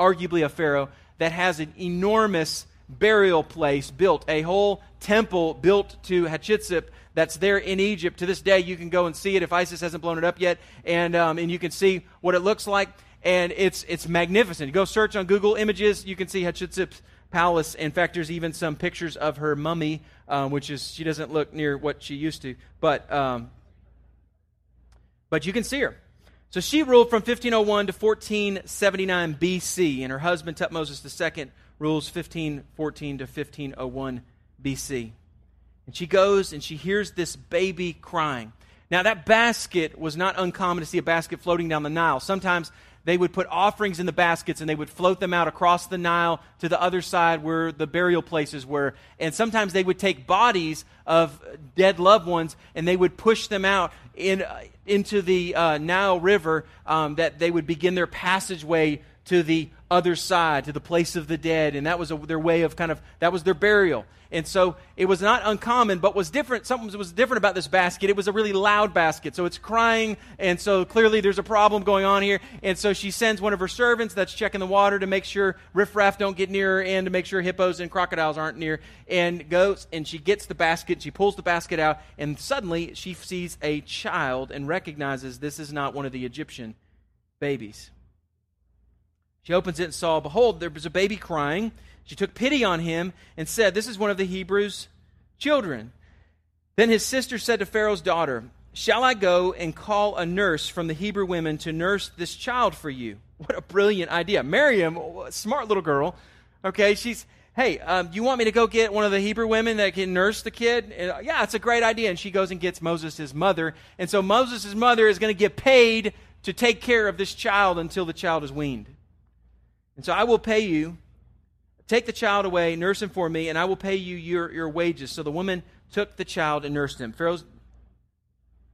arguably 0.00 0.44
a 0.44 0.48
Pharaoh, 0.48 0.88
that 1.18 1.32
has 1.32 1.60
an 1.60 1.72
enormous 1.78 2.66
burial 2.88 3.42
place 3.42 3.90
built, 3.90 4.24
a 4.28 4.42
whole 4.42 4.82
temple 5.00 5.54
built 5.54 5.96
to 6.04 6.24
Hatshepsut 6.24 6.84
that's 7.14 7.36
there 7.36 7.58
in 7.58 7.80
Egypt. 7.80 8.18
To 8.18 8.26
this 8.26 8.40
day, 8.40 8.60
you 8.60 8.76
can 8.76 8.88
go 8.88 9.06
and 9.06 9.14
see 9.14 9.36
it 9.36 9.42
if 9.42 9.52
ISIS 9.52 9.80
hasn't 9.80 10.02
blown 10.02 10.18
it 10.18 10.24
up 10.24 10.40
yet, 10.40 10.58
and, 10.84 11.14
um, 11.14 11.38
and 11.38 11.50
you 11.50 11.58
can 11.58 11.70
see 11.70 12.04
what 12.20 12.34
it 12.34 12.40
looks 12.40 12.66
like. 12.66 12.88
And 13.22 13.52
it's, 13.56 13.84
it's 13.88 14.06
magnificent. 14.06 14.72
Go 14.72 14.84
search 14.84 15.16
on 15.16 15.26
Google 15.26 15.54
Images, 15.54 16.04
you 16.04 16.16
can 16.16 16.28
see 16.28 16.42
Hatshepsut's 16.42 17.00
palace. 17.30 17.74
In 17.74 17.90
fact, 17.90 18.14
there's 18.14 18.30
even 18.30 18.52
some 18.52 18.76
pictures 18.76 19.16
of 19.16 19.38
her 19.38 19.56
mummy, 19.56 20.02
um, 20.28 20.50
which 20.50 20.70
is, 20.70 20.92
she 20.92 21.04
doesn't 21.04 21.32
look 21.32 21.52
near 21.52 21.76
what 21.76 22.02
she 22.02 22.16
used 22.16 22.42
to, 22.42 22.54
but, 22.80 23.10
um, 23.10 23.50
but 25.30 25.46
you 25.46 25.52
can 25.52 25.64
see 25.64 25.80
her. 25.80 25.96
So 26.54 26.60
she 26.60 26.84
ruled 26.84 27.10
from 27.10 27.16
1501 27.16 27.88
to 27.88 27.92
1479 27.92 29.34
BC, 29.40 30.02
and 30.02 30.12
her 30.12 30.20
husband 30.20 30.56
Tutmosis 30.56 31.02
II 31.36 31.50
rules 31.80 32.06
1514 32.06 33.18
to 33.18 33.24
1501 33.24 34.22
BC. 34.62 35.10
And 35.86 35.96
she 35.96 36.06
goes 36.06 36.52
and 36.52 36.62
she 36.62 36.76
hears 36.76 37.10
this 37.10 37.34
baby 37.34 37.92
crying. 37.92 38.52
Now, 38.88 39.02
that 39.02 39.26
basket 39.26 39.98
was 39.98 40.16
not 40.16 40.36
uncommon 40.38 40.82
to 40.82 40.86
see 40.86 40.98
a 40.98 41.02
basket 41.02 41.40
floating 41.40 41.68
down 41.68 41.82
the 41.82 41.90
Nile. 41.90 42.20
Sometimes 42.20 42.70
they 43.04 43.16
would 43.16 43.32
put 43.32 43.48
offerings 43.50 43.98
in 43.98 44.06
the 44.06 44.12
baskets 44.12 44.60
and 44.60 44.70
they 44.70 44.76
would 44.76 44.90
float 44.90 45.18
them 45.18 45.34
out 45.34 45.48
across 45.48 45.88
the 45.88 45.98
Nile 45.98 46.40
to 46.60 46.68
the 46.68 46.80
other 46.80 47.02
side 47.02 47.42
where 47.42 47.72
the 47.72 47.88
burial 47.88 48.22
places 48.22 48.64
were. 48.64 48.94
And 49.18 49.34
sometimes 49.34 49.72
they 49.72 49.82
would 49.82 49.98
take 49.98 50.24
bodies 50.24 50.84
of 51.04 51.44
dead 51.74 51.98
loved 51.98 52.28
ones 52.28 52.54
and 52.76 52.86
they 52.86 52.96
would 52.96 53.16
push 53.16 53.48
them 53.48 53.64
out 53.64 53.92
in, 54.14 54.44
into 54.86 55.22
the 55.22 55.54
uh, 55.54 55.78
Nile 55.78 56.20
River 56.20 56.64
um, 56.86 57.16
that 57.16 57.38
they 57.38 57.50
would 57.50 57.66
begin 57.66 57.94
their 57.94 58.06
passageway 58.06 59.00
to 59.26 59.42
the 59.42 59.68
other 59.90 60.16
side, 60.16 60.64
to 60.64 60.72
the 60.72 60.80
place 60.80 61.16
of 61.16 61.28
the 61.28 61.38
dead. 61.38 61.76
And 61.76 61.86
that 61.86 61.98
was 61.98 62.10
a, 62.10 62.16
their 62.16 62.38
way 62.38 62.62
of 62.62 62.76
kind 62.76 62.90
of, 62.90 63.00
that 63.20 63.32
was 63.32 63.42
their 63.42 63.54
burial. 63.54 64.04
And 64.34 64.46
so 64.46 64.74
it 64.96 65.04
was 65.04 65.22
not 65.22 65.42
uncommon, 65.44 66.00
but 66.00 66.16
was 66.16 66.28
different. 66.28 66.66
Something 66.66 66.98
was 66.98 67.12
different 67.12 67.38
about 67.38 67.54
this 67.54 67.68
basket. 67.68 68.10
It 68.10 68.16
was 68.16 68.26
a 68.26 68.32
really 68.32 68.52
loud 68.52 68.92
basket. 68.92 69.36
So 69.36 69.44
it's 69.44 69.58
crying. 69.58 70.16
And 70.40 70.60
so 70.60 70.84
clearly 70.84 71.20
there's 71.20 71.38
a 71.38 71.44
problem 71.44 71.84
going 71.84 72.04
on 72.04 72.22
here. 72.22 72.40
And 72.60 72.76
so 72.76 72.92
she 72.92 73.12
sends 73.12 73.40
one 73.40 73.52
of 73.52 73.60
her 73.60 73.68
servants 73.68 74.12
that's 74.12 74.34
checking 74.34 74.58
the 74.58 74.66
water 74.66 74.98
to 74.98 75.06
make 75.06 75.24
sure 75.24 75.56
riffraff 75.72 76.18
don't 76.18 76.36
get 76.36 76.50
near 76.50 76.78
her 76.78 76.82
and 76.82 77.06
to 77.06 77.12
make 77.12 77.26
sure 77.26 77.42
hippos 77.42 77.78
and 77.78 77.88
crocodiles 77.88 78.36
aren't 78.36 78.58
near. 78.58 78.80
And 79.06 79.48
goes 79.48 79.86
and 79.92 80.06
she 80.06 80.18
gets 80.18 80.46
the 80.46 80.56
basket. 80.56 81.00
She 81.00 81.12
pulls 81.12 81.36
the 81.36 81.42
basket 81.42 81.78
out. 81.78 82.00
And 82.18 82.36
suddenly 82.36 82.94
she 82.94 83.14
sees 83.14 83.56
a 83.62 83.82
child 83.82 84.50
and 84.50 84.66
recognizes 84.66 85.38
this 85.38 85.60
is 85.60 85.72
not 85.72 85.94
one 85.94 86.06
of 86.06 86.12
the 86.12 86.24
Egyptian 86.24 86.74
babies. 87.38 87.92
She 89.44 89.52
opens 89.52 89.78
it 89.78 89.84
and 89.84 89.94
saw, 89.94 90.20
behold, 90.20 90.58
there 90.58 90.70
was 90.70 90.86
a 90.86 90.90
baby 90.90 91.16
crying. 91.16 91.70
She 92.04 92.16
took 92.16 92.34
pity 92.34 92.64
on 92.64 92.80
him 92.80 93.12
and 93.36 93.48
said, 93.48 93.74
This 93.74 93.86
is 93.86 93.98
one 93.98 94.10
of 94.10 94.16
the 94.16 94.24
Hebrews' 94.24 94.88
children. 95.38 95.92
Then 96.76 96.88
his 96.88 97.04
sister 97.04 97.38
said 97.38 97.60
to 97.60 97.66
Pharaoh's 97.66 98.00
daughter, 98.00 98.44
Shall 98.72 99.04
I 99.04 99.14
go 99.14 99.52
and 99.52 99.76
call 99.76 100.16
a 100.16 100.26
nurse 100.26 100.68
from 100.68 100.88
the 100.88 100.94
Hebrew 100.94 101.26
women 101.26 101.58
to 101.58 101.72
nurse 101.72 102.10
this 102.16 102.34
child 102.34 102.74
for 102.74 102.90
you? 102.90 103.18
What 103.36 103.56
a 103.56 103.60
brilliant 103.60 104.10
idea. 104.10 104.42
Miriam, 104.42 104.98
smart 105.30 105.68
little 105.68 105.82
girl, 105.82 106.14
okay, 106.64 106.94
she's, 106.94 107.26
hey, 107.54 107.80
um, 107.80 108.08
you 108.12 108.22
want 108.22 108.38
me 108.38 108.44
to 108.44 108.52
go 108.52 108.66
get 108.66 108.92
one 108.92 109.04
of 109.04 109.10
the 109.10 109.20
Hebrew 109.20 109.46
women 109.46 109.76
that 109.76 109.92
can 109.94 110.14
nurse 110.14 110.42
the 110.42 110.50
kid? 110.50 110.92
And, 110.96 111.10
uh, 111.10 111.18
yeah, 111.22 111.42
it's 111.42 111.54
a 111.54 111.58
great 111.58 111.82
idea. 111.82 112.10
And 112.10 112.18
she 112.18 112.30
goes 112.30 112.50
and 112.50 112.60
gets 112.60 112.80
Moses' 112.80 113.34
mother. 113.34 113.74
And 113.98 114.08
so 114.08 114.22
Moses' 114.22 114.74
mother 114.74 115.08
is 115.08 115.18
going 115.18 115.34
to 115.34 115.38
get 115.38 115.56
paid 115.56 116.14
to 116.44 116.52
take 116.52 116.80
care 116.80 117.08
of 117.08 117.18
this 117.18 117.34
child 117.34 117.78
until 117.78 118.06
the 118.06 118.12
child 118.12 118.44
is 118.44 118.52
weaned. 118.52 118.86
And 119.96 120.04
so 120.04 120.12
I 120.12 120.24
will 120.24 120.38
pay 120.38 120.60
you. 120.60 120.98
Take 121.86 122.06
the 122.06 122.12
child 122.12 122.46
away, 122.46 122.76
nurse 122.76 123.02
him 123.02 123.10
for 123.10 123.28
me, 123.28 123.48
and 123.50 123.58
I 123.58 123.66
will 123.66 123.76
pay 123.76 123.96
you 123.96 124.16
your, 124.16 124.50
your 124.50 124.68
wages. 124.68 125.10
So 125.10 125.22
the 125.22 125.30
woman 125.30 125.62
took 125.92 126.16
the 126.16 126.24
child 126.24 126.64
and 126.64 126.74
nursed 126.74 126.98
him. 126.98 127.12
Pharaoh's, 127.12 127.44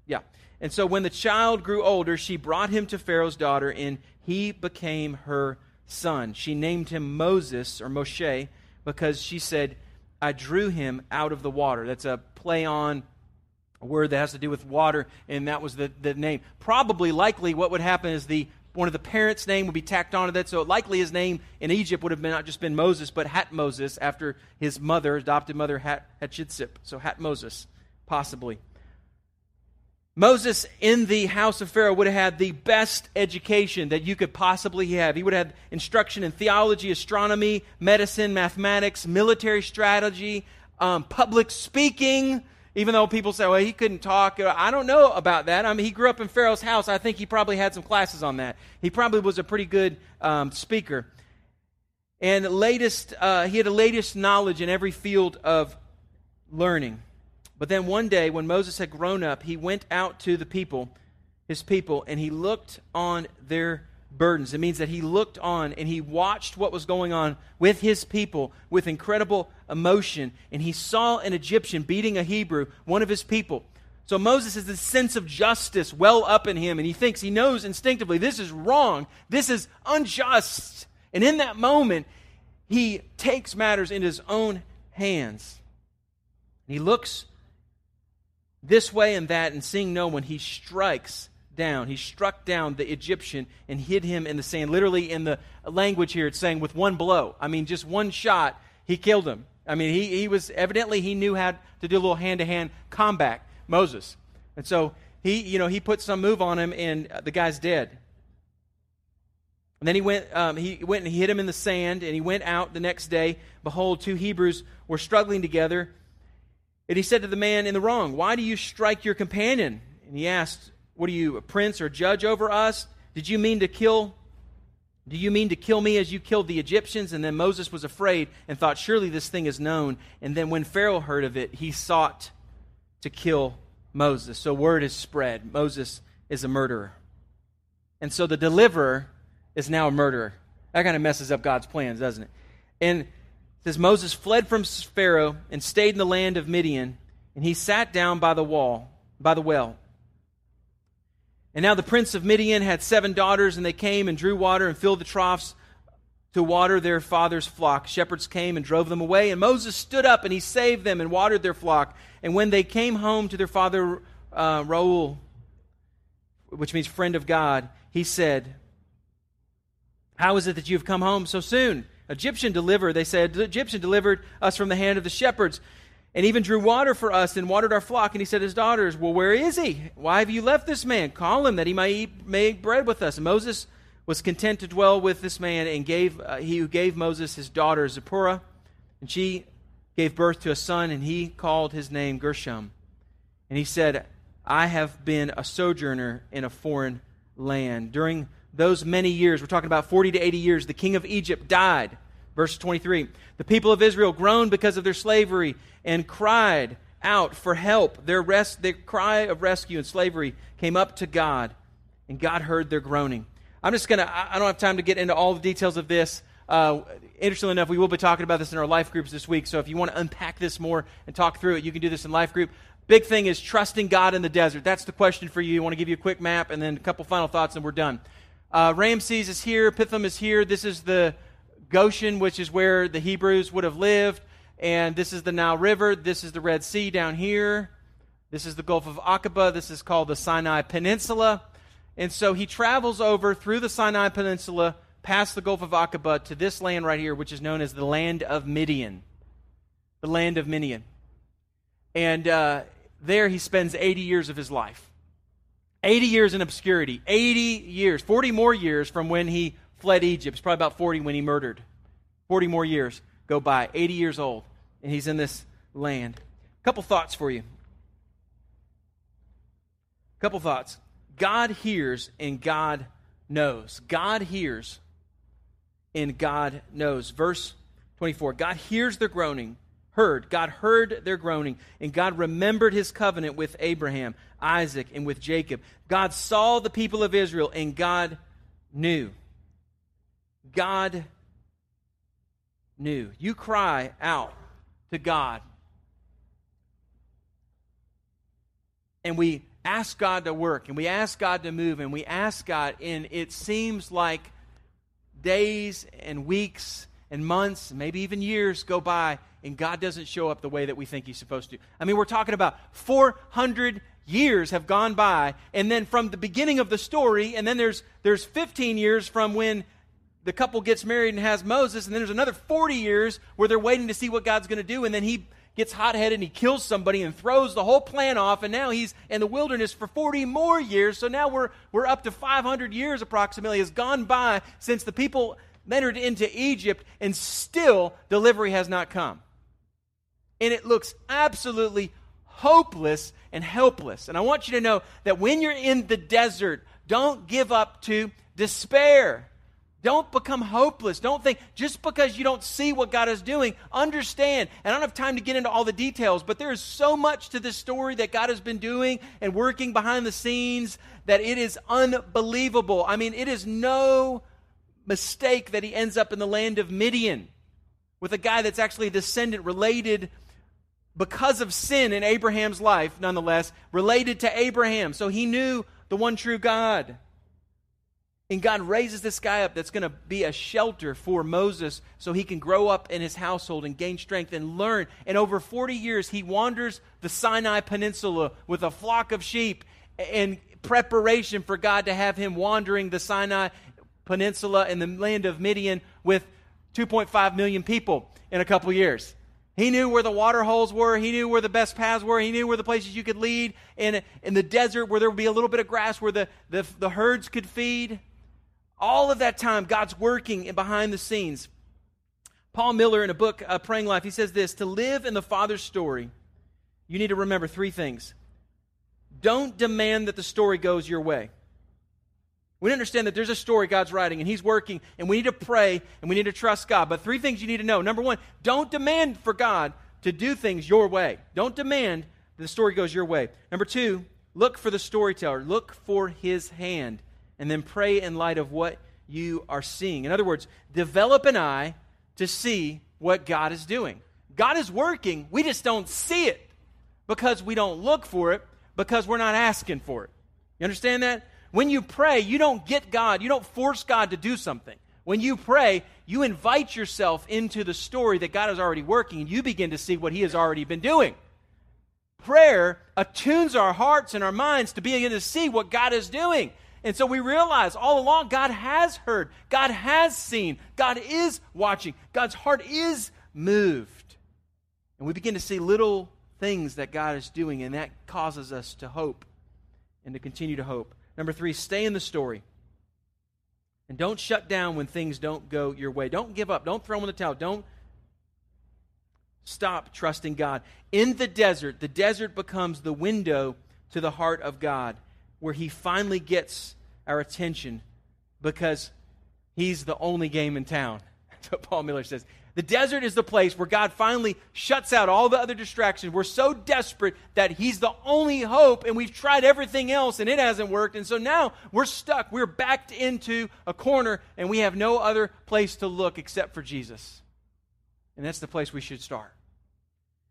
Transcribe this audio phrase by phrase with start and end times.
[0.07, 0.21] yeah.
[0.61, 4.53] And so when the child grew older, she brought him to Pharaoh's daughter, and he
[4.53, 6.35] became her son.
[6.35, 8.49] She named him Moses or Moshe
[8.85, 9.77] because she said,
[10.23, 11.87] I drew him out of the water.
[11.87, 13.03] That's a play on
[13.83, 16.43] a word that has to do with water, and that was the, the name.
[16.59, 20.15] Probably, likely, what would happen is the one of the parents' name would be tacked
[20.15, 20.49] onto that.
[20.49, 23.53] So likely his name in Egypt would have been not just been Moses, but Hat
[23.53, 26.71] Moses after his mother, adopted mother Hat Hatshepsut.
[26.83, 27.67] So Hat Moses,
[28.07, 28.59] possibly.
[30.17, 34.35] Moses in the house of Pharaoh would have had the best education that you could
[34.35, 35.17] possibly have.
[35.17, 40.45] He would have had instruction in theology, astronomy, medicine, mathematics, military strategy,
[40.79, 42.43] um, public speaking.
[42.75, 44.39] Even though people say, well, he couldn't talk.
[44.39, 45.67] I don't know about that.
[45.67, 46.87] I mean, he grew up in Pharaoh's house.
[46.89, 48.57] I think he probably had some classes on that.
[48.81, 51.07] He probably was a pretty good um, speaker.
[52.21, 55.77] And latest, uh, he had the latest knowledge in every field of
[56.53, 57.03] learning.
[57.59, 60.89] But then one day, when Moses had grown up, he went out to the people,
[61.49, 64.53] his people, and he looked on their burdens.
[64.53, 68.05] It means that he looked on and he watched what was going on with his
[68.05, 70.33] people with incredible emotion.
[70.51, 73.65] And he saw an Egyptian beating a Hebrew, one of his people.
[74.07, 77.31] So Moses has this sense of justice well up in him, and he thinks, he
[77.31, 80.89] knows instinctively, this is wrong, this is unjust.
[81.13, 82.09] And in that moment,
[82.69, 85.61] he takes matters in his own hands.
[86.67, 87.27] He looks
[88.65, 91.30] this way and that, and seeing no one, he strikes
[91.61, 91.89] down.
[91.89, 94.71] He struck down the Egyptian and hid him in the sand.
[94.71, 97.37] Literally, in the language here, it's saying with one blow.
[97.39, 99.45] I mean, just one shot, he killed him.
[99.67, 101.53] I mean, he, he was evidently he knew how
[101.83, 104.17] to do a little hand to hand combat, Moses.
[104.57, 107.91] And so he, you know, he put some move on him, and the guy's dead.
[109.81, 112.15] And then he went, um, he went and he hit him in the sand, and
[112.15, 113.39] he went out the next day.
[113.63, 115.91] Behold, two Hebrews were struggling together.
[116.89, 119.83] And he said to the man in the wrong, Why do you strike your companion?
[120.07, 122.87] And he asked, What are you, a prince or judge over us?
[123.15, 124.15] Did you mean to kill?
[125.09, 127.15] Do you mean to kill me as you killed the Egyptians?
[127.15, 129.97] And then Moses was afraid and thought, Surely this thing is known.
[130.21, 132.31] And then when Pharaoh heard of it, he sought
[133.01, 133.57] to kill
[133.95, 134.37] Moses.
[134.37, 135.51] So word is spread.
[135.55, 136.93] Moses is a murderer.
[138.03, 139.09] And so the deliverer
[139.55, 140.35] is now a murderer.
[140.75, 142.31] That kind of messes up God's plans, doesn't it?
[142.79, 143.07] And
[143.65, 146.99] says Moses fled from Pharaoh and stayed in the land of Midian,
[147.35, 149.79] and he sat down by the wall, by the well.
[151.55, 154.69] And now the prince of Midian had seven daughters, and they came and drew water
[154.69, 155.55] and filled the troughs
[156.33, 157.89] to water their father's flock.
[157.89, 161.11] Shepherds came and drove them away, and Moses stood up and he saved them and
[161.11, 161.97] watered their flock.
[162.23, 164.01] And when they came home to their father
[164.33, 165.19] uh, Reuel,
[166.51, 168.55] which means friend of God, he said,
[170.17, 171.87] How is it that you have come home so soon?
[172.09, 175.61] Egyptian delivered, they said, Egyptian delivered us from the hand of the shepherds
[176.15, 178.15] and even drew water for us and watered our flock.
[178.15, 179.91] And he said to his daughters, Well, where is he?
[179.95, 181.11] Why have you left this man?
[181.11, 183.17] Call him that he might eat, make bread with us.
[183.17, 183.67] And Moses
[184.07, 187.49] was content to dwell with this man and gave, uh, he who gave Moses his
[187.49, 188.43] daughter Zipporah.
[189.01, 189.47] And she
[189.97, 192.73] gave birth to a son, and he called his name Gershom.
[193.49, 194.07] And he said,
[194.45, 197.01] I have been a sojourner in a foreign
[197.37, 197.93] land.
[197.93, 201.47] During those many years, we're talking about 40 to 80 years, the king of Egypt
[201.49, 201.97] died.
[202.37, 207.55] Verse 23 The people of Israel groaned because of their slavery and cried out for
[207.55, 208.05] help.
[208.07, 211.55] Their, rest, their cry of rescue and slavery came up to God,
[212.09, 213.27] and God heard their groaning.
[213.63, 215.87] I'm just going to, I don't have time to get into all the details of
[215.89, 216.23] this.
[216.49, 216.81] Uh,
[217.19, 219.47] interestingly enough, we will be talking about this in our life groups this week.
[219.47, 221.89] So if you want to unpack this more and talk through it, you can do
[221.89, 222.51] this in life group.
[222.87, 224.65] Big thing is trusting God in the desert.
[224.65, 225.61] That's the question for you.
[225.61, 227.65] I want to give you a quick map and then a couple final thoughts, and
[227.65, 228.01] we're done.
[228.51, 229.71] Uh, Ramses is here.
[229.71, 230.45] Pithom is here.
[230.45, 231.15] This is the
[231.71, 234.21] Goshen, which is where the Hebrews would have lived.
[234.59, 235.97] And this is the Nile River.
[235.97, 237.71] This is the Red Sea down here.
[238.31, 239.55] This is the Gulf of Aqaba.
[239.55, 241.43] This is called the Sinai Peninsula.
[241.97, 246.35] And so he travels over through the Sinai Peninsula, past the Gulf of Aqaba, to
[246.35, 249.03] this land right here, which is known as the land of Midian.
[250.01, 250.85] The land of Midian.
[251.95, 252.63] And uh,
[253.01, 254.91] there he spends 80 years of his life.
[255.83, 260.37] 80 years in obscurity, 80 years, 40 more years from when he fled Egypt.
[260.37, 261.63] It's probably about 40 when he murdered.
[262.29, 264.45] 40 more years go by, 80 years old,
[264.83, 266.17] and he's in this land.
[266.17, 267.43] A couple thoughts for you.
[270.19, 270.79] A couple thoughts.
[271.17, 272.87] God hears and God
[273.29, 273.81] knows.
[273.89, 274.81] God hears
[275.95, 277.11] and God knows.
[277.11, 277.55] Verse
[277.99, 279.57] 24 God hears their groaning
[279.93, 280.31] heard.
[280.31, 285.61] God heard their groaning, and God remembered his covenant with Abraham, Isaac, and with Jacob.
[285.89, 288.17] God saw the people of Israel, and God
[288.73, 289.11] knew.
[290.55, 291.05] God
[292.79, 293.11] knew.
[293.19, 294.33] You cry out
[294.93, 295.43] to God.
[299.05, 302.45] And we ask God to work, and we ask God to move, and we ask
[302.47, 304.21] God, and it seems like
[305.23, 310.43] days and weeks and months, maybe even years go by, and God doesn't show up
[310.43, 311.59] the way that we think He's supposed to.
[311.79, 316.59] I mean, we're talking about 400 years have gone by, and then from the beginning
[316.59, 319.65] of the story, and then there's, there's 15 years from when
[320.25, 323.59] the couple gets married and has Moses, and then there's another 40 years where they're
[323.59, 326.23] waiting to see what God's going to do, and then He gets hot headed and
[326.23, 329.73] he kills somebody and throws the whole plan off, and now he's in the wilderness
[329.73, 330.99] for 40 more years.
[330.99, 335.37] So now we're, we're up to 500 years approximately has gone by since the people
[335.71, 339.21] entered into Egypt, and still delivery has not come.
[340.41, 341.93] And it looks absolutely
[342.25, 344.09] hopeless and helpless.
[344.09, 347.83] And I want you to know that when you're in the desert, don't give up
[347.83, 349.29] to despair.
[349.83, 351.01] Don't become hopeless.
[351.01, 354.51] Don't think just because you don't see what God is doing, understand.
[354.63, 356.97] And I don't have time to get into all the details, but there is so
[356.97, 360.77] much to this story that God has been doing and working behind the scenes
[361.07, 362.85] that it is unbelievable.
[362.87, 364.23] I mean, it is no
[364.87, 367.29] mistake that he ends up in the land of Midian
[368.01, 370.11] with a guy that's actually a descendant related
[370.97, 374.93] because of sin in Abraham's life, nonetheless, related to Abraham.
[374.93, 376.97] So he knew the one true God.
[378.31, 382.13] And God raises this guy up that's going to be a shelter for Moses so
[382.13, 384.87] he can grow up in his household and gain strength and learn.
[385.05, 389.65] And over 40 years, he wanders the Sinai Peninsula with a flock of sheep
[389.99, 393.49] in preparation for God to have him wandering the Sinai
[394.05, 396.25] Peninsula in the land of Midian with
[396.75, 399.13] 2.5 million people in a couple years.
[399.57, 400.97] He knew where the water holes were.
[400.97, 402.21] He knew where the best paths were.
[402.21, 405.17] He knew where the places you could lead in, in the desert where there would
[405.17, 407.99] be a little bit of grass where the, the, the herds could feed.
[408.81, 411.49] All of that time, God's working behind the scenes.
[412.53, 415.23] Paul Miller, in a book, uh, Praying Life, he says this To live in the
[415.23, 416.11] Father's story,
[416.89, 418.15] you need to remember three things.
[419.21, 421.31] Don't demand that the story goes your way.
[422.59, 425.33] We understand that there's a story God's writing and He's working, and we need to
[425.33, 426.89] pray and we need to trust God.
[426.89, 427.83] But three things you need to know.
[427.83, 431.19] Number one, don't demand for God to do things your way.
[431.35, 432.05] Don't demand
[432.37, 433.29] that the story goes your way.
[433.51, 434.05] Number two,
[434.35, 437.03] look for the storyteller, look for His hand
[437.41, 438.79] and then pray in light of what
[439.09, 440.05] you are seeing.
[440.05, 441.75] In other words, develop an eye
[442.17, 444.01] to see what God is doing.
[444.37, 446.49] God is working, we just don't see it
[447.09, 448.43] because we don't look for it,
[448.77, 450.11] because we're not asking for it.
[450.61, 451.27] You understand that?
[451.51, 454.77] When you pray, you don't get God, you don't force God to do something.
[455.03, 459.31] When you pray, you invite yourself into the story that God is already working, and
[459.31, 461.15] you begin to see what He has already been doing.
[462.23, 466.53] Prayer attunes our hearts and our minds to begin to see what God is doing.
[466.83, 471.95] And so we realize all along God has heard, God has seen, God is watching,
[472.13, 474.17] God's heart is moved.
[474.99, 478.75] And we begin to see little things that God is doing, and that causes us
[478.75, 479.25] to hope
[480.05, 480.95] and to continue to hope.
[481.19, 482.43] Number three, stay in the story.
[483.89, 486.09] And don't shut down when things don't go your way.
[486.09, 486.65] Don't give up.
[486.65, 487.35] Don't throw in the towel.
[487.35, 487.65] Don't
[489.45, 490.63] stop trusting God.
[490.93, 493.57] In the desert, the desert becomes the window
[493.91, 494.97] to the heart of God
[495.41, 496.77] where he finally gets
[497.07, 497.83] our attention
[498.41, 498.91] because
[499.57, 501.01] he's the only game in town.
[501.31, 502.25] That's what Paul Miller says.
[502.55, 506.13] The desert is the place where God finally shuts out all the other distractions.
[506.13, 510.39] We're so desperate that He's the only hope, and we've tried everything else, and it
[510.39, 510.97] hasn't worked.
[510.97, 512.33] And so now we're stuck.
[512.33, 516.63] We're backed into a corner, and we have no other place to look except for
[516.63, 517.23] Jesus.
[518.17, 519.33] And that's the place we should start.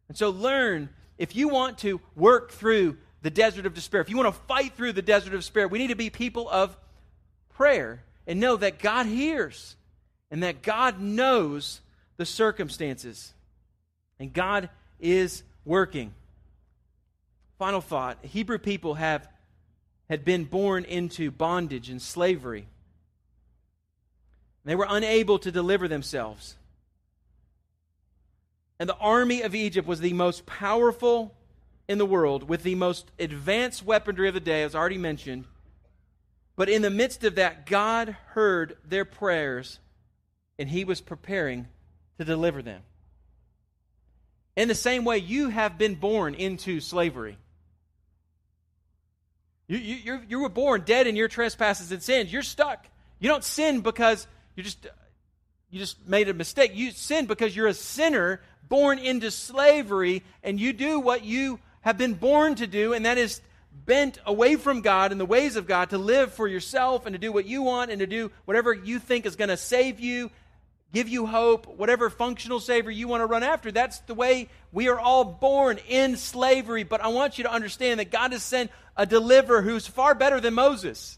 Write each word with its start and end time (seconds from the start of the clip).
And 0.09 0.17
so 0.17 0.29
learn 0.29 0.89
if 1.17 1.35
you 1.35 1.47
want 1.47 1.79
to 1.79 2.01
work 2.15 2.51
through 2.51 2.97
the 3.21 3.29
desert 3.29 3.65
of 3.65 3.73
despair, 3.73 4.01
if 4.01 4.09
you 4.09 4.17
want 4.17 4.33
to 4.33 4.41
fight 4.47 4.73
through 4.75 4.93
the 4.93 5.01
desert 5.01 5.33
of 5.33 5.39
despair, 5.39 5.67
we 5.67 5.79
need 5.79 5.87
to 5.87 5.95
be 5.95 6.09
people 6.09 6.49
of 6.49 6.77
prayer 7.49 8.03
and 8.25 8.39
know 8.39 8.55
that 8.55 8.79
God 8.79 9.05
hears 9.05 9.75
and 10.31 10.43
that 10.43 10.61
God 10.61 10.99
knows 10.99 11.81
the 12.17 12.25
circumstances. 12.25 13.33
And 14.19 14.33
God 14.33 14.69
is 14.99 15.43
working. 15.65 16.13
Final 17.57 17.81
thought 17.81 18.17
Hebrew 18.21 18.57
people 18.57 18.95
have 18.95 19.27
had 20.09 20.25
been 20.25 20.45
born 20.45 20.85
into 20.85 21.31
bondage 21.31 21.89
and 21.89 22.01
slavery. 22.01 22.67
They 24.65 24.75
were 24.75 24.87
unable 24.89 25.39
to 25.39 25.51
deliver 25.51 25.87
themselves. 25.87 26.55
And 28.79 28.87
the 28.87 28.95
army 28.95 29.41
of 29.41 29.55
Egypt 29.55 29.87
was 29.87 29.99
the 29.99 30.13
most 30.13 30.45
powerful 30.45 31.33
in 31.89 31.97
the 31.97 32.05
world 32.05 32.47
with 32.47 32.61
the 32.61 32.75
most 32.75 33.11
advanced 33.17 33.83
weaponry 33.83 34.27
of 34.27 34.35
the 34.35 34.39
day, 34.39 34.61
as 34.61 34.75
already 34.75 34.99
mentioned. 34.99 35.43
But 36.55 36.69
in 36.69 36.83
the 36.83 36.91
midst 36.91 37.23
of 37.23 37.35
that, 37.35 37.65
God 37.65 38.15
heard 38.27 38.77
their 38.87 39.05
prayers 39.05 39.79
and 40.59 40.69
he 40.69 40.83
was 40.83 41.01
preparing 41.01 41.67
to 42.19 42.25
deliver 42.25 42.61
them. 42.61 42.83
In 44.55 44.67
the 44.67 44.75
same 44.75 45.03
way, 45.03 45.17
you 45.17 45.49
have 45.49 45.77
been 45.79 45.95
born 45.95 46.35
into 46.35 46.79
slavery. 46.79 47.37
You, 49.67 49.77
you, 49.77 50.21
you 50.27 50.39
were 50.41 50.49
born 50.49 50.83
dead 50.85 51.07
in 51.07 51.15
your 51.15 51.27
trespasses 51.27 51.91
and 51.91 52.03
sins. 52.03 52.31
You're 52.31 52.43
stuck. 52.43 52.85
You 53.19 53.29
don't 53.29 53.43
sin 53.43 53.81
because 53.81 54.27
you 54.55 54.63
just 54.63 54.85
you 55.71 55.79
just 55.79 56.07
made 56.07 56.29
a 56.29 56.33
mistake. 56.33 56.71
You 56.73 56.91
sin 56.91 57.25
because 57.25 57.55
you're 57.55 57.67
a 57.67 57.73
sinner 57.73 58.41
born 58.67 58.99
into 58.99 59.31
slavery, 59.31 60.23
and 60.43 60.59
you 60.59 60.73
do 60.73 60.99
what 60.99 61.23
you 61.23 61.59
have 61.89 61.97
been 61.97 62.13
born 62.13 62.53
to 62.53 62.67
do, 62.67 62.93
and 62.93 63.07
that 63.07 63.17
is 63.17 63.41
bent 63.85 64.19
away 64.27 64.57
from 64.57 64.81
God 64.81 65.11
and 65.11 65.19
the 65.19 65.25
ways 65.25 65.55
of 65.55 65.65
God 65.65 65.89
to 65.89 65.97
live 65.97 66.31
for 66.31 66.47
yourself 66.47 67.07
and 67.07 67.15
to 67.15 67.17
do 67.17 67.31
what 67.31 67.47
you 67.47 67.63
want 67.63 67.89
and 67.89 67.99
to 67.99 68.05
do 68.05 68.29
whatever 68.45 68.71
you 68.71 68.99
think 68.99 69.25
is 69.25 69.35
going 69.35 69.49
to 69.49 69.57
save 69.57 69.99
you, 69.99 70.29
give 70.93 71.09
you 71.09 71.25
hope, 71.25 71.65
whatever 71.65 72.11
functional 72.11 72.59
savior 72.59 72.91
you 72.91 73.07
want 73.07 73.21
to 73.21 73.25
run 73.25 73.41
after. 73.41 73.71
That's 73.71 73.97
the 74.01 74.13
way 74.13 74.49
we 74.71 74.87
are 74.87 74.99
all 74.99 75.25
born 75.25 75.79
in 75.89 76.15
slavery. 76.15 76.83
But 76.83 77.01
I 77.01 77.07
want 77.07 77.39
you 77.39 77.45
to 77.45 77.51
understand 77.51 77.99
that 77.99 78.11
God 78.11 78.33
has 78.33 78.43
sent 78.43 78.69
a 78.95 79.07
deliverer 79.07 79.63
who's 79.63 79.87
far 79.87 80.13
better 80.13 80.39
than 80.39 80.53
Moses. 80.53 81.17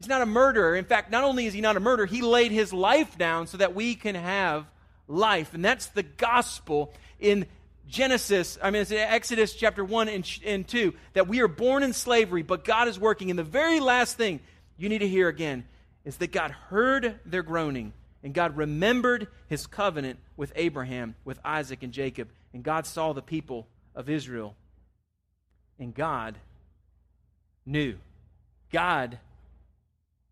He's 0.00 0.08
not 0.08 0.20
a 0.20 0.26
murderer. 0.26 0.76
In 0.76 0.84
fact, 0.84 1.10
not 1.10 1.24
only 1.24 1.46
is 1.46 1.54
he 1.54 1.62
not 1.62 1.78
a 1.78 1.80
murderer, 1.80 2.04
he 2.04 2.20
laid 2.20 2.52
his 2.52 2.74
life 2.74 3.16
down 3.16 3.46
so 3.46 3.56
that 3.56 3.74
we 3.74 3.94
can 3.94 4.16
have 4.16 4.66
life. 5.08 5.54
And 5.54 5.64
that's 5.64 5.86
the 5.86 6.02
gospel 6.02 6.92
in 7.18 7.46
Genesis, 7.90 8.56
I 8.62 8.70
mean, 8.70 8.82
it's 8.82 8.92
Exodus 8.92 9.52
chapter 9.52 9.84
1 9.84 10.08
and, 10.08 10.38
and 10.46 10.66
2, 10.66 10.94
that 11.14 11.26
we 11.26 11.40
are 11.40 11.48
born 11.48 11.82
in 11.82 11.92
slavery, 11.92 12.42
but 12.42 12.64
God 12.64 12.86
is 12.86 13.00
working. 13.00 13.30
And 13.30 13.38
the 13.38 13.44
very 13.44 13.80
last 13.80 14.16
thing 14.16 14.38
you 14.78 14.88
need 14.88 15.00
to 15.00 15.08
hear 15.08 15.28
again 15.28 15.64
is 16.04 16.16
that 16.18 16.30
God 16.30 16.52
heard 16.52 17.18
their 17.26 17.42
groaning, 17.42 17.92
and 18.22 18.32
God 18.32 18.56
remembered 18.56 19.26
his 19.48 19.66
covenant 19.66 20.20
with 20.36 20.52
Abraham, 20.54 21.16
with 21.24 21.40
Isaac, 21.44 21.82
and 21.82 21.92
Jacob. 21.92 22.30
And 22.54 22.62
God 22.62 22.86
saw 22.86 23.12
the 23.12 23.22
people 23.22 23.66
of 23.94 24.08
Israel. 24.08 24.54
And 25.78 25.92
God 25.92 26.38
knew. 27.66 27.96
God 28.70 29.18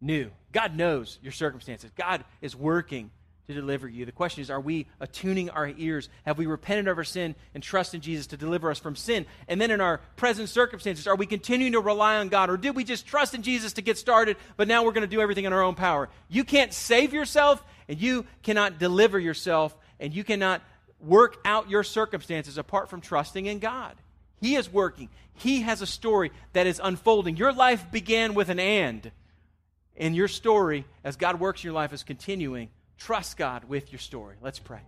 knew. 0.00 0.30
God 0.52 0.76
knows 0.76 1.18
your 1.22 1.32
circumstances. 1.32 1.90
God 1.96 2.24
is 2.40 2.54
working 2.54 3.10
to 3.48 3.54
deliver 3.54 3.88
you. 3.88 4.04
The 4.04 4.12
question 4.12 4.42
is, 4.42 4.50
are 4.50 4.60
we 4.60 4.86
attuning 5.00 5.48
our 5.48 5.72
ears? 5.78 6.10
Have 6.26 6.36
we 6.36 6.44
repented 6.44 6.86
of 6.86 6.98
our 6.98 7.04
sin 7.04 7.34
and 7.54 7.62
trust 7.62 7.94
in 7.94 8.02
Jesus 8.02 8.26
to 8.28 8.36
deliver 8.36 8.70
us 8.70 8.78
from 8.78 8.94
sin? 8.94 9.24
And 9.48 9.58
then 9.58 9.70
in 9.70 9.80
our 9.80 10.02
present 10.16 10.50
circumstances, 10.50 11.06
are 11.06 11.16
we 11.16 11.24
continuing 11.24 11.72
to 11.72 11.80
rely 11.80 12.16
on 12.16 12.28
God? 12.28 12.50
Or 12.50 12.58
did 12.58 12.76
we 12.76 12.84
just 12.84 13.06
trust 13.06 13.34
in 13.34 13.42
Jesus 13.42 13.72
to 13.74 13.82
get 13.82 13.96
started, 13.96 14.36
but 14.58 14.68
now 14.68 14.84
we're 14.84 14.92
going 14.92 15.00
to 15.00 15.06
do 15.06 15.22
everything 15.22 15.46
in 15.46 15.54
our 15.54 15.62
own 15.62 15.74
power? 15.74 16.10
You 16.28 16.44
can't 16.44 16.74
save 16.74 17.14
yourself, 17.14 17.64
and 17.88 17.98
you 17.98 18.26
cannot 18.42 18.78
deliver 18.78 19.18
yourself, 19.18 19.74
and 19.98 20.14
you 20.14 20.24
cannot 20.24 20.60
work 21.00 21.38
out 21.46 21.70
your 21.70 21.84
circumstances 21.84 22.58
apart 22.58 22.90
from 22.90 23.00
trusting 23.00 23.46
in 23.46 23.60
God. 23.60 23.96
He 24.42 24.56
is 24.56 24.70
working. 24.70 25.08
He 25.32 25.62
has 25.62 25.80
a 25.80 25.86
story 25.86 26.32
that 26.52 26.66
is 26.66 26.82
unfolding. 26.84 27.38
Your 27.38 27.54
life 27.54 27.90
began 27.90 28.34
with 28.34 28.50
an 28.50 28.60
and. 28.60 29.10
And 29.96 30.14
your 30.14 30.28
story, 30.28 30.84
as 31.02 31.16
God 31.16 31.40
works 31.40 31.62
in 31.62 31.68
your 31.68 31.74
life, 31.74 31.94
is 31.94 32.02
continuing 32.02 32.68
Trust 32.98 33.36
God 33.36 33.64
with 33.64 33.92
your 33.92 34.00
story. 34.00 34.36
Let's 34.42 34.58
pray. 34.58 34.80